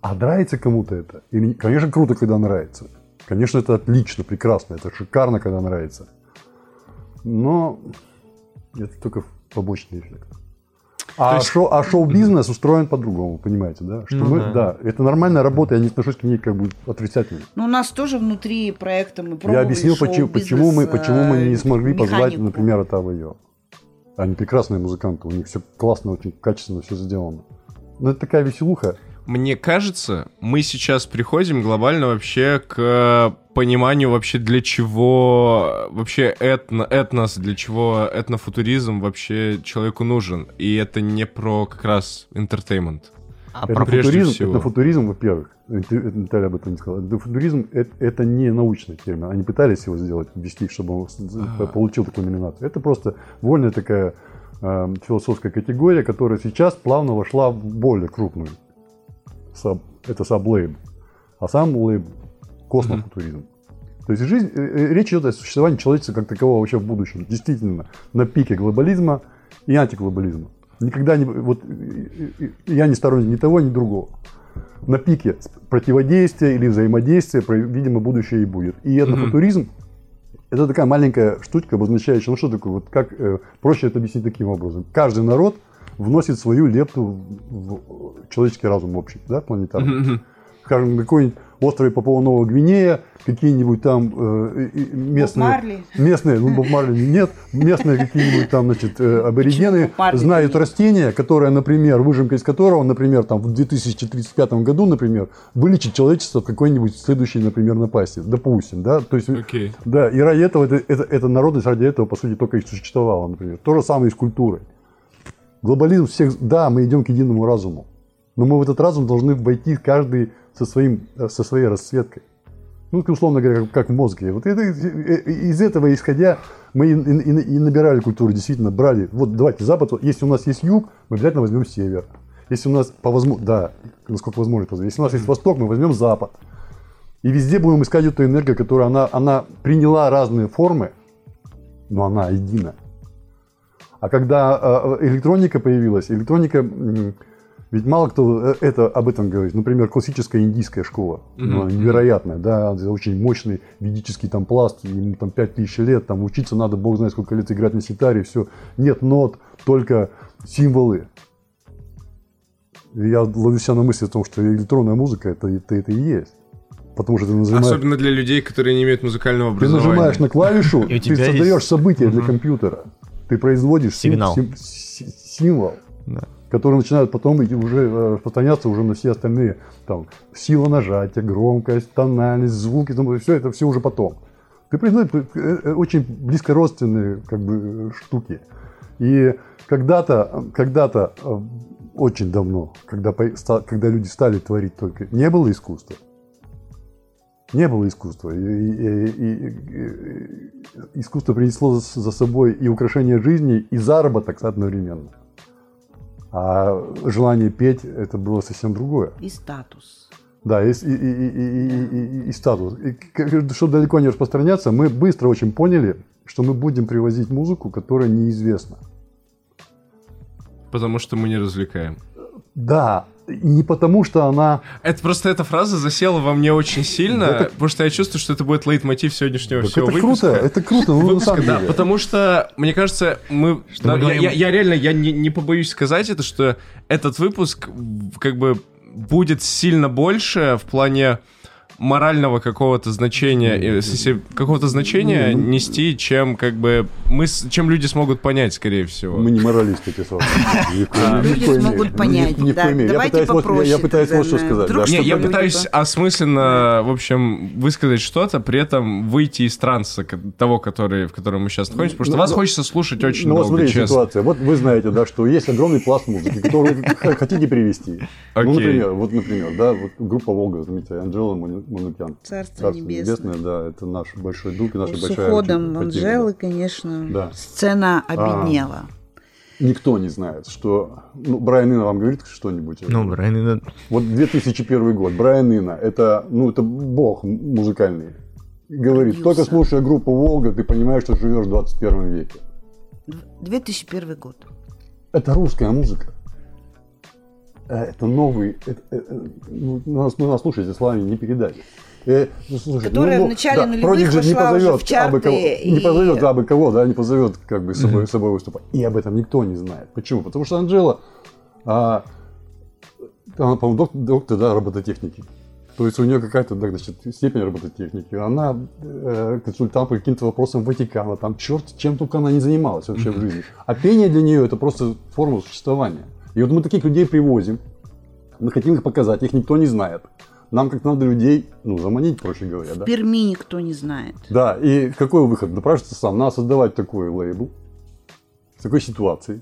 А 0.00 0.14
нравится 0.14 0.58
кому-то 0.58 0.96
это? 0.96 1.22
Или, 1.30 1.52
конечно, 1.52 1.90
круто, 1.90 2.14
когда 2.14 2.38
нравится. 2.38 2.90
Конечно, 3.26 3.58
это 3.58 3.74
отлично, 3.74 4.24
прекрасно, 4.24 4.74
это 4.74 4.90
шикарно, 4.90 5.38
когда 5.38 5.60
нравится. 5.60 6.08
Но 7.22 7.78
это 8.76 9.00
только 9.00 9.24
побочный 9.54 10.00
эффект. 10.00 10.26
А, 11.18 11.36
есть- 11.36 11.48
шоу, 11.48 11.68
а 11.70 11.82
шоу-бизнес 11.84 12.48
устроен 12.48 12.86
по-другому, 12.86 13.38
понимаете, 13.38 13.84
да? 13.84 14.04
Что 14.06 14.16
Ну 14.16 14.24
мы, 14.26 14.38
да. 14.40 14.52
да. 14.52 14.76
это 14.82 15.02
нормальная 15.02 15.42
работа, 15.42 15.74
я 15.74 15.80
не 15.80 15.88
отношусь 15.88 16.16
к 16.16 16.22
ней 16.22 16.38
как 16.38 16.56
бы 16.56 16.70
отрицательно. 16.86 17.40
Ну, 17.54 17.64
у 17.64 17.68
нас 17.68 17.90
тоже 17.90 18.18
внутри 18.18 18.72
проекта 18.72 19.22
мы 19.22 19.30
Я 19.30 19.36
пробовали 19.36 19.64
объяснил, 19.64 19.96
почему, 19.98 20.28
почему, 20.28 20.72
мы, 20.72 20.86
почему 20.86 21.24
мы 21.24 21.38
не 21.38 21.54
э, 21.54 21.56
смогли 21.58 21.92
позвать, 21.94 22.18
механику. 22.20 22.42
например, 22.42 22.80
Отава 22.80 23.10
Йо. 23.10 23.36
Они 24.16 24.34
прекрасные 24.34 24.78
музыканты, 24.78 25.26
у 25.28 25.30
них 25.30 25.46
все 25.46 25.60
классно, 25.76 26.12
очень 26.12 26.32
качественно 26.32 26.82
все 26.82 26.94
сделано. 26.96 27.42
Ну, 27.98 28.10
это 28.10 28.20
такая 28.20 28.42
веселуха. 28.42 28.96
Мне 29.26 29.54
кажется, 29.56 30.26
мы 30.40 30.62
сейчас 30.62 31.06
приходим 31.06 31.62
глобально 31.62 32.08
вообще 32.08 32.60
к 32.66 33.36
пониманию 33.54 34.10
вообще 34.10 34.38
для 34.38 34.60
чего 34.60 35.88
вообще 35.90 36.34
этно, 36.38 36.82
этнос, 36.82 37.36
для 37.36 37.54
чего 37.54 38.08
этнофутуризм 38.12 39.00
вообще 39.00 39.60
человеку 39.62 40.04
нужен. 40.04 40.48
И 40.58 40.74
это 40.76 41.00
не 41.00 41.26
про 41.26 41.66
как 41.66 41.84
раз 41.84 42.28
entertainment. 42.34 43.02
А 43.54 43.64
Это 43.64 43.74
про- 43.74 43.84
футуризм, 43.84 44.30
всего. 44.30 44.50
это 44.52 44.60
футуризм, 44.60 45.06
во-первых. 45.08 45.50
Это 45.68 45.94
Наталья 45.94 46.46
об 46.46 46.54
этом 46.56 46.72
не 46.72 46.78
сказала. 46.78 47.04
Это 47.06 47.18
футуризм 47.18 47.66
это, 47.72 47.90
это 47.98 48.24
не 48.24 48.50
научный 48.50 48.96
термин. 48.96 49.24
Они 49.24 49.42
пытались 49.42 49.86
его 49.86 49.96
сделать, 49.98 50.28
ввести, 50.34 50.68
чтобы 50.68 51.02
он 51.02 51.08
с- 51.08 51.66
получил 51.72 52.04
такую 52.04 52.30
номинацию. 52.30 52.66
Это 52.66 52.80
просто 52.80 53.14
вольная 53.42 53.70
такая 53.70 54.14
э, 54.62 54.94
философская 55.06 55.52
категория, 55.52 56.02
которая 56.02 56.38
сейчас 56.42 56.74
плавно 56.74 57.14
вошла 57.14 57.50
в 57.50 57.62
более 57.64 58.08
крупную. 58.08 58.48
Саб- 59.54 59.82
это 60.06 60.24
саблейб. 60.24 60.76
А 61.40 61.48
сам 61.48 61.76
лейб 61.76 62.02
космофутуризм. 62.72 63.44
То 64.06 64.12
есть 64.12 64.24
жизнь, 64.24 64.50
э, 64.54 64.60
э, 64.60 64.94
речь 64.94 65.10
идет 65.10 65.26
о 65.26 65.32
существовании 65.32 65.76
человечества 65.76 66.14
как 66.14 66.26
такового 66.26 66.60
вообще 66.60 66.78
в 66.78 66.84
будущем. 66.84 67.26
Действительно, 67.28 67.86
на 68.14 68.24
пике 68.24 68.54
глобализма 68.54 69.20
и 69.66 69.74
антиглобализма. 69.74 70.48
Никогда 70.80 71.18
не... 71.18 71.26
Вот, 71.26 71.60
э, 71.64 72.48
я 72.66 72.86
не 72.86 72.94
сторонник 72.94 73.28
ни 73.28 73.36
того, 73.36 73.60
ни 73.60 73.68
другого. 73.68 74.08
На 74.86 74.96
пике 74.98 75.36
противодействия 75.68 76.54
или 76.54 76.66
взаимодействия, 76.66 77.42
видимо, 77.46 78.00
будущее 78.00 78.42
и 78.42 78.46
будет. 78.46 78.74
И 78.84 78.98
этнофутуризм 78.98 79.68
это 80.50 80.66
такая 80.66 80.86
маленькая 80.86 81.38
штучка, 81.42 81.76
обозначающая, 81.76 82.30
ну 82.30 82.36
что 82.36 82.48
такое, 82.48 82.72
вот 82.74 82.88
как 82.88 83.12
э, 83.12 83.38
проще 83.60 83.88
это 83.88 83.98
объяснить 83.98 84.24
таким 84.24 84.48
образом. 84.48 84.84
Каждый 84.92 85.24
народ 85.24 85.56
вносит 85.98 86.38
свою 86.38 86.66
лепту 86.66 87.02
в, 87.04 87.74
в 88.24 88.28
человеческий 88.30 88.66
разум 88.66 88.96
общий, 88.96 89.20
да, 89.28 89.42
планетарный. 89.42 90.20
Скажем, 90.64 90.96
на 90.96 91.02
какой-нибудь 91.02 91.36
острове 91.64 91.90
Папуа 91.90 92.20
Новая 92.20 92.46
Гвинея, 92.46 93.00
какие-нибудь 93.24 93.82
там 93.82 94.12
э, 94.16 94.68
местные, 94.92 95.48
Марли. 95.48 95.84
местные, 95.96 96.38
ну 96.38 96.54
Боб 96.54 96.68
Марли 96.68 96.98
нет, 97.06 97.30
местные 97.52 97.98
какие-нибудь 97.98 98.50
там, 98.50 98.66
значит, 98.66 99.00
э, 99.00 99.20
аборигены 99.20 99.90
знают 100.14 100.52
нет? 100.52 100.60
растение, 100.60 101.12
которое, 101.12 101.50
например, 101.50 102.02
выжимка 102.02 102.34
из 102.34 102.42
которого, 102.42 102.82
например, 102.82 103.24
там 103.24 103.40
в 103.40 103.52
2035 103.52 104.52
году, 104.54 104.86
например, 104.86 105.28
вылечит 105.54 105.94
человечество 105.94 106.40
от 106.40 106.46
какой-нибудь 106.46 106.96
следующей, 106.96 107.38
например, 107.38 107.74
напасти, 107.74 108.20
допустим, 108.24 108.82
да, 108.82 109.00
то 109.00 109.16
есть 109.16 109.28
Окей. 109.28 109.72
да, 109.84 110.08
и 110.08 110.18
ради 110.18 110.42
этого, 110.42 110.64
это, 110.64 110.82
это, 110.88 111.02
эта 111.04 111.28
народность 111.28 111.66
ради 111.66 111.84
этого, 111.84 112.06
по 112.06 112.16
сути, 112.16 112.36
только 112.36 112.56
и 112.56 112.66
существовала, 112.66 113.28
например. 113.28 113.58
То 113.62 113.74
же 113.74 113.82
самое 113.82 114.08
и 114.08 114.10
с 114.10 114.14
культурой. 114.14 114.60
Глобализм 115.62 116.06
всех... 116.06 116.36
Да, 116.40 116.70
мы 116.70 116.84
идем 116.84 117.04
к 117.04 117.08
единому 117.08 117.46
разуму. 117.46 117.86
Но 118.36 118.46
мы 118.46 118.58
в 118.58 118.62
этот 118.62 118.80
разум 118.80 119.06
должны 119.06 119.34
войти 119.34 119.76
каждый 119.76 120.32
со, 120.54 120.64
своим, 120.64 121.06
э, 121.16 121.28
со 121.28 121.44
своей 121.44 121.66
расцветкой. 121.66 122.22
Ну, 122.90 123.02
условно 123.08 123.40
говоря, 123.40 123.66
как, 123.72 123.88
в 123.88 123.92
мозге. 123.92 124.32
Вот 124.32 124.46
это, 124.46 124.60
э, 124.60 124.72
э, 124.72 125.30
из 125.30 125.60
этого 125.60 125.92
исходя 125.92 126.38
мы 126.74 126.86
и, 126.86 126.90
и- 126.92 127.54
и 127.54 127.58
набирали 127.58 128.00
культуру, 128.00 128.32
действительно, 128.32 128.70
брали. 128.70 129.08
Вот 129.12 129.36
давайте, 129.36 129.64
Запад, 129.64 129.92
если 130.02 130.24
у 130.24 130.28
нас 130.28 130.46
есть 130.46 130.62
юг, 130.62 130.88
мы 131.08 131.16
обязательно 131.16 131.42
возьмем 131.42 131.64
север. 131.66 132.04
Если 132.50 132.68
у 132.68 132.72
нас 132.72 132.86
по 132.86 133.10
возможности, 133.10 133.46
да, 133.46 133.72
насколько 134.08 134.38
возможно, 134.38 134.66
если 134.82 135.00
у 135.00 135.04
нас 135.04 135.12
есть 135.14 135.26
восток, 135.26 135.58
мы 135.58 135.66
возьмем 135.68 135.92
запад. 135.92 136.32
И 137.22 137.30
везде 137.30 137.58
будем 137.58 137.82
искать 137.82 138.04
эту 138.04 138.24
энергию, 138.24 138.56
которая 138.56 138.88
она, 138.88 139.08
она 139.12 139.44
приняла 139.62 140.10
разные 140.10 140.48
формы, 140.48 140.90
но 141.88 142.04
она 142.04 142.30
едина. 142.30 142.74
А 144.00 144.08
когда 144.08 144.98
электроника 145.00 145.60
появилась, 145.60 146.10
электроника, 146.10 146.66
ведь 147.72 147.86
мало 147.86 148.08
кто 148.08 148.50
э, 148.50 148.54
это, 148.60 148.86
об 148.86 149.08
этом 149.08 149.30
говорит. 149.30 149.54
Например, 149.54 149.88
классическая 149.88 150.42
индийская 150.42 150.84
школа, 150.84 151.22
ну, 151.36 151.64
Мгм. 151.64 151.68
невероятная, 151.68 152.36
да, 152.36 152.72
очень 152.72 153.20
мощный 153.20 153.62
ведический 153.80 154.28
там 154.28 154.44
пласт, 154.44 154.84
ему 154.84 155.16
там 155.16 155.30
5000 155.30 155.78
лет, 155.78 156.06
там 156.06 156.22
учиться 156.22 156.54
надо, 156.54 156.76
бог 156.76 156.98
знает 156.98 157.12
сколько 157.12 157.34
лет 157.34 157.50
играть 157.50 157.72
на 157.72 157.80
ситаре, 157.80 158.22
все. 158.24 158.46
Нет 158.76 159.00
нот, 159.00 159.38
только 159.64 160.10
символы. 160.44 161.08
И 162.94 163.08
я 163.08 163.22
ловлю 163.22 163.58
себя 163.58 163.74
на 163.74 163.82
мысли 163.84 164.04
о 164.04 164.08
том, 164.08 164.22
что 164.22 164.42
электронная 164.42 164.94
музыка 164.94 165.30
это, 165.30 165.48
это, 165.48 165.74
это 165.74 165.92
и 165.92 165.98
есть. 165.98 166.34
Потому 166.94 167.16
что 167.16 167.26
ты 167.26 167.32
нажимаешь, 167.32 167.64
Особенно 167.64 167.96
для 167.96 168.10
людей, 168.10 168.42
которые 168.42 168.76
не 168.76 168.82
имеют 168.82 169.02
музыкального 169.02 169.50
ты 169.52 169.56
образования. 169.56 169.88
нажимаешь 169.88 170.18
на 170.18 170.28
клавишу, 170.28 170.86
ты 170.88 171.16
создаешь 171.16 171.64
событие 171.64 172.10
для 172.10 172.20
компьютера. 172.20 172.84
Ты 173.30 173.38
производишь 173.38 173.96
символ, 173.96 175.74
Да. 176.52 176.58
который 176.58 176.76
начинает 176.76 177.10
потом 177.10 177.40
уже 177.40 177.76
э, 177.82 178.14
распространяться 178.14 178.68
уже 178.68 178.82
на 178.82 178.94
все 178.94 179.10
остальные. 179.10 179.56
Там, 179.86 180.06
сила 180.34 180.68
нажатия, 180.68 181.22
громкость, 181.22 181.92
тональность, 181.92 182.54
звуки, 182.54 182.92
там, 182.92 183.18
все 183.18 183.34
это 183.34 183.50
все 183.50 183.66
уже 183.66 183.80
потом. 183.80 184.14
Ты 184.70 184.78
производишь 184.78 185.10
э, 185.34 185.58
э, 185.64 185.72
очень 185.72 186.04
близко 186.08 186.54
родственные 186.54 187.22
как 187.26 187.40
бы, 187.40 187.92
штуки. 187.94 188.40
И 188.98 189.34
когда-то, 189.66 190.44
когда-то 190.54 191.12
очень 191.94 192.30
давно, 192.30 192.72
когда, 192.86 193.12
когда 193.12 193.88
люди 193.88 194.06
стали 194.06 194.38
творить 194.38 194.76
только, 194.76 195.06
не 195.10 195.28
было 195.30 195.50
искусства. 195.50 195.96
Не 197.52 197.68
было 197.68 197.86
искусства. 197.86 198.30
И, 198.30 198.38
и- 198.38 199.06
и- 199.06 199.48
и- 199.48 201.00
искусство 201.00 201.34
принесло 201.34 201.74
за 201.80 202.12
собой 202.12 202.52
и 202.52 202.68
украшение 202.68 203.20
жизни, 203.20 203.66
и 203.70 203.76
заработок 203.76 204.42
одновременно. 204.42 205.10
А 206.32 206.94
желание 207.04 207.50
петь 207.50 207.84
это 207.84 208.16
было 208.18 208.40
совсем 208.40 208.72
другое. 208.72 209.12
И 209.20 209.28
статус. 209.28 210.08
Да, 210.44 210.64
и, 210.64 210.72
и, 210.72 210.72
и, 210.72 211.28
и, 211.28 211.68
и- 211.68 212.22
и- 212.24 212.28
и 212.28 212.32
статус. 212.32 212.74
И, 212.78 212.96
чтобы 213.54 213.72
далеко 213.72 214.00
не 214.00 214.08
распространяться, 214.08 214.72
мы 214.72 214.88
быстро 214.88 215.28
очень 215.28 215.52
поняли, 215.52 215.96
что 216.24 216.42
мы 216.42 216.54
будем 216.54 216.86
привозить 216.86 217.30
музыку, 217.30 217.70
которая 217.70 218.08
неизвестна. 218.08 218.78
Потому 220.72 220.98
что 220.98 221.16
мы 221.16 221.28
не 221.28 221.38
развлекаем. 221.38 221.96
Да, 222.54 223.04
не 223.42 223.62
потому, 223.62 224.04
что 224.04 224.24
она... 224.26 224.60
Это 224.82 225.00
просто 225.02 225.28
эта 225.30 225.44
фраза 225.44 225.76
засела 225.76 226.18
во 226.20 226.34
мне 226.34 226.52
очень 226.52 226.84
сильно, 226.84 227.24
Это- 227.24 227.44
потому 227.44 227.68
что 227.68 227.84
я 227.84 227.90
чувствую, 227.90 228.20
что 228.20 228.32
это 228.32 228.44
будет 228.44 228.66
лейтмотив 228.66 229.14
сегодняшнего 229.14 229.62
Так 229.62 229.70
всего 229.70 229.88
это 229.88 229.94
выпуска. 229.94 230.26
круто, 230.30 230.46
это 230.46 230.62
круто, 230.62 230.92
ну, 230.92 231.14
на 231.14 231.20
самом 231.20 231.46
да, 231.46 231.56
деле. 231.56 231.66
потому 231.68 231.98
что, 231.98 232.50
мне 232.56 232.72
кажется, 232.74 233.20
мы... 233.28 233.62
Что 233.72 233.88
мы 233.88 233.94
да, 233.94 233.94
я, 233.94 234.00
говорим- 234.00 234.22
я- 234.22 234.30
я 234.32 234.50
реально, 234.50 234.74
я 234.74 234.92
не, 234.92 235.12
не 235.12 235.30
побоюсь 235.30 235.70
сказать 235.70 236.10
это, 236.10 236.22
что 236.22 236.56
этот 236.88 237.18
выпуск 237.18 237.68
как 238.20 238.36
бы 238.38 238.60
будет 238.94 239.42
сильно 239.42 239.88
больше 239.88 240.58
в 240.62 240.68
плане 240.68 241.18
морального 241.82 242.38
какого-то 242.38 242.92
значения, 242.92 243.58
э, 243.80 244.18
какого-то 244.34 244.68
значения 244.68 245.30
Не, 245.30 245.36
ну- 245.36 245.48
нести, 245.48 245.96
чем 245.96 246.36
как 246.36 246.54
бы 246.54 246.86
мы, 247.10 247.26
с- 247.26 247.46
чем 247.50 247.68
люди 247.70 247.86
смогут 247.86 248.20
понять, 248.20 248.54
скорее 248.54 248.86
всего. 248.86 249.18
Мы 249.18 249.32
не 249.32 249.40
моралисты, 249.40 249.92
в 250.08 251.22
Люди 251.24 251.60
смогут 251.60 251.96
понять, 251.96 252.36
да. 252.54 252.70
Давайте 252.72 253.24
пытаюсь 253.26 253.28
вот- 253.28 253.34
я- 253.36 253.42
попроще 253.42 253.68
Я 253.70 253.78
пытаюсь 253.78 254.10
вот 254.12 254.26
что 254.26 254.38
сказать. 254.38 254.68
Не, 254.70 254.84
чтобы 254.86 255.02
я 255.08 255.16
пытаюсь 255.16 255.66
осмысленно, 255.66 256.82
в 256.84 256.90
общем, 256.90 257.48
высказать 257.58 258.00
что-то, 258.00 258.38
при 258.40 258.60
этом 258.60 259.08
выйти 259.08 259.42
из 259.42 259.56
транса 259.56 260.04
того, 260.38 260.58
который, 260.60 261.06
в 261.06 261.12
котором 261.12 261.42
мы 261.42 261.50
сейчас 261.50 261.68
находимся, 261.70 261.96
потому 261.96 262.04
что 262.06 262.16
Ну, 262.16 262.20
вас 262.20 262.30
ну, 262.30 262.36
хочется 262.36 262.62
слушать 262.62 263.02
очень 263.04 263.28
Ну, 263.28 263.34
вот 263.34 263.40
долго, 263.42 263.48
смотрите, 263.56 263.72
честно. 263.72 263.86
ситуация. 263.88 264.22
Вот 264.22 264.38
вы 264.38 264.56
знаете, 264.56 264.90
да, 264.90 265.04
что 265.06 265.26
есть 265.26 265.48
огромный 265.48 265.80
пласт 265.80 266.06
музыки, 266.06 266.38
который 266.40 266.74
хотите 267.16 267.46
перевести. 267.48 268.00
Ну, 268.36 268.52
например, 268.54 268.90
вот, 268.92 269.12
например, 269.12 269.52
да, 269.58 269.72
вот 269.72 269.90
группа 269.98 270.32
Волга, 270.32 270.62
заметьте, 270.62 270.94
Анджела 270.94 271.34
Манукян. 271.72 272.16
Царство 272.22 272.70
небесное. 272.70 273.34
да, 273.34 273.68
это 273.68 273.86
наш 273.86 274.14
большой 274.16 274.54
друг 274.56 274.74
и 274.74 274.78
наша 274.78 274.96
С 274.96 275.00
большая 275.00 275.28
уходом 275.28 275.76
очень 275.76 275.86
потеря, 275.88 276.06
Анжелы, 276.08 276.32
конечно, 276.34 277.08
Да. 277.10 277.30
сцена 277.32 278.04
обеднела. 278.06 278.82
Никто 279.60 279.96
не 279.98 280.08
знает, 280.08 280.48
что... 280.48 281.04
Ну, 281.14 281.38
Брайан 281.38 281.72
Инна 281.72 281.84
вам 281.84 281.98
говорит 282.00 282.22
что-нибудь? 282.26 282.82
Ну, 282.88 283.08
Брайан, 283.08 283.36
Ино- 283.36 283.60
Вот 283.90 284.02
2001 284.04 284.94
год, 284.94 285.12
Брайан 285.12 285.52
Инна, 285.52 285.70
это, 285.72 286.26
ну, 286.28 286.50
это 286.50 286.62
бог 286.62 287.22
музыкальный. 287.22 288.14
Говорит, 288.68 289.14
Продюсер. 289.14 289.22
только 289.24 289.44
слушая 289.44 289.80
группу 289.80 290.10
Волга, 290.14 290.52
ты 290.52 290.64
понимаешь, 290.64 291.04
что 291.04 291.14
живешь 291.16 291.46
в 291.46 291.50
21 291.50 292.08
веке. 292.12 292.40
2001 293.40 294.16
год. 294.16 294.36
Это 295.12 295.34
русская 295.34 295.70
музыка. 295.70 296.12
Э, 297.72 297.84
Это 297.90 298.06
новый... 298.06 298.58
это- 298.66 298.82
э, 298.90 299.00
э, 299.08 299.28
ну, 299.48 299.80
нас, 299.86 300.18
ну, 300.18 300.30
нас 300.30 300.42
слушайте, 300.42 300.74
словами 300.74 301.00
не 301.00 301.16
передать. 301.16 301.54
Э, 302.04 302.26
ну, 302.50 302.58
слушай, 302.58 302.88
Которая 302.90 303.24
в 303.24 303.28
начале 303.28 303.64
нулевых 303.64 303.96
Prodigy 303.98 303.98
не 304.26 304.34
вошла 304.34 304.50
уже 304.50 304.52
позовет, 304.52 304.82
в 304.82 304.84
чарты 304.84 305.08
абы 305.08 305.20
кого, 305.20 305.36
и- 305.38 305.70
не 305.70 305.80
позовет 305.80 306.22
абы 306.22 306.44
кого, 306.44 306.70
да, 306.70 306.84
не 306.86 306.92
позовет 306.92 307.36
как 307.46 307.64
бы 307.64 307.74
с 307.74 307.80
собой, 307.80 308.06
с 308.06 308.10
собой 308.10 308.30
выступать. 308.32 308.62
И 308.72 308.84
об 308.84 308.96
этом 308.98 309.16
никто 309.16 309.42
не 309.44 309.56
знает. 309.56 309.88
Почему? 309.94 310.20
Потому 310.22 310.44
что 310.44 310.58
Анжела, 310.58 311.00
а, 311.64 312.04
она, 313.38 313.56
по-моему, 313.56 313.78
доктор, 313.78 314.00
доктор, 314.02 314.36
да, 314.38 314.52
робототехники. 314.52 315.24
То 315.78 315.86
есть 315.86 315.98
у 315.98 316.04
нее 316.04 316.20
какая-то 316.20 316.54
да, 316.54 316.68
значит, 316.68 316.96
степень 317.14 317.40
робототехники. 317.42 318.14
Она 318.16 318.54
э, 318.82 319.40
консультант 319.42 319.88
по 319.88 319.96
каким-то 319.96 320.26
вопросам 320.26 320.64
Ватикана. 320.64 321.16
Там 321.16 321.36
черт, 321.36 321.64
чем 321.78 321.96
только 321.96 322.18
она 322.18 322.30
не 322.30 322.40
занималась 322.40 322.88
вообще 322.88 323.10
в 323.10 323.18
жизни. 323.18 323.42
А 323.64 323.74
пение 323.74 324.10
для 324.10 324.20
нее 324.20 324.44
это 324.44 324.56
просто 324.56 324.96
форма 325.12 325.40
существования. 325.40 326.04
И 326.34 326.42
вот 326.42 326.50
мы 326.50 326.62
таких 326.62 326.84
людей 326.84 327.06
привозим. 327.06 327.58
Мы 328.40 328.50
хотим 328.50 328.74
их 328.74 328.82
показать, 328.82 329.22
их 329.22 329.32
никто 329.32 329.56
не 329.56 329.66
знает. 329.66 330.02
Нам 330.50 330.68
как 330.68 330.84
надо 330.84 331.06
людей, 331.06 331.48
ну, 331.64 331.78
заманить, 331.78 332.20
проще 332.20 332.46
говоря, 332.46 332.74
да? 332.74 332.84
В 332.84 332.86
Перми 332.86 333.30
никто 333.30 333.60
не 333.60 333.72
знает. 333.72 334.16
Да, 334.28 334.58
и 334.60 334.90
какой 334.90 335.26
выход? 335.26 335.50
Напрашивается 335.50 335.94
сам. 335.94 336.18
Надо 336.18 336.34
создавать 336.34 336.74
такой 336.74 337.08
лейбл 337.08 337.50
с 338.58 338.62
такой 338.62 338.80
ситуацией, 338.80 339.40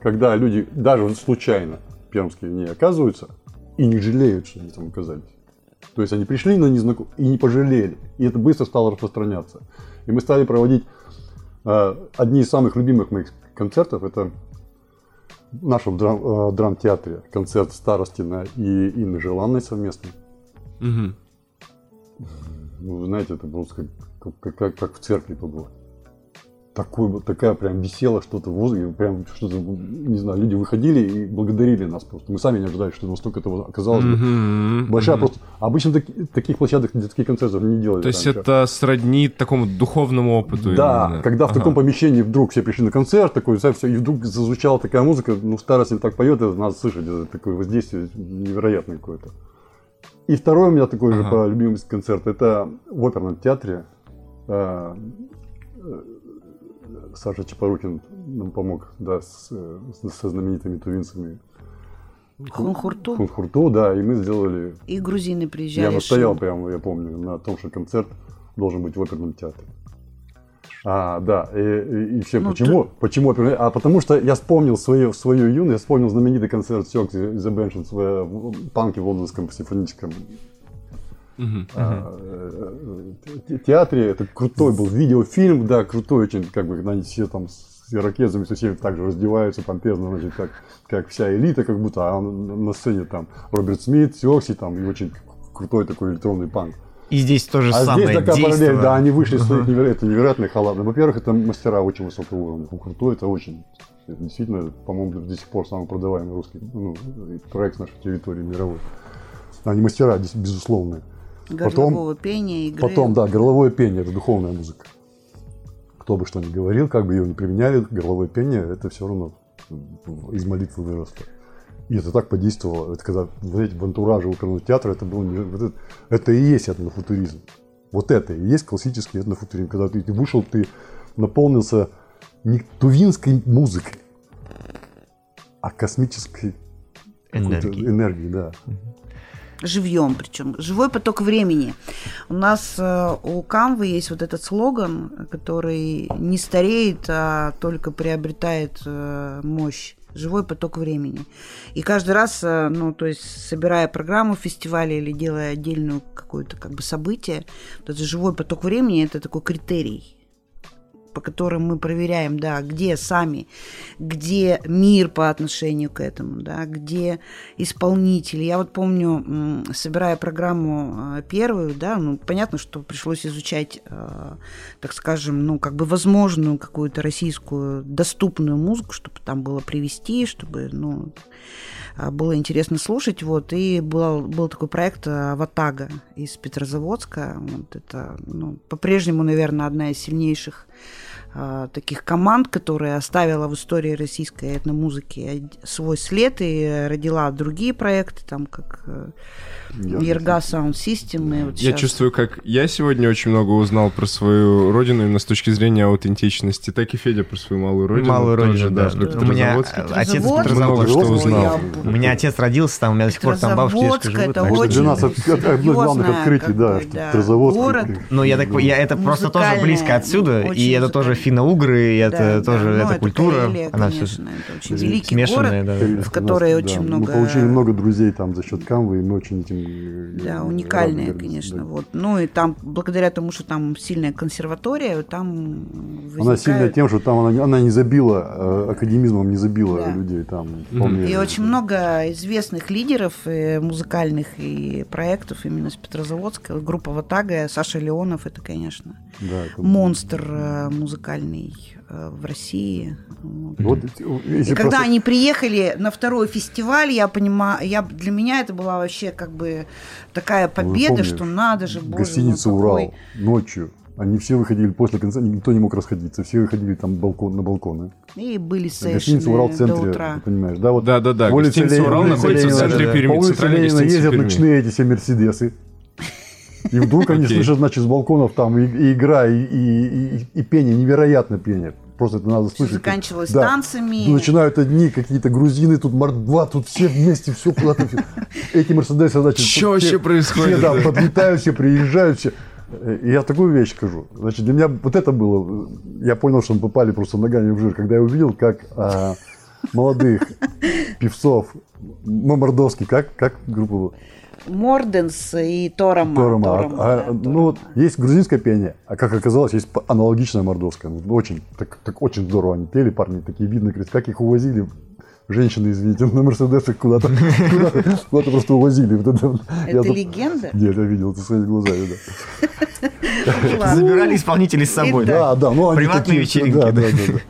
когда 0.00 0.36
люди 0.36 0.68
даже 0.72 1.14
случайно 1.14 1.78
пермские 2.10 2.50
не 2.50 2.64
оказываются 2.64 3.28
и 3.76 3.86
не 3.86 3.98
жалеют, 3.98 4.46
что 4.46 4.60
они 4.60 4.70
там 4.70 4.88
оказались. 4.88 5.24
То 5.94 6.02
есть 6.02 6.12
они 6.12 6.26
пришли 6.26 6.58
на 6.58 6.66
незнакомых 6.66 7.12
и 7.16 7.26
не 7.26 7.38
пожалели. 7.38 7.96
И 8.18 8.26
это 8.26 8.38
быстро 8.38 8.66
стало 8.66 8.90
распространяться. 8.90 9.62
И 10.06 10.12
мы 10.12 10.20
стали 10.20 10.44
проводить 10.44 10.84
э, 11.64 11.96
одни 12.16 12.40
из 12.40 12.50
самых 12.50 12.76
любимых 12.76 13.10
моих 13.10 13.32
концертов. 13.54 14.04
Это 14.04 14.30
в 15.52 15.66
нашем 15.66 15.96
драм, 15.96 16.20
э, 16.24 16.52
драм-театре 16.52 17.22
концерт 17.30 17.72
Старостина 17.72 18.44
и 18.56 18.90
Инны 19.02 19.20
Желанной 19.20 19.60
совместно. 19.60 20.10
Мгм. 20.80 21.16
Ну, 22.80 22.96
вы 22.96 23.06
знаете, 23.06 23.34
это 23.34 23.48
как, 24.18 24.38
как, 24.40 24.54
как, 24.56 24.76
как 24.76 24.94
в 24.94 24.98
церкви 24.98 25.34
побывать. 25.34 25.72
Такой, 26.76 27.08
вот- 27.08 27.24
такая 27.24 27.54
прям 27.54 27.80
висела 27.80 28.20
что-то 28.20 28.50
в 28.50 28.52
воздухе, 28.52 28.88
прям 28.88 29.24
что-то, 29.34 29.56
не 29.56 30.18
знаю, 30.18 30.38
люди 30.38 30.54
выходили 30.54 31.00
и 31.00 31.24
благодарили 31.26 31.86
нас 31.86 32.04
просто. 32.04 32.30
Мы 32.30 32.38
сами 32.38 32.58
не 32.58 32.66
ожидали, 32.66 32.90
что 32.90 33.06
настолько 33.06 33.40
этого 33.40 33.66
оказалось. 33.66 34.04
бы. 34.04 34.10
Мгм. 34.10 34.86
Большая 34.90 35.16
Мгм. 35.16 35.20
просто... 35.26 35.40
Обычно 35.58 35.92
таки- 35.94 36.26
таких 36.26 36.58
площадок 36.58 36.90
для 36.92 37.08
таких 37.08 37.26
концертов 37.26 37.62
не 37.62 37.80
делали. 37.80 38.02
То 38.02 38.08
есть 38.08 38.26
раньше. 38.26 38.40
это 38.40 38.66
сродни 38.66 39.28
такому 39.28 39.64
духовному 39.66 40.38
опыту. 40.38 40.74
Да, 40.76 41.06
именно. 41.08 41.22
когда 41.22 41.46
в 41.46 41.50
Ага. 41.50 41.60
таком 41.60 41.74
помещении 41.74 42.20
вдруг 42.20 42.50
все 42.50 42.62
пришли 42.62 42.84
на 42.84 42.90
концерт, 42.90 43.32
такой, 43.32 43.56
все, 43.56 43.70
и 43.88 43.96
вдруг 43.96 44.26
зазвучала 44.26 44.78
такая 44.78 45.02
музыка, 45.02 45.34
ну, 45.42 45.56
старость 45.56 45.98
так 45.98 46.14
поет, 46.14 46.42
это 46.42 46.52
надо 46.52 46.74
слышать, 46.74 47.06
это 47.06 47.24
такое 47.24 47.54
воздействие 47.54 48.08
невероятное 48.14 48.98
какое-то. 48.98 49.30
И 50.26 50.36
второй 50.36 50.68
у 50.68 50.72
меня 50.72 50.86
такой 50.86 51.14
же 51.14 51.20
Ага. 51.20 51.30
по 51.30 51.46
любимый 51.46 51.78
концерт, 51.88 52.26
это 52.26 52.68
в 52.90 53.06
оперном 53.06 53.36
театре. 53.36 53.84
Саша 57.16 57.44
Чапорукин 57.44 58.00
нам 58.26 58.50
помог, 58.50 58.92
да, 58.98 59.20
с, 59.20 59.48
с- 59.50 60.10
со 60.12 60.28
знаменитыми 60.28 60.78
тувинцами. 60.78 61.38
Хунхурту. 62.50 63.16
Хунхурту, 63.16 63.70
да, 63.70 63.94
и 63.94 64.02
мы 64.02 64.14
сделали 64.16 64.74
И 64.86 65.00
грузины 65.00 65.48
приезжали. 65.48 65.86
я 65.86 65.90
настоял 65.92 66.32
шли. 66.34 66.40
прямо, 66.40 66.70
я 66.70 66.78
помню, 66.78 67.16
на 67.16 67.38
том, 67.38 67.56
что 67.56 67.70
концерт 67.70 68.06
должен 68.56 68.82
быть 68.82 68.96
в 68.96 69.02
оперном 69.02 69.32
театре. 69.32 69.66
А, 70.84 71.18
да, 71.20 71.48
и, 71.54 71.58
и- 71.58 72.18
и 72.18 72.20
все. 72.20 72.38
Ну, 72.40 72.50
почему? 72.50 72.88
Почему 73.00 73.30
оперный? 73.30 73.54
А 73.56 73.70
потому 73.70 74.00
что 74.00 74.18
я 74.18 74.34
вспомнил 74.34 74.76
свою, 74.76 75.12
свою 75.12 75.46
юность, 75.46 75.72
я 75.72 75.78
вспомнил 75.78 76.08
знаменитый 76.10 76.48
концерт 76.48 76.86
Сёкс 76.86 77.14
и 77.14 77.18
The 77.18 77.84
в 77.90 78.70
Панке 78.70 79.00
в 79.00 79.06
лондонском 79.08 79.50
симфоническом 79.50 80.10
Э, 81.38 83.14
э, 83.48 83.58
театре. 83.66 84.10
Это 84.10 84.26
крутой 84.26 84.72
был 84.72 84.86
видеофильм, 84.86 85.66
да, 85.66 85.84
крутой 85.84 86.24
очень, 86.24 86.44
как 86.44 86.66
бы 86.66 86.78
они 86.90 87.02
все 87.02 87.26
там 87.26 87.48
с 87.48 87.92
ирокезами 87.92 88.44
со 88.44 88.54
всеми 88.54 88.74
так 88.74 88.96
же 88.96 89.06
раздеваются 89.06 89.62
помпезно, 89.62 90.10
значит, 90.10 90.34
как, 90.34 90.50
как 90.88 91.08
вся 91.08 91.34
элита, 91.34 91.62
как 91.64 91.78
будто, 91.78 92.08
а 92.08 92.16
он 92.16 92.64
на 92.64 92.72
сцене 92.72 93.04
там 93.04 93.28
Роберт 93.52 93.82
Смит, 93.82 94.16
Сёкси 94.16 94.54
там 94.54 94.76
и 94.76 94.86
очень 94.86 95.12
крутой 95.52 95.86
такой 95.86 96.12
электронный 96.12 96.48
панк. 96.48 96.74
И 97.10 97.18
здесь 97.18 97.44
то 97.44 97.60
же 97.60 97.70
А 97.70 97.84
самое 97.84 98.06
здесь 98.08 98.16
такая 98.16 98.34
действо. 98.34 98.50
параллель, 98.50 98.82
да, 98.82 98.96
они 98.96 99.10
вышли 99.12 99.36
из 99.36 99.42
своих 99.44 99.68
невероятных, 99.68 100.10
невероятных 100.10 100.50
халатов. 100.52 100.84
Во-первых, 100.84 101.16
это 101.16 101.32
мастера 101.32 101.80
очень 101.80 102.06
высокого 102.06 102.38
уровня. 102.38 102.66
Ну, 102.70 102.78
Крутой 102.78 103.14
это 103.14 103.28
очень. 103.28 103.62
Это 104.08 104.22
действительно, 104.22 104.72
по-моему, 104.86 105.20
до 105.20 105.36
сих 105.36 105.46
пор 105.46 105.68
самый 105.68 105.86
продаваемый 105.86 106.34
русский 106.34 106.60
ну, 106.72 106.96
проект 107.52 107.76
с 107.76 107.78
нашей 107.78 107.94
территории 108.02 108.42
мировой. 108.42 108.78
Они 109.64 109.80
мастера, 109.80 110.18
дес- 110.18 110.34
безусловно. 110.34 111.02
Горлового 111.48 112.14
пения, 112.14 112.68
игры. 112.68 112.88
Потом, 112.88 113.12
да, 113.12 113.26
горловое 113.26 113.70
пение– 113.70 114.02
это 114.02 114.12
духовная 114.12 114.52
музыка. 114.52 114.86
Кто 115.98 116.16
бы 116.16 116.26
что 116.26 116.40
ни 116.40 116.50
говорил, 116.50 116.88
как 116.88 117.06
бы 117.06 117.14
ее 117.14 117.26
ни 117.26 117.32
применяли, 117.32 117.86
горловое 117.90 118.28
пение– 118.28 118.62
это 118.72 118.88
все 118.90 119.06
равно 119.06 119.38
из 120.32 120.44
молитвы 120.44 120.84
выросло. 120.84 121.26
И 121.88 121.96
это 121.96 122.10
так 122.10 122.28
подействовало. 122.28 122.94
Это 122.94 123.04
когда, 123.04 123.28
эти, 123.62 123.74
в 123.74 123.84
антураже 123.84 124.28
оперного 124.28 124.60
театра, 124.60 124.92
это 124.92 125.04
было 125.04 125.24
это, 125.54 125.72
это 126.08 126.32
и 126.32 126.40
есть 126.40 126.68
этнофутуризм. 126.68 127.40
Вот 127.92 128.10
это 128.10 128.34
и 128.34 128.44
есть 128.44 128.66
классический 128.66 129.18
этнофутуризм. 129.18 129.68
Когда 129.68 129.88
ты, 129.88 130.02
ты 130.02 130.12
вышел, 130.12 130.42
ты 130.42 130.66
наполнился 131.16 131.90
не 132.44 132.62
тувинской 132.78 133.42
музыкой, 133.44 134.00
а 135.60 135.70
космической 135.70 136.54
Энергии. 137.32 137.86
энергией, 137.86 138.30
да. 138.30 138.52
Живьем, 139.62 140.14
причем 140.14 140.54
живой 140.58 140.88
поток 140.88 141.20
времени. 141.20 141.74
У 142.28 142.34
нас 142.34 142.74
э, 142.78 143.16
у 143.22 143.42
Камвы 143.42 143.86
есть 143.86 144.10
вот 144.10 144.22
этот 144.22 144.42
слоган, 144.42 145.26
который 145.30 146.08
не 146.18 146.38
стареет, 146.38 147.04
а 147.08 147.52
только 147.60 147.90
приобретает 147.90 148.82
э, 148.84 149.40
мощь. 149.42 149.96
Живой 150.14 150.44
поток 150.44 150.78
времени. 150.78 151.26
И 151.74 151.82
каждый 151.82 152.12
раз, 152.12 152.40
э, 152.42 152.68
ну, 152.70 152.94
то 152.94 153.04
есть, 153.04 153.20
собирая 153.20 153.86
программу 153.86 154.34
фестиваля 154.34 154.96
или 154.96 155.12
делая 155.12 155.52
отдельную 155.52 156.00
какое-то 156.14 156.56
как 156.56 156.72
бы 156.72 156.82
событие, 156.82 157.44
вот 157.80 157.90
этот 157.90 158.02
живой 158.02 158.34
поток 158.34 158.64
времени 158.64 159.04
это 159.04 159.20
такой 159.20 159.42
критерий 159.42 160.15
по 161.16 161.22
которым 161.22 161.62
мы 161.62 161.78
проверяем, 161.78 162.38
да, 162.38 162.60
где 162.60 162.94
сами, 162.98 163.48
где 163.98 164.60
мир 164.66 165.08
по 165.08 165.30
отношению 165.30 165.88
к 165.88 166.00
этому, 166.00 166.42
да, 166.42 166.66
где 166.66 167.20
исполнители. 167.56 168.44
Я 168.44 168.58
вот 168.58 168.74
помню, 168.74 169.64
собирая 169.72 170.16
программу 170.16 171.16
э, 171.16 171.22
первую, 171.22 171.74
да, 171.74 171.96
ну, 171.96 172.18
понятно, 172.18 172.58
что 172.58 172.82
пришлось 172.82 173.24
изучать, 173.24 173.80
э, 173.86 174.36
так 174.82 174.92
скажем, 174.92 175.46
ну, 175.46 175.58
как 175.58 175.74
бы 175.74 175.86
возможную 175.86 176.58
какую-то 176.58 177.00
российскую 177.00 177.82
доступную 177.82 178.58
музыку, 178.58 178.92
чтобы 178.92 179.16
там 179.24 179.42
было 179.42 179.60
привести, 179.60 180.26
чтобы, 180.26 180.68
ну, 180.70 181.14
а, 181.96 182.10
было 182.10 182.36
интересно 182.36 182.78
слушать, 182.78 183.22
вот, 183.22 183.54
и 183.54 183.80
был, 183.80 184.20
был 184.20 184.48
такой 184.48 184.68
проект 184.68 185.06
э, 185.06 185.34
«Ватага» 185.34 185.88
из 186.14 186.36
Петрозаводска, 186.36 187.36
вот 187.40 187.74
это, 187.74 188.18
ну, 188.26 188.58
по-прежнему, 188.68 189.22
наверное, 189.22 189.66
одна 189.66 189.90
из 189.90 189.98
сильнейших 189.98 190.66
таких 191.72 192.02
команд, 192.04 192.48
которая 192.48 192.96
оставила 192.96 193.46
в 193.48 193.54
истории 193.54 193.92
российской 193.92 194.56
этномузыки 194.56 195.48
свой 195.64 195.98
след 195.98 196.40
и 196.40 196.62
э, 196.62 196.88
родила 196.88 197.30
другие 197.30 197.74
проекты, 197.74 198.22
там, 198.26 198.46
как 198.46 198.80
э, 198.86 199.08
Ерга 199.82 200.38
Sound 200.38 200.72
System. 200.72 201.38
И 201.40 201.44
вот 201.44 201.58
Я 201.58 201.72
щас- 201.72 201.80
чувствую, 201.80 202.10
как 202.12 202.38
я 202.44 202.66
сегодня 202.68 203.08
очень 203.10 203.30
много 203.32 203.50
узнал 203.50 203.90
про 203.90 204.06
свою 204.06 204.72
родину 204.72 205.02
именно 205.04 205.18
с 205.18 205.24
точки 205.24 205.50
зрения 205.50 205.84
аутентичности, 205.84 206.70
так 206.70 206.94
и 206.94 206.96
Федя 206.96 207.24
про 207.24 207.36
свою 207.36 207.62
малую 207.62 207.86
родину. 207.88 208.08
Малую 208.08 208.36
тоже, 208.38 208.52
родину, 208.68 208.70
да. 208.76 208.90
что 208.90 209.18
У 209.18 209.24
меня 209.24 209.56
э, 209.56 209.86
отец. 209.92 210.24
Много 210.24 210.86
что 210.88 210.98
узнал. 211.00 211.42
я- 211.42 211.60
У 211.84 211.90
меня 211.90 212.12
отец 212.12 212.38
родился 212.38 212.80
там, 212.80 212.92
у 212.92 212.94
меня 212.94 213.06
до 213.06 213.12
сих 213.12 213.20
пор 213.20 213.36
там 213.36 213.56
бабушки 213.56 213.80
дедушка 213.80 214.08
Петрозаводск 214.08 214.22
живут. 214.22 214.36
это 214.36 214.42
очень 214.60 214.72
Для 214.72 214.82
нас 214.82 215.02
это 215.02 215.52
одно 215.54 215.70
из 215.72 215.74
главных 215.74 216.08
открытий, 216.08 216.46
как 216.46 216.56
да, 216.56 216.74
бы, 216.74 216.80
что 216.80 216.90
да, 216.92 217.06
Петрозаводск. 217.08 217.56
город. 217.58 217.86
Ну, 218.10 218.22
я 218.22 218.36
так, 218.36 218.48
я, 218.60 218.76
это 218.78 218.96
просто 218.96 219.28
тоже 219.28 219.60
близко 219.60 219.96
отсюда, 219.96 220.40
и 220.42 220.70
это 220.70 220.88
тоже. 220.88 221.14
Финно-угры, 221.30 221.94
и 221.94 221.98
это 221.98 222.16
Да, 222.38 222.42
тоже, 222.42 222.64
да, 222.64 222.70
ну, 222.70 222.76
это 222.76 222.90
это 222.92 223.00
культура, 223.00 223.34
Карелия, 223.40 223.68
она 223.72 223.88
все 223.88 223.98
конечно, 223.98 224.22
это 224.28 224.58
очень 224.58 224.76
великий 224.76 225.14
смешанная, 225.14 225.64
город. 225.64 225.96
да. 225.96 226.02
В 226.02 226.10
которой 226.10 226.54
нас, 226.54 226.62
очень 226.64 226.76
да, 226.82 226.86
много- 226.86 227.06
Мы 227.06 227.12
получили 227.12 227.42
много 227.44 227.72
друзей 227.72 228.12
там 228.12 228.34
за 228.34 228.42
счет 228.42 228.64
Камвы, 228.64 228.98
и 228.98 229.02
мы 229.02 229.16
очень 229.16 229.40
этим... 229.40 229.56
э, 229.56 230.22
Да, 230.24 230.40
гордимся, 230.44 231.14
конечно. 231.14 231.58
да. 231.58 231.64
Вот. 231.64 231.86
Ну 231.92 232.18
и 232.18 232.26
там, 232.26 232.56
благодаря 232.62 233.10
тому, 233.10 233.32
что 233.32 233.44
там 233.44 233.76
сильная 233.76 234.12
консерватория, 234.12 235.02
там 235.02 235.28
Она 235.28 236.08
возникают- 236.08 236.40
сильная 236.40 236.68
тем, 236.70 236.88
что 236.88 236.98
там 237.00 237.18
она, 237.18 237.44
она 237.44 237.60
не 237.60 237.70
забила, 237.70 238.66
э, 238.68 238.70
академизмом 238.72 239.30
не 239.30 239.36
забила 239.36 239.80
Да. 239.80 239.92
людей 239.92 240.22
там. 240.24 240.48
вполне. 240.70 241.10
И 241.10 241.16
очень 241.16 241.42
много 241.42 242.10
известных 242.12 242.70
лидеров 242.70 243.14
э, 243.26 243.60
музыкальных 243.60 244.26
и 244.38 244.84
проектов 244.90 245.44
именно 245.44 245.70
с 245.70 245.76
Петрозаводска. 245.76 246.58
Группа 246.60 246.90
Ватага, 246.92 247.46
Саша 247.48 247.78
Леонов, 247.78 248.26
это, 248.26 248.40
конечно, 248.40 248.96
Да, 249.20 249.46
это- 249.46 249.62
монстр 249.62 250.24
э, 250.28 250.70
музыкальный 251.06 251.54
э, 251.88 252.10
в 252.10 252.24
России. 252.24 252.96
Вот. 253.22 253.78
И 254.24 254.54
когда 254.54 254.80
они 254.82 255.00
приехали 255.00 255.74
на 255.78 255.90
второй 255.90 256.26
фестиваль, 256.26 256.90
я 256.90 257.08
понимаю, 257.08 257.66
я, 257.66 257.82
для 257.82 258.10
меня 258.10 258.40
это 258.40 258.52
была 258.52 258.78
вообще 258.78 259.10
как 259.12 259.30
бы 259.30 259.66
такая 260.12 260.48
победа, 260.48 260.88
помнишь, 260.88 261.06
что 261.06 261.24
надо 261.24 261.66
же, 261.66 261.80
боже 261.80 262.04
Гостиница 262.04 262.50
«Урал» 262.50 262.76
какой- 262.76 262.94
ночью. 263.14 263.70
Они 263.98 264.18
все 264.18 264.36
выходили 264.36 264.66
после 264.66 264.98
концерта, 264.98 265.26
никто 265.26 265.52
не 265.52 265.58
мог 265.58 265.72
расходиться. 265.72 266.22
Все 266.22 266.40
выходили 266.40 266.74
там 266.74 266.96
балкон, 266.96 267.34
на 267.34 267.42
балконы. 267.42 267.92
И 268.14 268.36
были 268.36 268.64
Гостиница 268.64 269.30
«Урал» 269.30 269.48
в 269.48 269.56
сейшны 269.56 269.74
центре, 269.74 269.92
ты 269.92 270.20
понимаешь, 270.20 270.58
да? 270.58 270.72
Вот 270.72 270.84
Да-да-да, 270.84 271.30
по 271.30 271.34
улице 271.34 271.62
гостиница 271.62 271.76
Ленина- 271.76 271.86
«Урал» 271.88 272.04
находится 272.04 272.48
в 272.48 272.52
центре 272.52 272.86
да. 272.86 272.92
Перми, 272.92 273.08
По 273.08 273.12
улице 273.12 273.28
центральной 273.32 273.60
Ленина 273.62 273.80
ездят 273.80 274.14
ночные 274.14 274.60
эти 274.60 274.68
все 274.68 274.84
«Мерседесы». 274.84 275.54
И 276.72 276.78
вдруг 276.80 277.10
они 277.10 277.26
слышат, 277.26 277.58
значит, 277.58 277.82
с 277.82 277.86
балконов 277.86 278.32
там 278.34 278.58
и, 278.58 278.66
и 278.66 278.92
игра, 278.92 279.26
и, 279.26 279.44
и, 279.44 280.26
и- 280.34 280.42
пение, 280.42 280.74
невероятно 280.74 281.38
пение. 281.38 281.74
Просто 281.98 282.18
это 282.18 282.28
надо 282.28 282.48
слышать. 282.50 282.74
заканчивалось 282.74 283.30
Да. 283.30 283.42
танцами. 283.48 284.06
Начинают 284.10 284.58
одни 284.58 284.90
какие-то 284.90 285.30
грузины, 285.30 285.78
тут 285.78 285.94
мордва, 285.94 286.44
тут 286.46 286.66
все 286.68 286.88
вместе, 286.88 287.32
все 287.32 287.52
куда-то. 287.54 287.86
всё. 287.88 287.98
Эти 288.52 288.72
Мерседесы, 288.72 289.20
значит, 289.20 289.40
все- 289.40 289.70
вообще 289.70 289.98
происходит, 289.98 290.58
Все, 290.58 290.62
да, 290.62 290.74
да? 290.74 290.80
подлетают, 290.82 291.40
все 291.40 291.52
приезжают, 291.52 292.18
все. 292.18 292.32
И 293.02 293.10
я 293.10 293.22
такую 293.22 293.52
вещь 293.52 293.70
скажу. 293.70 294.08
Значит, 294.14 294.44
для 294.44 294.52
меня 294.52 294.68
вот 294.68 294.94
это 294.96 295.12
было... 295.12 295.68
Я 296.02 296.16
понял, 296.16 296.42
что 296.42 296.54
мы 296.54 296.60
попали 296.60 296.90
просто 296.90 297.16
ногами 297.16 297.50
в 297.52 297.58
жир, 297.60 297.72
когда 297.74 297.94
я 297.94 298.02
увидел, 298.02 298.32
как 298.32 298.58
а, 298.76 299.14
молодых 299.72 300.22
певцов, 300.98 301.54
ну, 302.04 302.36
Мордовский, 302.36 302.84
как, 302.86 303.14
как 303.16 303.34
группа 303.46 303.72
была? 303.74 303.90
Морденс 304.48 305.34
и 305.34 305.68
Торома. 305.76 306.14
Торома. 306.16 306.44
Торома, 306.44 306.76
А- 306.78 306.96
да, 306.96 307.04
ну, 307.12 307.18
Торома. 307.20 307.40
вот 307.42 307.58
есть 307.74 307.98
грузинское 307.98 308.38
пение, 308.38 308.74
а 308.86 308.96
как 308.96 309.12
оказалось, 309.12 309.52
есть 309.52 309.68
аналогичное 309.88 310.42
мордовское. 310.42 310.90
Ну, 310.90 311.14
Очень, 311.14 311.42
так, 311.58 311.78
так 311.84 312.02
очень 312.02 312.24
здорово 312.24 312.54
они 312.54 312.66
пели, 312.66 312.90
парни, 312.90 313.20
такие 313.20 313.48
видно, 313.48 313.72
как 313.72 314.08
их 314.08 314.20
увозили 314.20 314.66
женщины, 315.28 315.70
извините, 315.72 316.06
на 316.06 316.22
Мерседесах 316.22 316.76
куда-то, 316.76 317.10
куда-то, 318.10 318.30
просто 318.30 318.54
увозили. 318.54 318.94
Вот 318.94 319.14
это, 319.16 319.38
я 319.66 319.72
Это 319.80 319.82
тут- 319.82 319.96
легенда? 319.96 320.50
Нет, 320.52 320.76
я 320.76 320.82
видел 320.84 321.12
это 321.12 321.20
своими 321.20 321.46
глазами, 321.46 321.88
да. 322.40 323.74
Забирали 323.74 324.14
исполнителей 324.16 324.66
с 324.66 324.72
собой. 324.72 325.04
Да. 325.04 325.34
Да, 325.34 325.50
ну 325.50 325.70
они 325.70 325.78
Приватные 325.78 326.20
вечеринки, 326.20 326.54
да, 326.54 326.70
да, 326.70 326.82
да. 326.82 327.20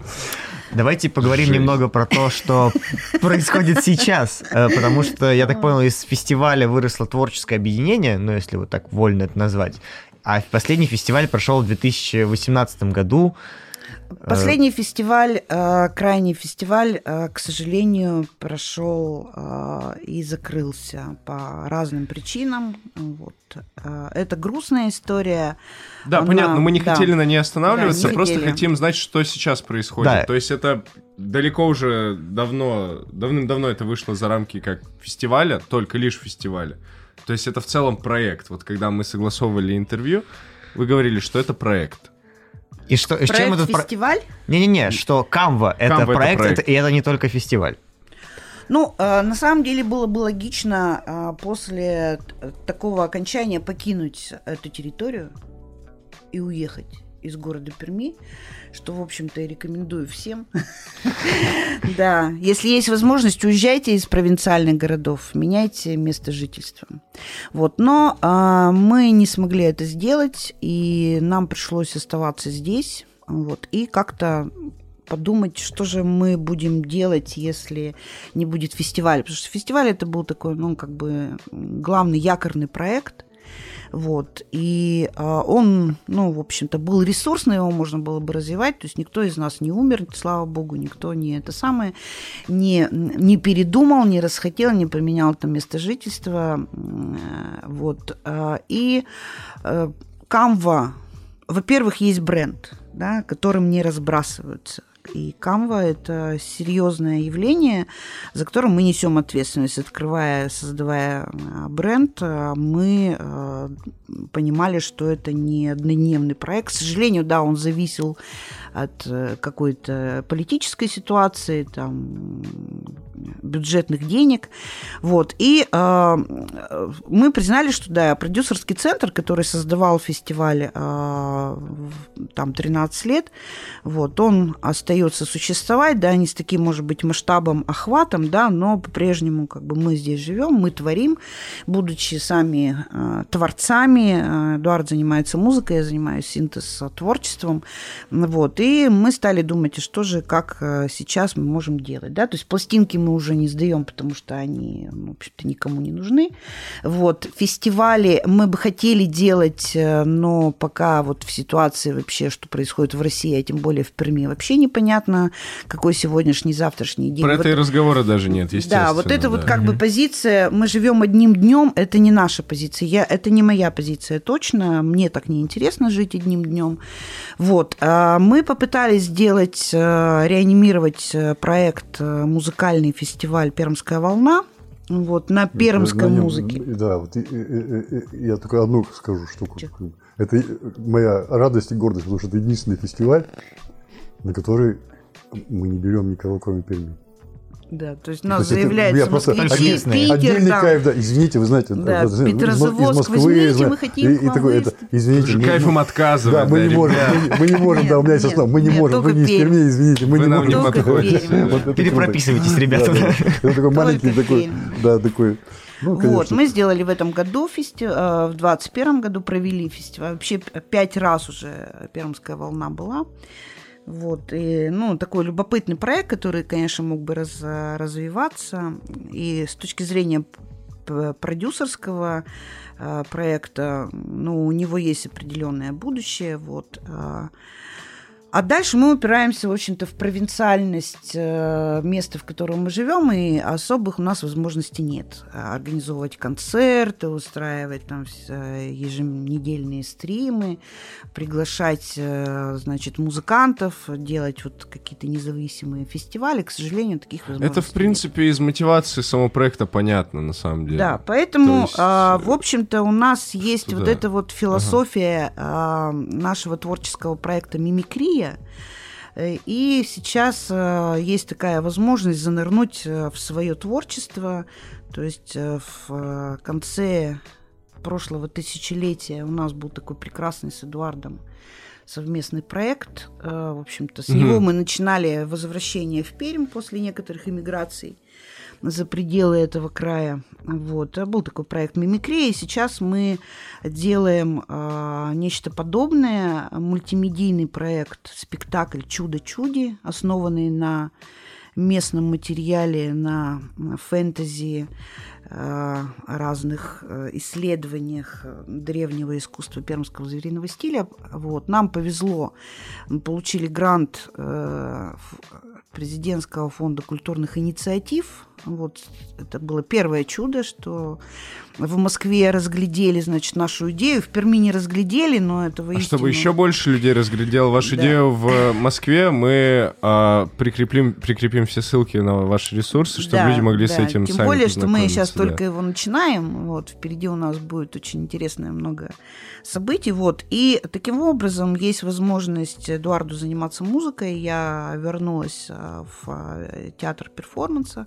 Давайте 0.77 1.09
поговорим 1.09 1.47
Жесть. 1.47 1.59
немного 1.59 1.89
про 1.89 2.05
то, 2.05 2.29
что 2.29 2.71
происходит 3.21 3.83
сейчас. 3.83 4.43
Э, 4.51 4.69
Потому 4.69 5.03
что, 5.03 5.33
я 5.33 5.47
так 5.47 5.61
понял, 5.63 5.81
из 5.81 6.03
фестиваля 6.03 6.69
выросло 6.69 7.07
творческое 7.07 7.57
объединение, 7.57 8.19
ну, 8.19 8.33
если 8.33 8.57
вот 8.57 8.69
так 8.69 8.93
вольно 8.93 9.23
это 9.23 9.39
назвать. 9.39 9.77
А 10.23 10.43
последний 10.51 10.87
фестиваль 10.87 11.29
прошел 11.29 11.63
в 11.63 11.67
2018 11.67 12.83
году. 12.85 13.37
Последний 14.25 14.71
фестиваль, 14.71 15.41
э, 15.49 15.89
крайний 15.95 16.35
фестиваль, 16.35 17.01
э, 17.05 17.29
к 17.29 17.39
сожалению, 17.39 18.27
прошел 18.39 19.31
э, 19.35 19.99
и 20.03 20.23
закрылся 20.23 21.17
по 21.25 21.69
разным 21.69 22.07
причинам. 22.07 22.77
Вот. 22.95 23.35
Э, 23.77 24.09
Это 24.15 24.37
грустная 24.37 24.89
история. 24.89 25.57
Да, 26.07 26.19
Она- 26.19 26.27
понятно, 26.27 26.61
мы 26.61 26.71
не 26.73 26.81
да. 26.81 26.93
хотели 26.95 27.13
на 27.15 27.25
ней 27.25 27.39
останавливаться, 27.39 28.03
Да, 28.05 28.09
не 28.11 28.15
просто 28.15 28.35
хотели. 28.35 28.51
хотим 28.51 28.77
знать, 28.77 28.97
что 28.97 29.23
сейчас 29.25 29.63
происходит. 29.63 30.13
Да. 30.13 30.25
То 30.25 30.35
есть 30.35 30.51
это 30.51 30.83
далеко 31.17 31.67
уже 31.67 32.17
давно, 32.19 33.05
давным-давно 33.13 33.69
это 33.69 33.85
вышло 33.85 34.15
за 34.15 34.29
рамки 34.29 34.61
как 34.61 34.81
фестиваля, 35.01 35.61
только 35.69 35.99
лишь 35.99 36.19
фестиваля. 36.19 36.77
То 37.27 37.33
есть 37.33 37.47
это 37.49 37.61
в 37.61 37.67
целом 37.67 37.97
проект. 37.97 38.51
Вот 38.51 38.65
когда 38.65 38.91
мы 38.91 39.03
согласовывали 39.05 39.77
интервью, 39.77 40.23
вы 40.75 40.87
говорили, 40.87 41.21
что 41.21 41.39
это 41.39 41.55
проект. 41.55 42.11
И 42.89 42.97
что, 42.97 43.17
и 43.17 43.25
с 43.27 43.29
чем 43.29 43.37
Проект 43.37 43.55
этот 43.55 43.73
про- 43.73 43.81
фестиваль. 43.83 44.19
Не-не-не, 44.49 44.91
что 44.91 45.25
Камва 45.25 45.75
это 45.79 45.95
это 46.03 46.07
проект, 46.07 46.39
проект. 46.39 46.59
это- 46.61 46.71
и 46.71 46.75
это 46.75 46.91
не 46.93 47.03
только 47.03 47.29
фестиваль. 47.29 47.77
Ну, 48.69 48.95
э, 48.99 49.23
на 49.23 49.35
самом 49.35 49.63
деле 49.65 49.85
было 49.85 50.07
бы 50.07 50.19
логично 50.21 51.03
э, 51.07 51.33
после 51.41 52.19
такого 52.67 53.05
окончания 53.05 53.61
покинуть 53.61 54.33
эту 54.45 54.69
территорию 54.71 55.31
и 56.33 56.41
уехать 56.41 57.03
из 57.27 57.37
города 57.37 57.73
Перми, 57.77 58.15
что, 58.73 58.93
в 58.93 59.03
общем-то, 59.03 59.41
и 59.41 59.47
рекомендую 59.47 60.07
всем. 60.07 60.47
Да, 61.97 62.31
если 62.41 62.69
есть 62.69 62.89
возможность, 62.89 63.45
уезжайте 63.45 63.95
из 63.95 64.07
провинциальных 64.07 64.77
городов, 64.77 65.35
меняйте 65.35 65.97
место 65.97 66.33
жительства. 66.33 66.89
Вот, 67.53 67.79
но 67.79 68.19
а, 68.21 68.73
мы 68.73 69.11
не 69.11 69.27
смогли 69.27 69.65
это 69.65 69.85
сделать, 69.85 70.55
и 70.61 71.19
нам 71.21 71.47
пришлось 71.47 71.95
оставаться 71.97 72.51
здесь, 72.51 73.07
вот, 73.29 73.69
и 73.73 73.87
как-то 73.87 74.51
подумать, 75.07 75.59
что 75.59 75.85
же 75.85 76.05
мы 76.05 76.37
будем 76.37 76.85
делать, 76.85 77.37
если 77.37 77.95
не 78.35 78.45
будет 78.45 78.75
фестиваля. 78.75 79.23
Потому 79.23 79.37
что 79.37 79.49
фестиваль 79.49 79.89
это 79.89 80.07
был 80.07 80.25
такой, 80.25 80.55
ну, 80.55 80.77
как 80.77 80.91
бы 80.91 81.37
главный 81.51 82.19
якорный 82.19 82.67
проект. 82.67 83.26
Вот. 83.97 84.43
И 84.53 85.09
а, 85.17 85.41
он, 85.41 85.97
ну, 86.07 86.31
в 86.31 86.39
общем-то, 86.39 86.79
был 86.79 87.03
ресурсный, 87.03 87.57
его 87.57 87.71
можно 87.71 87.99
было 87.99 88.21
бы 88.21 88.35
развивать. 88.35 88.79
То 88.79 88.85
есть 88.85 88.99
никто 88.99 89.23
из 89.23 89.39
нас 89.39 89.63
не 89.63 89.73
умер, 89.73 90.07
слава 90.15 90.45
богу, 90.45 90.77
никто 90.77 91.15
не 91.15 91.39
это 91.39 91.51
самое, 91.51 91.95
не, 92.47 92.89
не 92.91 93.39
передумал, 93.39 94.05
не 94.05 94.21
расхотел, 94.21 94.73
не 94.73 94.85
поменял 94.85 95.35
там 95.35 95.53
место 95.53 95.79
жительства. 95.79 96.69
Э, 96.73 97.67
Вот. 97.67 98.19
А, 98.25 98.61
И 98.69 99.05
э, 99.65 99.91
Canva, 100.29 100.91
во-первых, 101.49 101.97
есть 101.97 102.21
бренд, 102.21 102.75
да, 102.93 103.23
которым 103.23 103.71
не 103.71 103.81
разбрасываются. 103.81 104.83
И 105.15 105.35
Canva– 105.41 105.81
это 105.83 106.39
серьезное 106.41 107.21
явление, 107.21 107.87
за 108.35 108.45
которым 108.45 108.73
мы 108.73 108.83
несем 108.83 109.19
ответственность. 109.19 109.79
Открывая, 109.79 110.49
создавая 110.49 111.23
а, 111.25 111.69
бренд, 111.69 112.19
а, 112.21 112.55
мы 112.55 113.17
а, 113.19 113.71
понимали, 114.33 114.79
что 114.79 115.09
это 115.11 115.33
не 115.33 115.69
однодневный 115.69 116.35
проект. 116.35 116.69
К 116.69 116.71
сожалению, 116.71 117.25
да, 117.25 117.43
он 117.43 117.57
зависел 117.57 118.17
от 118.73 119.07
э, 119.07 119.37
какой-то 119.41 120.25
политической 120.29 120.87
ситуации, 120.87 121.63
там, 121.65 122.43
бюджетных 123.43 124.07
денег. 124.07 124.49
Вот. 125.03 125.35
И 125.39 125.67
э, 125.71 126.17
мы 127.09 127.33
признали, 127.33 127.71
что 127.71 127.93
да, 127.93 128.15
продюсерский 128.15 128.77
центр, 128.77 129.11
который 129.11 129.45
создавал 129.45 129.99
фестиваль 129.99 130.71
э, 130.73 131.57
там 132.35 132.53
13 132.53 133.05
лет, 133.07 133.31
вот, 133.85 134.19
он 134.21 134.57
остается 134.61 135.25
существовать, 135.25 136.01
да, 136.01 136.15
не 136.17 136.27
с 136.27 136.35
таким, 136.35 136.63
может 136.63 136.85
быть, 136.85 137.05
масштабом, 137.05 137.65
охватом, 137.67 138.31
да, 138.31 138.51
но 138.51 138.79
по-прежнему 138.79 139.47
как 139.47 139.63
бы 139.63 139.77
мы 139.77 139.97
здесь 139.97 140.21
живем, 140.21 140.55
мы 140.55 140.71
творим, 140.71 141.19
будучи 141.67 142.17
сами 142.17 142.85
э, 142.91 143.25
творцами. 143.31 144.57
Эдуард 144.57 144.89
занимается 144.89 145.39
музыкой, 145.39 145.77
я 145.79 145.85
занимаюсь 145.85 146.27
синтез 146.27 146.83
творчеством. 146.95 147.63
Вот. 148.11 148.61
И 148.61 148.89
мы 148.89 149.13
стали 149.13 149.43
думать, 149.43 149.81
что 149.81 150.03
же, 150.03 150.23
как 150.23 150.57
сейчас 150.91 151.37
мы 151.37 151.45
можем 151.45 151.81
делать. 151.81 152.13
Да? 152.13 152.27
То 152.27 152.37
есть 152.37 152.47
пластинки 152.47 152.97
мы 152.97 153.06
уже 153.13 153.35
не 153.35 153.49
сдаем, 153.49 153.85
потому 153.85 154.15
что 154.15 154.37
они, 154.37 154.89
в 154.91 155.11
общем-то, 155.11 155.47
никому 155.47 155.81
не 155.81 155.91
нужны. 155.91 156.31
Вот. 156.83 157.29
Фестивали 157.37 158.23
мы 158.25 158.47
бы 158.47 158.59
хотели 158.59 159.05
делать, 159.05 159.73
э, 159.75 160.05
но 160.05 160.53
пока 160.53 161.03
вот 161.03 161.23
в 161.25 161.31
ситуации 161.31 161.93
вообще, 161.93 162.31
что 162.31 162.49
происходит 162.49 162.95
в 162.95 163.03
России, 163.03 163.39
а 163.39 163.43
тем 163.43 163.59
более 163.59 163.85
в 163.85 163.93
Перми, 163.93 164.27
вообще 164.27 164.57
непонятно, 164.57 165.31
какой 165.69 165.95
сегодняшний, 165.95 166.53
завтрашний 166.53 167.11
день. 167.11 167.25
Про 167.25 167.37
Вот 167.37 167.41
это 167.41 167.49
и 167.51 167.55
разговора 167.55 168.03
даже 168.03 168.29
нет, 168.29 168.53
естественно. 168.53 168.87
да, 168.87 168.93
вот 168.93 169.11
это 169.11 169.31
вот 169.31 169.41
да. 169.43 169.47
как 169.47 169.65
бы 169.65 169.75
позиция, 169.75 170.51
мы 170.51 170.67
живем 170.67 171.03
одним 171.03 171.35
днем, 171.35 171.73
это 171.77 171.99
не 171.99 172.11
наша 172.11 172.43
позиция, 172.43 172.89
я, 172.89 173.05
это 173.05 173.31
не 173.31 173.43
моя 173.43 173.71
позиция 173.71 174.21
точно, 174.21 174.83
мне 174.83 175.09
так 175.09 175.29
не 175.29 175.41
интересно 175.41 175.91
жить 175.91 176.15
одним 176.15 176.45
днем. 176.45 176.79
Вот, 177.39 177.77
а 177.81 178.19
мы 178.19 178.43
попытались 178.43 179.05
сделать, 179.05 179.71
э, 179.73 180.27
реанимировать 180.27 181.11
э, 181.13 181.35
проект 181.35 182.01
музыкальный 182.01 182.93
фестиваль 182.97 183.51
«Пермская 183.53 184.01
волна», 184.01 184.45
вот, 184.89 185.31
на 185.31 185.47
пермской 185.49 186.09
На 186.09 186.23
музыке. 186.23 186.63
Да, 186.63 186.99
вот 186.99 187.17
и- 187.17 187.21
и- 187.21 188.17
и- 188.17 188.27
я 188.27 188.37
только 188.37 188.63
одну 188.63 188.85
скажу 188.85 189.27
штуку. 189.27 189.59
Чё? 189.59 189.69
Это 190.17 190.43
моя 190.79 191.27
радость 191.29 191.73
и 191.73 191.75
гордость, 191.75 192.05
потому 192.05 192.19
что 192.21 192.29
это 192.29 192.39
единственный 192.39 192.77
фестиваль, 192.77 193.27
на 194.25 194.33
который 194.33 194.79
мы 195.49 195.69
не 195.69 195.79
берем 195.79 196.11
никого, 196.11 196.39
кроме 196.39 196.63
Перми. 196.63 196.95
Да, 197.69 197.97
то 197.97 198.13
есть 198.13 198.23
То 198.23 198.29
нас 198.29 198.39
есть 198.41 198.53
это- 198.53 198.61
заявляются 198.61 199.05
я 199.05 199.07
просто 199.11 199.33
Питер, 199.93 200.15
Отдельный 200.15 200.51
там. 200.51 200.61
кайф, 200.61 200.83
да, 200.85 200.93
извините, 200.97 201.39
вы 201.41 201.47
знаете, 201.47 201.75
Да, 201.75 202.05
это, 202.05 202.15
из 202.15 202.21
Петрозаводск, 202.33 202.91
из 202.93 202.97
Москвы, 202.97 203.17
возьмите, 203.17 203.53
знаю, 203.55 203.71
мы 203.71 203.77
хотим 203.77 204.11
и, 204.13 204.17
к 204.17 204.23
и 204.23 204.27
такой, 204.29 204.57
это, 204.59 204.73
извините, 204.93 205.37
мы- 205.37 205.45
кайфом 205.45 205.79
отказывать. 205.79 206.39
Да, 206.39 206.45
мы 206.49 206.61
не 206.69 206.75
можем, 206.75 206.97
мы, 207.13 207.21
не- 207.21 207.39
мы 207.41 207.47
не 207.49 207.57
можем, 207.57 207.89
да, 207.89 207.99
у 207.99 208.03
меня 208.05 208.19
сейчас 208.21 208.35
слово, 208.35 208.47
мы 208.47 208.61
не 208.61 208.71
можем, 208.71 209.03
вы 209.03 209.13
не 209.15 209.23
из. 209.23 209.29
Перми, 209.29 209.69
извините, 209.69 210.07
мы 210.07 210.19
Вы 210.19 210.25
не 210.27 210.31
можем. 210.31 210.67
это 210.67 210.79
это 210.79 211.75
Перепрописывайтесь, 211.75 212.57
ребята. 212.57 212.93
Это 213.43 213.55
такой 213.55 213.71
маленький 213.73 214.13
такой, 214.13 214.51
да, 214.83 214.99
такой, 215.01 215.39
ну, 215.83 215.97
Вот, 215.97 216.31
мы 216.31 216.47
сделали 216.47 216.85
в 216.85 216.89
этом 216.89 217.11
году, 217.11 217.49
фести... 217.49 217.85
э, 217.85 218.27
в 218.29 218.35
2021 218.35 219.01
году 219.01 219.21
провели 219.21 219.69
фестиваль. 219.69 220.13
Вообще 220.13 220.39
пять 220.71 220.97
раз 220.97 221.29
уже 221.29 221.89
Пермская 221.93 222.37
волна 222.37 222.71
была. 222.71 223.05
Вот, 223.87 224.33
и, 224.33 224.69
ну, 224.69 224.99
такой 224.99 225.25
любопытный 225.25 225.77
проект, 225.77 226.11
который, 226.11 226.43
конечно, 226.43 226.83
мог 226.83 227.01
бы 227.03 227.15
раз, 227.15 227.41
развиваться. 227.43 228.75
И 229.13 229.47
с 229.49 229.55
точки 229.55 229.85
зрения 229.85 230.25
продюсерского 230.85 232.25
э, 232.79 233.05
проекта, 233.11 233.89
ну, 233.93 234.47
у 234.47 234.53
него 234.53 234.77
есть 234.77 235.07
определенное 235.07 235.73
будущее, 235.73 236.37
вот. 236.37 236.81
Э, 238.37 238.39
а 238.39 238.43
дальше 238.43 238.77
мы 238.77 238.93
упираемся, 238.95 239.49
в 239.49 239.53
общем-то, 239.53 239.87
в 239.87 239.91
провинциальность 239.91 241.13
э, 241.15 241.81
места, 241.83 242.19
в 242.19 242.25
котором 242.25 242.65
мы 242.65 242.71
живем, 242.71 243.11
и 243.13 243.39
особых 243.39 243.99
у 243.99 244.03
нас 244.03 244.23
возможностей 244.23 244.83
нет. 244.83 245.25
Организовывать 245.33 246.17
концерты, 246.17 247.09
устраивать 247.09 247.87
там 247.87 248.05
еженедельные 248.29 249.83
стримы, 249.83 250.59
приглашать, 251.15 251.95
э, 251.97 252.57
значит, 252.63 252.99
музыкантов, 252.99 253.75
делать 253.89 254.45
вот 254.45 254.67
какие-то 254.67 255.07
независимые 255.07 255.85
фестивали. 255.85 256.43
К 256.43 256.51
сожалению, 256.51 256.99
таких 256.99 257.29
возможностей 257.29 257.61
Это, 257.61 257.69
в 257.69 257.73
принципе, 257.73 258.23
нет. 258.25 258.35
из 258.35 258.41
мотивации 258.41 259.01
самого 259.01 259.29
проекта 259.29 259.67
понятно, 259.67 260.21
на 260.21 260.33
самом 260.33 260.67
деле. 260.67 260.79
Да, 260.79 260.99
поэтому, 260.99 261.63
есть, 261.63 261.75
а, 261.79 262.19
в 262.19 262.31
общем-то, 262.31 262.83
у 262.83 262.93
нас 262.93 263.35
есть 263.35 263.73
вот 263.73 263.85
да. 263.85 263.93
эта 263.93 264.11
вот 264.11 264.31
философия 264.31 265.33
а, 265.37 265.93
нашего 265.93 266.57
творческого 266.57 267.15
проекта 267.15 267.59
«Мимикрия», 267.59 268.26
и 269.17 269.83
сейчас 269.87 270.49
э, 270.51 270.99
есть 271.01 271.29
такая 271.29 271.63
возможность 271.63 272.21
занырнуть 272.21 272.83
э, 272.85 273.11
в 273.11 273.19
свое 273.19 273.55
творчество. 273.55 274.45
То 274.93 275.03
есть 275.03 275.35
э, 275.35 275.59
в 275.89 276.39
конце 276.43 277.19
прошлого 277.83 278.29
тысячелетия 278.29 279.25
у 279.25 279.31
нас 279.31 279.53
был 279.53 279.71
такой 279.71 279.97
прекрасный 279.97 280.53
с 280.53 280.65
Эдуардом 280.65 281.21
совместный 281.87 282.43
проект. 282.43 283.09
В 283.23 283.61
общем-то, 283.61 284.03
с 284.03 284.09
mm-hmm. 284.09 284.17
него 284.17 284.41
мы 284.41 284.53
начинали 284.53 285.23
возвращение 285.23 286.03
в 286.03 286.13
Пермь 286.15 286.47
после 286.47 286.81
некоторых 286.81 287.29
иммиграций 287.29 287.97
за 288.71 288.85
пределы 288.87 289.37
этого 289.37 289.69
края. 289.69 290.23
Вот. 290.45 290.99
Был 291.07 291.23
такой 291.23 291.45
проект 291.45 291.77
«Мимикрия», 291.77 292.31
и 292.31 292.35
сейчас 292.35 292.81
мы 292.81 293.19
делаем 293.65 294.45
э, 294.47 295.13
нечто 295.15 295.51
подобное, 295.51 296.49
мультимедийный 296.51 297.47
проект, 297.47 298.11
спектакль 298.15 298.83
«Чудо-чуди», 298.83 299.79
основанный 299.83 300.51
на 300.51 300.91
местном 301.55 302.11
материале, 302.11 302.93
на 302.93 303.41
фэнтези, 303.89 304.69
разных 305.29 306.85
исследованиях 307.15 308.27
древнего 308.47 309.17
искусства 309.17 309.63
пермского 309.63 310.07
звериного 310.07 310.47
стиля. 310.47 310.87
Вот. 311.13 311.49
Нам 311.49 311.71
повезло, 311.71 312.35
мы 312.89 313.01
получили 313.01 313.47
грант 313.49 314.11
президентского 315.73 316.51
фонда 316.51 316.83
культурных 316.83 317.39
инициатив. 317.39 318.29
Вот 318.47 318.81
это 319.19 319.39
было 319.41 319.63
первое 319.63 320.05
чудо, 320.05 320.43
что 320.43 320.99
в 321.59 321.77
Москве 321.77 322.31
разглядели, 322.31 323.01
значит, 323.01 323.35
нашу 323.35 323.71
идею. 323.71 324.03
В 324.03 324.09
Перми 324.09 324.37
не 324.37 324.53
разглядели, 324.53 325.19
но 325.19 325.47
это 325.47 325.63
воистину... 325.63 325.85
А 325.85 325.99
чтобы 325.99 326.09
еще 326.09 326.33
больше 326.33 326.71
людей 326.71 326.93
разглядел 326.93 327.51
вашу 327.51 327.77
да. 327.77 327.83
идею 327.83 328.11
в 328.11 328.53
Москве, 328.53 329.11
мы 329.11 329.75
а, 329.83 330.29
прикрепим, 330.37 330.93
прикрепим 330.93 331.47
все 331.47 331.63
ссылки 331.63 331.97
на 331.97 332.15
ваши 332.19 332.57
ресурсы, 332.57 333.01
чтобы 333.01 333.17
да, 333.17 333.29
люди 333.31 333.41
могли 333.41 333.67
да. 333.67 333.75
с 333.75 333.79
этим 333.79 334.07
Тем 334.07 334.17
сами 334.17 334.27
более, 334.27 334.49
что 334.49 334.67
мы 334.67 334.89
сейчас 334.89 335.13
да. 335.13 335.25
только 335.25 335.45
его 335.45 335.63
начинаем. 335.63 336.47
Вот, 336.47 336.71
впереди 336.71 337.09
у 337.09 337.17
нас 337.17 337.39
будет 337.39 337.75
очень 337.75 338.03
интересное 338.03 338.53
много 338.53 338.91
событий. 339.43 339.93
Вот. 339.93 340.25
И 340.31 340.63
таким 340.71 341.01
образом 341.01 341.57
есть 341.57 341.83
возможность 341.83 342.69
Эдуарду 342.69 343.15
заниматься 343.15 343.65
музыкой. 343.65 344.19
Я 344.19 344.75
вернулась 344.77 345.49
в 345.49 346.73
театр 346.79 347.09
перформанса. 347.09 347.87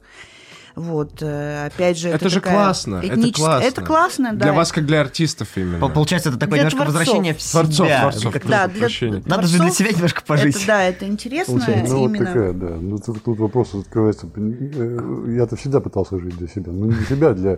Вот, 0.79 1.21
опять 1.21 1.97
же, 1.97 2.09
это, 2.09 2.17
это 2.17 2.29
же 2.29 2.41
классно, 2.41 3.01
этнич... 3.03 3.35
это 3.35 3.41
классно. 3.41 3.67
Это 3.67 3.81
классно, 3.81 4.33
да. 4.33 4.45
Для 4.45 4.53
вас 4.53 4.71
как 4.71 4.85
для 4.85 5.01
артистов 5.01 5.49
именно. 5.55 5.87
Получается, 5.89 6.29
это 6.29 6.37
такое 6.37 6.61
для 6.61 6.69
немножко 6.69 6.77
творцов. 6.77 6.95
возвращение 6.95 7.33
в 7.33 7.41
себя. 7.41 7.61
Творцов, 7.63 7.87
творцов, 7.87 8.33
да, 8.45 8.67
для 8.67 8.87
Надо 8.87 9.21
творцов, 9.21 9.49
же 9.49 9.57
для 9.59 9.69
себя 9.71 9.91
немножко 9.91 10.21
пожить. 10.25 10.55
Это, 10.55 10.67
да, 10.67 10.83
это 10.83 11.07
интересно. 11.07 11.53
Получается, 11.55 11.93
ну, 11.93 12.05
именно. 12.05 12.19
вот 12.19 12.33
такая, 12.33 12.53
да. 12.53 12.69
Ну, 12.79 12.97
тут, 12.97 13.23
тут 13.23 13.39
вопрос 13.39 13.75
открывается. 13.75 14.27
Я-то 15.27 15.55
всегда 15.55 15.79
пытался 15.79 16.19
жить 16.19 16.37
для 16.37 16.47
себя. 16.47 16.71
Ну, 16.71 16.85
не 16.85 16.93
для 16.93 17.05
себя, 17.05 17.33
для 17.33 17.57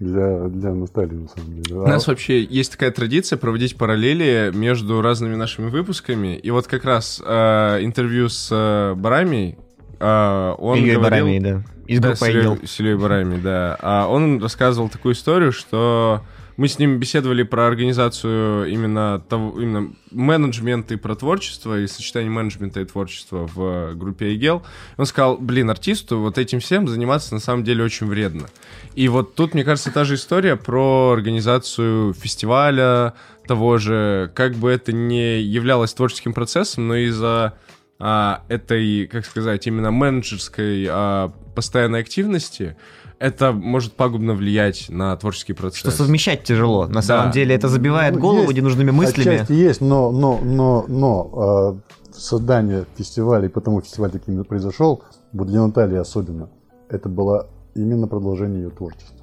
для, 0.00 0.48
для 0.48 0.74
Натальи, 0.74 1.14
на 1.14 1.28
самом 1.28 1.62
деле. 1.62 1.80
У 1.80 1.86
нас 1.86 2.06
вообще 2.06 2.42
есть 2.42 2.72
такая 2.72 2.90
традиция 2.90 3.36
проводить 3.36 3.76
параллели 3.76 4.50
между 4.54 5.02
разными 5.02 5.36
нашими 5.36 5.68
выпусками. 5.68 6.36
И 6.36 6.50
вот 6.50 6.66
как 6.66 6.84
раз 6.84 7.22
э, 7.24 7.78
интервью 7.82 8.30
с 8.30 8.48
э, 8.50 8.94
Барами, 8.94 9.58
э, 10.00 10.54
он 10.58 10.78
Ильей 10.78 10.96
говорил... 10.96 11.26
Барами, 11.26 11.38
да. 11.38 11.62
Из 11.90 11.98
да, 11.98 12.10
группы 12.10 12.26
«Айгел». 12.26 12.58
с 12.64 12.78
Ильей 12.78 12.94
Барами, 12.94 13.40
да. 13.40 13.76
А 13.80 14.06
он 14.06 14.40
рассказывал 14.40 14.88
такую 14.88 15.14
историю, 15.14 15.50
что 15.50 16.22
мы 16.56 16.68
с 16.68 16.78
ним 16.78 16.98
беседовали 16.98 17.42
про 17.42 17.66
организацию 17.66 18.70
именно 18.70 19.20
того, 19.28 19.60
именно 19.60 19.92
менеджмента 20.12 20.94
и 20.94 20.96
про 20.96 21.16
творчество, 21.16 21.80
и 21.80 21.88
сочетание 21.88 22.30
менеджмента 22.30 22.80
и 22.80 22.84
творчества 22.84 23.48
в 23.52 23.94
группе 23.94 24.26
Айгел. 24.26 24.62
Он 24.98 25.06
сказал, 25.06 25.36
блин, 25.38 25.68
артисту 25.68 26.20
вот 26.20 26.38
этим 26.38 26.60
всем 26.60 26.86
заниматься 26.86 27.34
на 27.34 27.40
самом 27.40 27.64
деле 27.64 27.82
очень 27.82 28.06
вредно. 28.06 28.46
И 28.94 29.08
вот 29.08 29.34
тут, 29.34 29.54
мне 29.54 29.64
кажется, 29.64 29.90
та 29.90 30.04
же 30.04 30.14
история 30.14 30.54
про 30.54 31.10
организацию 31.10 32.14
фестиваля, 32.14 33.14
того 33.48 33.78
же, 33.78 34.30
как 34.36 34.54
бы 34.54 34.70
это 34.70 34.92
не 34.92 35.40
являлось 35.40 35.92
творческим 35.92 36.34
процессом, 36.34 36.86
но 36.86 36.94
из-за 36.94 37.54
а, 38.00 38.42
этой, 38.48 39.06
как 39.06 39.24
сказать, 39.26 39.66
именно 39.66 39.90
менеджерской 39.90 40.86
а, 40.90 41.30
постоянной 41.54 42.00
активности, 42.00 42.76
это 43.18 43.52
может 43.52 43.92
пагубно 43.92 44.32
влиять 44.32 44.86
на 44.88 45.14
творческий 45.16 45.52
процесс. 45.52 45.80
Что 45.80 45.90
совмещать 45.90 46.42
тяжело. 46.42 46.86
На 46.86 46.94
Да. 46.94 47.02
самом 47.02 47.32
деле 47.32 47.54
это 47.54 47.68
забивает 47.68 48.14
Ну, 48.14 48.20
голову 48.20 48.44
есть, 48.44 48.56
ненужными 48.56 48.90
мыслями. 48.90 49.34
Отчасти 49.36 49.52
есть, 49.52 49.80
но, 49.82 50.10
но, 50.10 50.40
но, 50.42 50.86
но 50.88 51.76
э, 51.76 52.14
создание 52.14 52.86
фестиваля, 52.96 53.46
и 53.46 53.48
потому 53.48 53.82
фестиваль 53.82 54.10
таким 54.10 54.40
и 54.40 54.44
произошел, 54.44 55.02
вот 55.32 55.48
для 55.48 55.60
Натальи 55.60 55.98
особенно, 55.98 56.48
это 56.88 57.10
было 57.10 57.48
именно 57.74 58.08
продолжение 58.08 58.62
ее 58.62 58.70
творчества. 58.70 59.16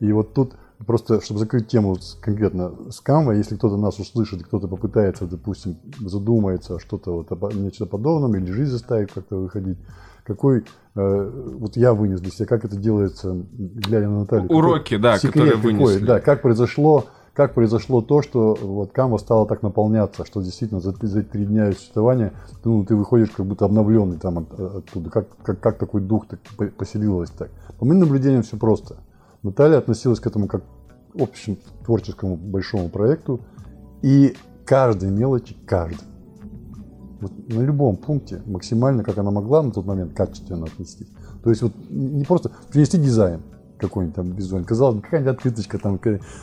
И 0.00 0.12
вот 0.12 0.32
тут 0.32 0.54
просто, 0.86 1.20
чтобы 1.20 1.40
закрыть 1.40 1.68
тему 1.68 1.96
конкретно 2.20 2.72
с 2.90 3.02
Canva, 3.04 3.36
если 3.36 3.56
кто-то 3.56 3.76
нас 3.76 3.98
услышит, 3.98 4.42
кто-то 4.44 4.68
попытается, 4.68 5.26
допустим, 5.26 5.76
задумается 6.00 6.76
о 6.76 6.80
что-то 6.80 7.12
вот 7.14 7.30
обо- 7.30 7.52
нечто 7.54 7.86
подобном, 7.86 8.34
или 8.36 8.50
жизнь 8.52 8.70
заставит 8.72 9.12
как-то 9.12 9.36
выходить, 9.36 9.78
какой, 10.24 10.64
э, 10.94 11.30
вот 11.58 11.76
я 11.76 11.92
вынес 11.94 12.20
для 12.20 12.30
себя, 12.30 12.46
как 12.46 12.64
это 12.64 12.76
делается, 12.76 13.34
глядя 13.52 14.08
на 14.08 14.20
Наталью. 14.20 14.48
какой 14.48 14.58
Уроки, 14.58 14.96
да, 14.96 15.16
секрет 15.18 15.32
которые 15.32 15.56
какой, 15.56 15.74
вынесли. 15.74 16.06
да, 16.06 16.20
как 16.20 16.42
произошло, 16.42 17.04
как 17.34 17.52
произошло 17.54 18.00
то, 18.00 18.22
что 18.22 18.56
вот 18.62 18.92
Canva 18.92 19.18
стала 19.18 19.46
так 19.46 19.62
наполняться, 19.62 20.24
что 20.24 20.40
действительно 20.40 20.80
за, 20.80 20.94
за 21.02 21.22
три 21.24 21.44
дня 21.44 21.72
существования 21.72 22.32
ну, 22.64 22.84
ты 22.84 22.94
выходишь 22.94 23.30
как 23.30 23.44
будто 23.44 23.64
обновленный 23.64 24.18
там 24.18 24.38
от- 24.38 24.58
оттуда. 24.58 25.10
Как, 25.10 25.26
как, 25.42 25.60
как 25.60 25.78
такой 25.78 26.00
дух 26.00 26.26
так 26.28 26.38
по- 26.56 26.66
поселилось 26.68 27.30
так? 27.30 27.50
По 27.78 27.84
моим 27.84 27.98
наблюдениям 28.00 28.42
все 28.44 28.56
просто. 28.56 28.96
Наталья 29.42 29.76
относилась 29.78 30.20
к 30.20 30.26
этому 30.26 30.46
как 30.46 30.62
общему 31.18 31.56
творческому 31.84 32.36
большому 32.36 32.88
проекту, 32.88 33.40
и 34.02 34.34
каждой 34.64 35.10
мелочи, 35.10 35.56
каждой, 35.66 36.06
вот 37.20 37.32
на 37.48 37.60
любом 37.60 37.96
пункте 37.96 38.42
максимально, 38.46 39.02
как 39.02 39.18
она 39.18 39.30
могла 39.30 39.62
на 39.62 39.70
тот 39.70 39.86
момент, 39.86 40.14
качественно 40.14 40.66
отнестись. 40.66 41.08
То 41.42 41.50
есть 41.50 41.62
вот 41.62 41.72
не 41.90 42.24
просто 42.24 42.50
принести 42.70 42.98
дизайн 42.98 43.42
какой-нибудь 43.78 44.16
там 44.16 44.32
визуальный. 44.32 44.66
Казалось 44.66 45.02
какая-нибудь 45.02 45.34
открыточка 45.34 45.78
там, 45.78 46.00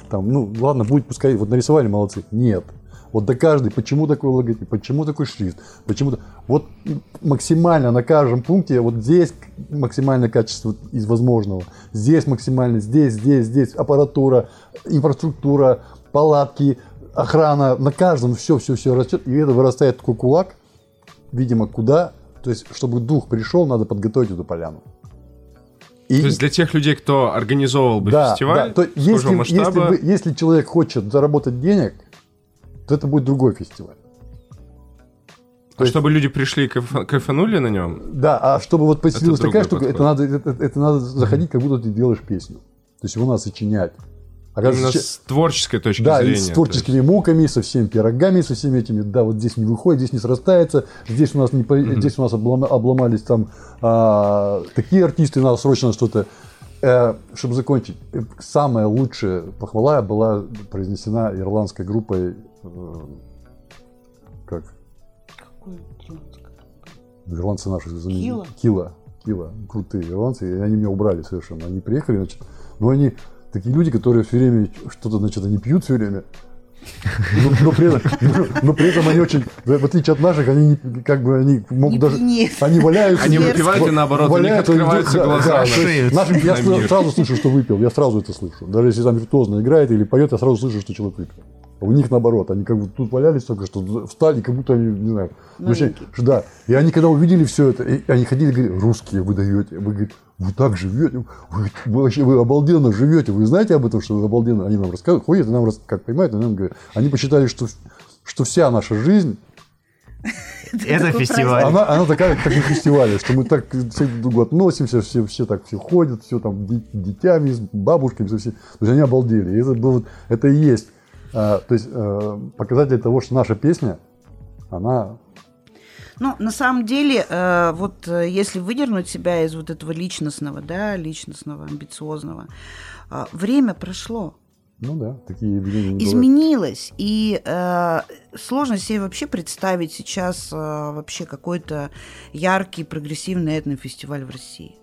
там, 0.10 0.30
ну 0.30 0.54
ладно, 0.60 0.84
будет 0.84 1.06
пускай, 1.06 1.36
вот 1.36 1.50
нарисовали, 1.50 1.88
молодцы. 1.88 2.24
Нет. 2.32 2.66
Вот 3.12 3.26
до 3.26 3.36
каждой, 3.36 3.72
почему 3.72 4.08
такой 4.08 4.30
логотип, 4.30 4.70
почему 4.70 5.06
такой 5.06 5.26
шрифт, 5.26 5.58
почему... 5.86 6.14
Вот 6.48 6.66
максимально 7.22 7.92
на 7.92 8.04
каждом 8.04 8.42
пункте, 8.42 8.80
вот 8.80 8.96
здесь 8.96 9.34
максимальное 9.70 10.30
качество 10.30 10.76
из 10.92 11.06
возможного, 11.06 11.64
здесь 11.94 12.28
максимально, 12.28 12.80
здесь, 12.80 13.14
здесь, 13.14 13.46
здесь, 13.46 13.74
аппаратура, 13.74 14.50
инфраструктура, 14.86 15.82
палатки, 16.12 16.78
охрана, 17.14 17.76
на 17.76 17.92
каждом 17.92 18.36
все, 18.36 18.58
все, 18.58 18.76
все 18.76 18.96
растет, 18.96 19.28
и 19.28 19.34
это 19.34 19.52
вырастает 19.52 19.98
такой 19.98 20.16
кулак, 20.16 20.56
видимо, 21.32 21.68
куда, 21.68 22.14
то 22.44 22.50
есть, 22.50 22.66
чтобы 22.74 23.00
дух 23.00 23.28
пришел, 23.28 23.66
надо 23.66 23.86
подготовить 23.86 24.32
эту 24.32 24.44
поляну. 24.44 24.82
И, 26.08 26.20
То 26.20 26.26
есть 26.28 26.40
для 26.40 26.50
тех 26.50 26.74
людей, 26.74 26.96
кто 26.96 27.34
организовывал 27.34 28.02
бы 28.02 28.12
да, 28.12 28.32
фестиваль 28.32 28.70
да, 28.70 28.74
то 28.74 28.82
если, 28.96 29.12
если, 29.12 29.30
масштаба, 29.30 29.80
вы- 29.88 30.00
если 30.02 30.34
человек 30.34 30.68
хочет 30.68 31.10
заработать 31.10 31.62
денег, 31.62 31.94
то 32.92 32.96
это 32.96 33.08
будет 33.08 33.24
другой 33.24 33.56
фестиваль. 33.56 33.96
а 35.78 35.86
чтобы 35.86 36.12
люди 36.12 36.28
пришли 36.28 36.66
и 36.66 36.68
кайф- 36.68 37.06
кайфанули 37.06 37.58
на 37.60 37.68
нем, 37.68 38.02
Да, 38.14 38.38
а 38.38 38.60
чтобы 38.60 38.86
вот 38.86 39.02
поселилась 39.02 39.40
Это 39.40 39.48
такая 39.48 39.64
штука, 39.64 39.86
это 39.86 40.04
надо, 40.04 40.24
это, 40.24 40.50
это 40.60 40.80
надо 40.80 41.00
заходить, 41.00 41.50
как 41.50 41.62
будто 41.62 41.82
ты 41.82 41.90
делаешь 41.90 42.20
песню. 42.20 42.58
То 43.00 43.06
есть 43.06 43.16
его 43.16 43.26
надо 43.26 43.42
сочинять. 43.42 43.94
Именно 44.58 44.92
с 44.92 45.22
творческой 45.26 45.80
точки 45.80 46.04
да, 46.04 46.22
зрения. 46.22 46.36
с 46.36 46.50
творческими 46.50 47.00
муками, 47.00 47.46
со 47.48 47.62
всеми 47.62 47.88
пирогами, 47.88 48.42
со 48.42 48.54
всеми 48.54 48.80
этими, 48.80 49.02
да, 49.02 49.24
вот 49.24 49.38
здесь 49.38 49.56
не 49.56 49.64
выходит, 49.64 50.02
здесь 50.02 50.12
не 50.12 50.20
срастается, 50.20 50.86
здесь 51.08 51.34
у 51.34 51.40
нас, 51.40 51.54
не, 51.54 51.64
mm-hmm. 51.64 52.00
здесь 52.02 52.20
у 52.20 52.24
нас 52.24 52.34
облом, 52.34 52.66
обломались 52.66 53.22
там 53.22 53.50
а, 53.82 54.62
такие 54.76 55.06
артисты, 55.06 55.40
надо 55.40 55.56
срочно 55.56 55.94
что-то. 55.94 56.26
Э, 56.84 57.14
чтобы 57.36 57.54
закончить, 57.54 57.96
самая 58.40 58.88
лучшая 58.88 59.44
похвала 59.44 60.02
была 60.02 60.44
произнесена 60.72 61.32
ирландской 61.34 61.86
группой, 61.86 62.34
как? 64.46 64.64
Какой 65.38 65.76
ирландская? 65.76 66.52
Ирландцы 67.28 67.70
наши 67.70 67.90
Кила? 67.90 68.46
Кила. 68.62 68.94
Кила. 69.26 69.54
Крутые 69.68 70.10
ирландцы, 70.10 70.50
и 70.50 70.62
они 70.62 70.76
меня 70.76 70.90
убрали 70.90 71.22
совершенно. 71.22 71.66
Они 71.66 71.80
приехали, 71.80 72.18
значит, 72.18 72.40
но 72.80 72.90
они 72.90 73.14
такие 73.52 73.74
люди, 73.74 73.92
которые 73.92 74.24
все 74.24 74.38
время 74.38 74.70
что-то, 74.90 75.18
значит, 75.20 75.44
они 75.46 75.58
пьют 75.58 75.84
все 75.84 75.96
время, 75.96 76.24
но, 77.44 77.52
но, 77.62 77.72
при 77.72 77.88
этом, 77.88 78.02
но, 78.22 78.48
но 78.64 78.74
при 78.74 78.90
этом 78.90 79.08
они 79.08 79.20
очень, 79.20 79.44
в 79.66 79.86
отличие 79.86 80.14
от 80.14 80.20
наших, 80.20 80.48
они 80.48 80.78
не, 80.84 81.04
как 81.04 81.24
бы 81.24 81.38
они 81.38 81.64
могут 81.70 81.94
Не 81.94 82.00
даже, 82.00 82.16
пьянеют. 82.18 82.52
они 82.60 82.80
валяются. 82.80 83.26
Они 83.26 83.38
выпивают 83.38 83.88
и 83.88 83.92
наоборот, 83.92 84.32
у 84.32 84.38
них 84.38 84.54
открываются 84.54 85.18
да, 85.20 85.26
глаза 85.26 85.50
да, 85.52 85.64
есть 85.64 86.14
нашим- 86.14 86.38
я 86.38 86.60
мир. 86.60 86.88
сразу 86.88 87.12
слышу, 87.12 87.36
что 87.36 87.50
выпил, 87.50 87.78
я 87.78 87.92
сразу 87.92 88.20
это 88.20 88.34
слышу. 88.34 88.66
Даже 88.66 88.88
если 88.88 89.04
там 89.04 89.16
виртуозно 89.16 89.62
играет 89.62 89.92
или 89.92 90.04
поет, 90.04 90.32
я 90.32 90.38
сразу 90.40 90.58
слышу, 90.58 90.82
что 90.82 90.94
человек 90.94 91.20
выпил. 91.20 91.44
А 91.82 91.86
у 91.86 91.92
них 91.92 92.12
наоборот, 92.12 92.52
они 92.52 92.64
как 92.64 92.78
бы 92.78 92.88
тут 92.88 93.12
валялись 93.12 93.44
только 93.44 93.66
что, 93.66 94.06
встали, 94.06 94.40
как 94.42 94.54
будто 94.54 94.74
они, 94.74 95.00
не 95.00 95.10
знаю, 95.10 95.32
вообще, 95.58 95.86
Новенькие. 95.86 96.08
да. 96.20 96.44
И 96.68 96.76
они 96.76 96.92
когда 96.92 97.10
увидели 97.10 97.44
все 97.44 97.70
это, 97.70 97.82
и 97.82 98.04
они 98.08 98.24
ходили, 98.24 98.52
и 98.52 98.54
говорили, 98.54 98.80
русские 98.80 99.24
вы 99.24 99.34
даете, 99.34 99.80
вы, 99.80 99.92
говорит, 99.92 100.12
вы 100.38 100.54
так 100.54 100.78
живете, 100.78 101.26
вы, 101.50 101.72
вы 101.88 102.04
вообще 102.04 102.24
вы 102.24 102.40
обалденно 102.40 102.92
живете, 102.92 103.32
вы 103.32 103.48
знаете 103.48 103.74
об 103.74 103.88
этом, 103.88 104.00
что 104.00 104.16
вы 104.16 104.26
обалденно, 104.26 104.68
они 104.68 104.78
нам 104.78 104.92
рассказывают, 104.92 105.26
ходят 105.26 105.48
и 105.48 105.50
нам 105.50 105.68
как 105.88 106.04
понимают, 106.04 106.36
и 106.36 106.38
нам 106.38 106.54
говорят, 106.54 106.78
они 106.94 107.10
посчитали, 107.10 107.48
что, 107.48 107.66
что 108.24 108.44
вся 108.44 108.70
наша 108.70 108.94
жизнь, 108.94 109.40
Это 110.86 111.12
фестиваль. 111.12 111.64
она, 111.64 111.90
она 111.90 112.06
такая, 112.06 112.36
как 112.36 112.46
на 112.46 112.62
фестивале, 112.62 113.18
что 113.18 113.34
мы 113.34 113.44
так 113.44 113.66
все 113.72 114.06
друг 114.06 114.20
к 114.20 114.22
другу 114.22 114.42
относимся, 114.42 115.02
все, 115.02 115.26
все 115.26 115.48
так 115.48 115.66
все 115.66 115.80
ходят, 115.80 116.24
все 116.24 116.38
там 116.38 116.68
детьми, 116.68 117.52
с 117.52 117.60
бабушками, 117.60 118.28
все, 118.28 118.38
все. 118.38 118.52
То 118.52 118.58
есть 118.82 118.92
они 118.92 119.02
обалдели. 119.02 119.58
И 119.58 119.62
это, 119.62 119.74
было, 119.74 120.04
это 120.30 120.48
и 120.48 120.56
есть 120.56 120.90
то 121.32 121.74
есть, 121.74 121.88
э, 121.92 122.40
показатель 122.58 123.00
того, 123.00 123.22
что 123.22 123.36
наша 123.36 123.56
песня, 123.56 124.00
она 124.70 125.18
Ну, 126.20 126.36
на 126.40 126.52
самом 126.52 126.86
деле, 126.86 127.26
э, 127.28 127.72
вот 127.74 128.08
э, 128.08 128.30
если 128.30 128.60
выдернуть 128.60 129.08
себя 129.10 129.44
из 129.44 129.56
вот 129.56 129.70
этого 129.70 129.92
личностного, 129.92 130.62
да, 130.62 130.96
личностного, 130.98 131.66
амбициозного, 131.66 132.48
э, 133.10 133.26
время 133.32 133.74
прошло, 133.74 134.36
Ну 134.80 134.96
да, 134.96 135.14
такие 135.28 135.56
явления 135.56 135.94
не 135.94 135.94
бывают. 135.94 136.04
изменилось, 136.04 136.92
и 136.98 137.42
э, 137.44 138.00
сложно 138.38 138.78
себе 138.78 139.00
вообще 139.02 139.26
представить 139.28 139.94
сейчас 139.94 140.52
э, 140.54 140.56
вообще 140.56 141.26
какой-то 141.26 141.90
яркий 142.34 142.84
прогрессивный 142.84 143.58
этнофестиваль 143.58 144.24
в 144.26 144.30
России. 144.30 144.76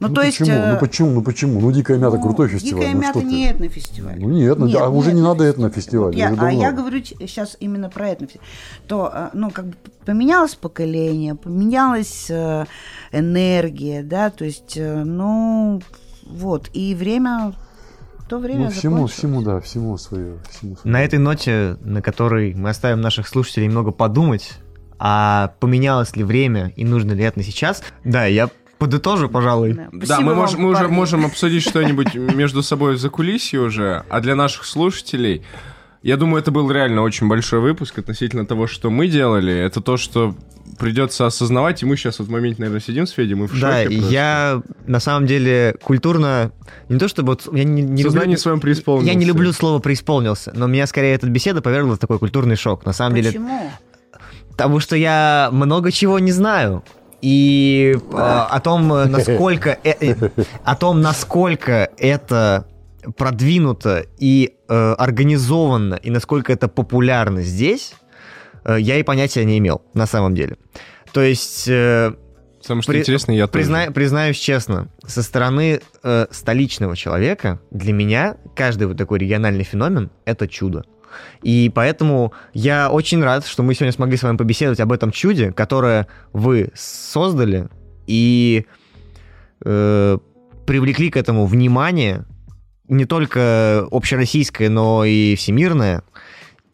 Ну, 0.00 0.08
Ну 0.08 0.14
то 0.14 0.22
есть... 0.22 0.38
почему? 0.38 0.56
э, 0.56 0.72
Ну 0.72 0.78
почему? 0.80 1.10
Ну 1.10 1.22
почему? 1.22 1.60
Ну 1.60 1.72
Дикая 1.72 1.98
мята 1.98 2.16
ну, 2.16 2.22
крутой 2.22 2.48
фестиваль. 2.48 2.80
Дикая 2.80 2.94
ну, 2.94 3.00
мята 3.00 3.22
не 3.22 3.46
ты? 3.48 3.52
этнофестиваль. 3.54 4.18
Ну 4.18 4.28
нет, 4.28 4.58
ну, 4.58 4.66
Нет, 4.66 4.76
а 4.80 4.88
уже 4.88 5.12
не 5.12 5.22
надо 5.22 5.44
этнофестиваль. 5.48 6.14
Я- 6.16 6.34
а 6.38 6.50
я 6.52 6.72
говорю 6.72 7.02
сейчас 7.04 7.56
именно 7.60 7.88
про 7.90 8.12
этнофестиваль. 8.12 8.46
То, 8.86 9.10
э, 9.14 9.28
ну, 9.34 9.50
как 9.50 9.66
бы 9.66 9.74
поменялось 10.04 10.54
поколение, 10.54 11.34
поменялась 11.34 12.26
э, 12.28 12.64
энергия, 13.12 14.02
да, 14.02 14.30
то 14.30 14.44
есть, 14.44 14.76
э, 14.76 15.04
ну, 15.04 15.80
вот, 16.26 16.70
и 16.72 16.94
время, 16.94 17.52
то 18.28 18.38
время 18.38 18.64
Ну, 18.66 18.70
всему, 18.70 19.06
всему, 19.06 19.42
да, 19.42 19.60
всему 19.60 19.96
свое. 19.98 20.38
Всему 20.50 20.76
свое. 20.76 20.92
На 20.92 21.04
этой 21.04 21.18
ноте, 21.18 21.76
на 21.82 22.02
которой 22.02 22.54
мы 22.54 22.70
оставим 22.70 23.00
наших 23.00 23.28
слушателей 23.28 23.66
немного 23.66 23.90
подумать, 23.92 24.54
а 24.98 25.52
поменялось 25.60 26.16
ли 26.16 26.24
время 26.24 26.72
и 26.76 26.84
нужно 26.84 27.12
ли 27.12 27.24
это 27.24 27.42
сейчас, 27.42 27.82
да, 28.04 28.24
я 28.26 28.48
подытожу, 28.78 29.28
пожалуй. 29.28 29.74
Да, 29.74 29.88
Да, 29.92 30.20
мы, 30.20 30.32
вам, 30.32 30.36
можем, 30.42 30.60
мы 30.62 30.70
уже 30.70 30.88
можем 30.88 31.26
обсудить 31.26 31.62
что-нибудь 31.68 32.14
между 32.14 32.62
собой 32.62 32.94
в 32.94 32.98
закулисье 32.98 33.60
уже, 33.60 34.04
а 34.08 34.20
для 34.20 34.34
наших 34.34 34.64
слушателей, 34.64 35.42
я 36.02 36.16
думаю, 36.16 36.42
это 36.42 36.50
был 36.50 36.70
реально 36.70 37.02
очень 37.02 37.28
большой 37.28 37.60
выпуск 37.60 37.98
относительно 37.98 38.44
того, 38.44 38.66
что 38.66 38.90
мы 38.90 39.08
делали. 39.08 39.54
Это 39.54 39.80
то, 39.80 39.96
что 39.96 40.34
придется 40.78 41.24
осознавать, 41.26 41.82
и 41.82 41.86
мы 41.86 41.96
сейчас 41.96 42.18
вот 42.18 42.28
в 42.28 42.30
моменте, 42.30 42.56
наверное, 42.60 42.80
сидим 42.82 43.06
с 43.06 43.10
Федей, 43.12 43.34
мы 43.34 43.46
в 43.46 43.58
Да, 43.58 43.82
шоке 43.84 43.96
просто. 43.96 44.12
я 44.12 44.62
на 44.86 45.00
самом 45.00 45.26
деле 45.26 45.76
культурно 45.82 46.52
не 46.88 46.98
то 46.98 47.06
чтобы 47.08 47.28
вот, 47.32 47.48
я 47.56 47.64
не, 47.64 47.80
не 47.82 48.02
В 48.02 48.06
сознании 48.06 48.28
люблю, 48.32 48.38
своем 48.38 48.60
преисполнился. 48.60 49.12
я 49.12 49.14
не 49.18 49.24
люблю 49.24 49.52
слово 49.52 49.78
преисполнился, 49.78 50.52
но 50.54 50.66
меня 50.66 50.86
скорее 50.86 51.14
эта 51.14 51.26
беседа 51.28 51.62
повергла 51.62 51.94
в 51.94 51.98
такой 51.98 52.18
культурный 52.18 52.56
шок. 52.56 52.84
На 52.84 52.92
самом 52.92 53.14
деле, 53.16 53.28
Почему? 53.28 53.70
потому 54.50 54.80
что 54.80 54.96
я 54.96 55.48
много 55.52 55.90
чего 55.92 56.18
не 56.18 56.32
знаю. 56.32 56.82
И 57.24 57.96
э, 57.96 58.16
о 58.16 58.60
том, 58.60 58.92
э, 58.92 59.06
насколько 59.06 59.78
э, 59.82 60.14
о 60.62 60.76
том, 60.76 61.00
насколько 61.00 61.88
это 61.96 62.66
продвинуто 63.16 64.04
и 64.18 64.56
э, 64.68 64.92
организовано, 64.98 65.94
и 65.94 66.10
насколько 66.10 66.52
это 66.52 66.68
популярно 66.68 67.40
здесь, 67.40 67.94
э, 68.66 68.76
я 68.78 68.98
и 68.98 69.02
понятия 69.02 69.42
не 69.46 69.56
имел 69.56 69.80
на 69.94 70.06
самом 70.06 70.34
деле. 70.34 70.58
То 71.14 71.22
есть 71.22 71.66
э, 71.66 72.12
Самое 72.60 72.82
что 72.82 72.92
При- 72.92 73.00
интересно, 73.00 73.32
я 73.32 73.46
Призна- 73.46 73.84
тоже. 73.84 73.92
Признаюсь 73.92 74.36
честно, 74.36 74.88
со 75.06 75.22
стороны 75.22 75.80
э, 76.02 76.26
столичного 76.30 76.94
человека, 76.94 77.58
для 77.70 77.94
меня 77.94 78.36
каждый 78.54 78.86
вот 78.86 78.98
такой 78.98 79.18
региональный 79.18 79.64
феномен— 79.64 80.10
это 80.26 80.46
чудо. 80.46 80.84
И 81.42 81.70
поэтому 81.74 82.32
я 82.52 82.90
очень 82.90 83.22
рад, 83.22 83.46
что 83.46 83.62
мы 83.62 83.74
сегодня 83.74 83.92
смогли 83.92 84.16
с 84.16 84.22
вами 84.22 84.36
побеседовать 84.36 84.80
об 84.80 84.92
этом 84.92 85.10
чуде, 85.10 85.52
которое 85.52 86.06
вы 86.32 86.70
создали 86.74 87.68
и 88.06 88.66
э, 89.64 90.18
привлекли 90.66 91.10
к 91.10 91.16
этому 91.16 91.46
внимание, 91.46 92.24
не 92.88 93.04
только 93.06 93.86
общероссийское, 93.90 94.68
но 94.68 95.04
и 95.04 95.34
всемирное. 95.36 96.02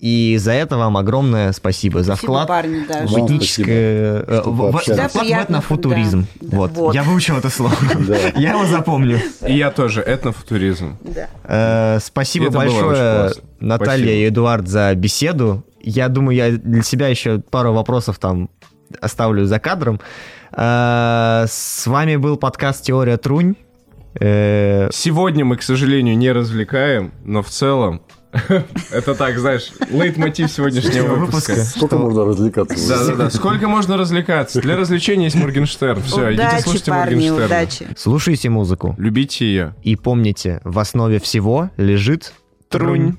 И 0.00 0.38
за 0.38 0.52
это 0.52 0.78
вам 0.78 0.96
огромное 0.96 1.52
спасибо 1.52 1.98
за 2.02 2.14
Спасибо, 2.14 2.32
вклад 2.32 2.48
парни, 2.48 2.84
да, 2.88 3.06
в 3.06 3.18
этническое... 3.18 4.24
э, 4.26 4.42
в- 4.46 4.72
вклад 4.78 5.12
в 5.12 5.16
этнофутуризм. 5.22 6.26
да. 6.40 6.56
Вот. 6.56 6.70
Вот. 6.72 6.94
Я 6.94 7.02
выучил 7.02 7.36
это 7.36 7.50
слово. 7.50 7.74
Да. 8.08 8.16
Я 8.40 8.52
его 8.52 8.64
запомню. 8.64 9.20
И 9.46 9.56
я 9.58 9.70
тоже, 9.70 10.00
этнофутуризм. 10.00 10.96
Да. 11.02 11.28
Э, 11.44 11.98
Спасибо 12.00 12.50
большое. 12.50 13.32
Наталья 13.60 14.14
и 14.14 14.28
Эдуард, 14.28 14.68
за 14.68 14.94
беседу. 14.94 15.64
Я 15.82 16.08
думаю, 16.08 16.34
я 16.36 16.50
для 16.50 16.82
себя 16.82 17.08
еще 17.08 17.38
пару 17.40 17.72
вопросов 17.74 18.18
там 18.18 18.48
оставлю 19.02 19.44
за 19.44 19.58
кадром. 19.58 20.00
Э, 20.56 21.44
С 21.46 21.86
вами 21.86 22.16
был 22.16 22.38
подкаст 22.38 22.84
«Теория 22.84 23.18
Трунь». 23.18 23.54
Сегодня 24.14 25.44
мы, 25.44 25.56
к 25.56 25.62
сожалению, 25.62 26.16
не 26.18 26.32
развлекаем, 26.32 27.12
но 27.24 27.42
в 27.42 27.48
целом 27.48 28.02
это 28.92 29.14
так, 29.14 29.38
знаешь, 29.38 29.72
лейтмотив 29.90 30.50
сегодняшнего 30.50 31.14
выпуска. 31.14 31.52
выпуска. 31.52 31.78
Сколько 31.78 31.98
можно 31.98 32.24
развлекаться? 32.24 32.88
Да-да-да. 32.88 33.30
Сколько 33.30 33.68
можно 33.68 33.96
развлекаться? 33.96 34.60
Для 34.60 34.76
развлечения 34.76 35.24
есть 35.24 35.36
Моргенштерн. 35.36 36.02
Все, 36.02 36.32
идите 36.32 36.46
удачи, 36.46 36.62
слушайте 36.62 37.32
удачи. 37.32 37.88
Слушайте 37.96 38.48
музыку 38.50 38.94
Любите 38.98 39.44
ее. 39.44 39.74
и 39.82 39.96
помните, 39.96 40.60
в 40.64 40.78
основе 40.78 41.18
всего 41.18 41.70
лежит 41.76 42.32
Трунь. 42.68 43.16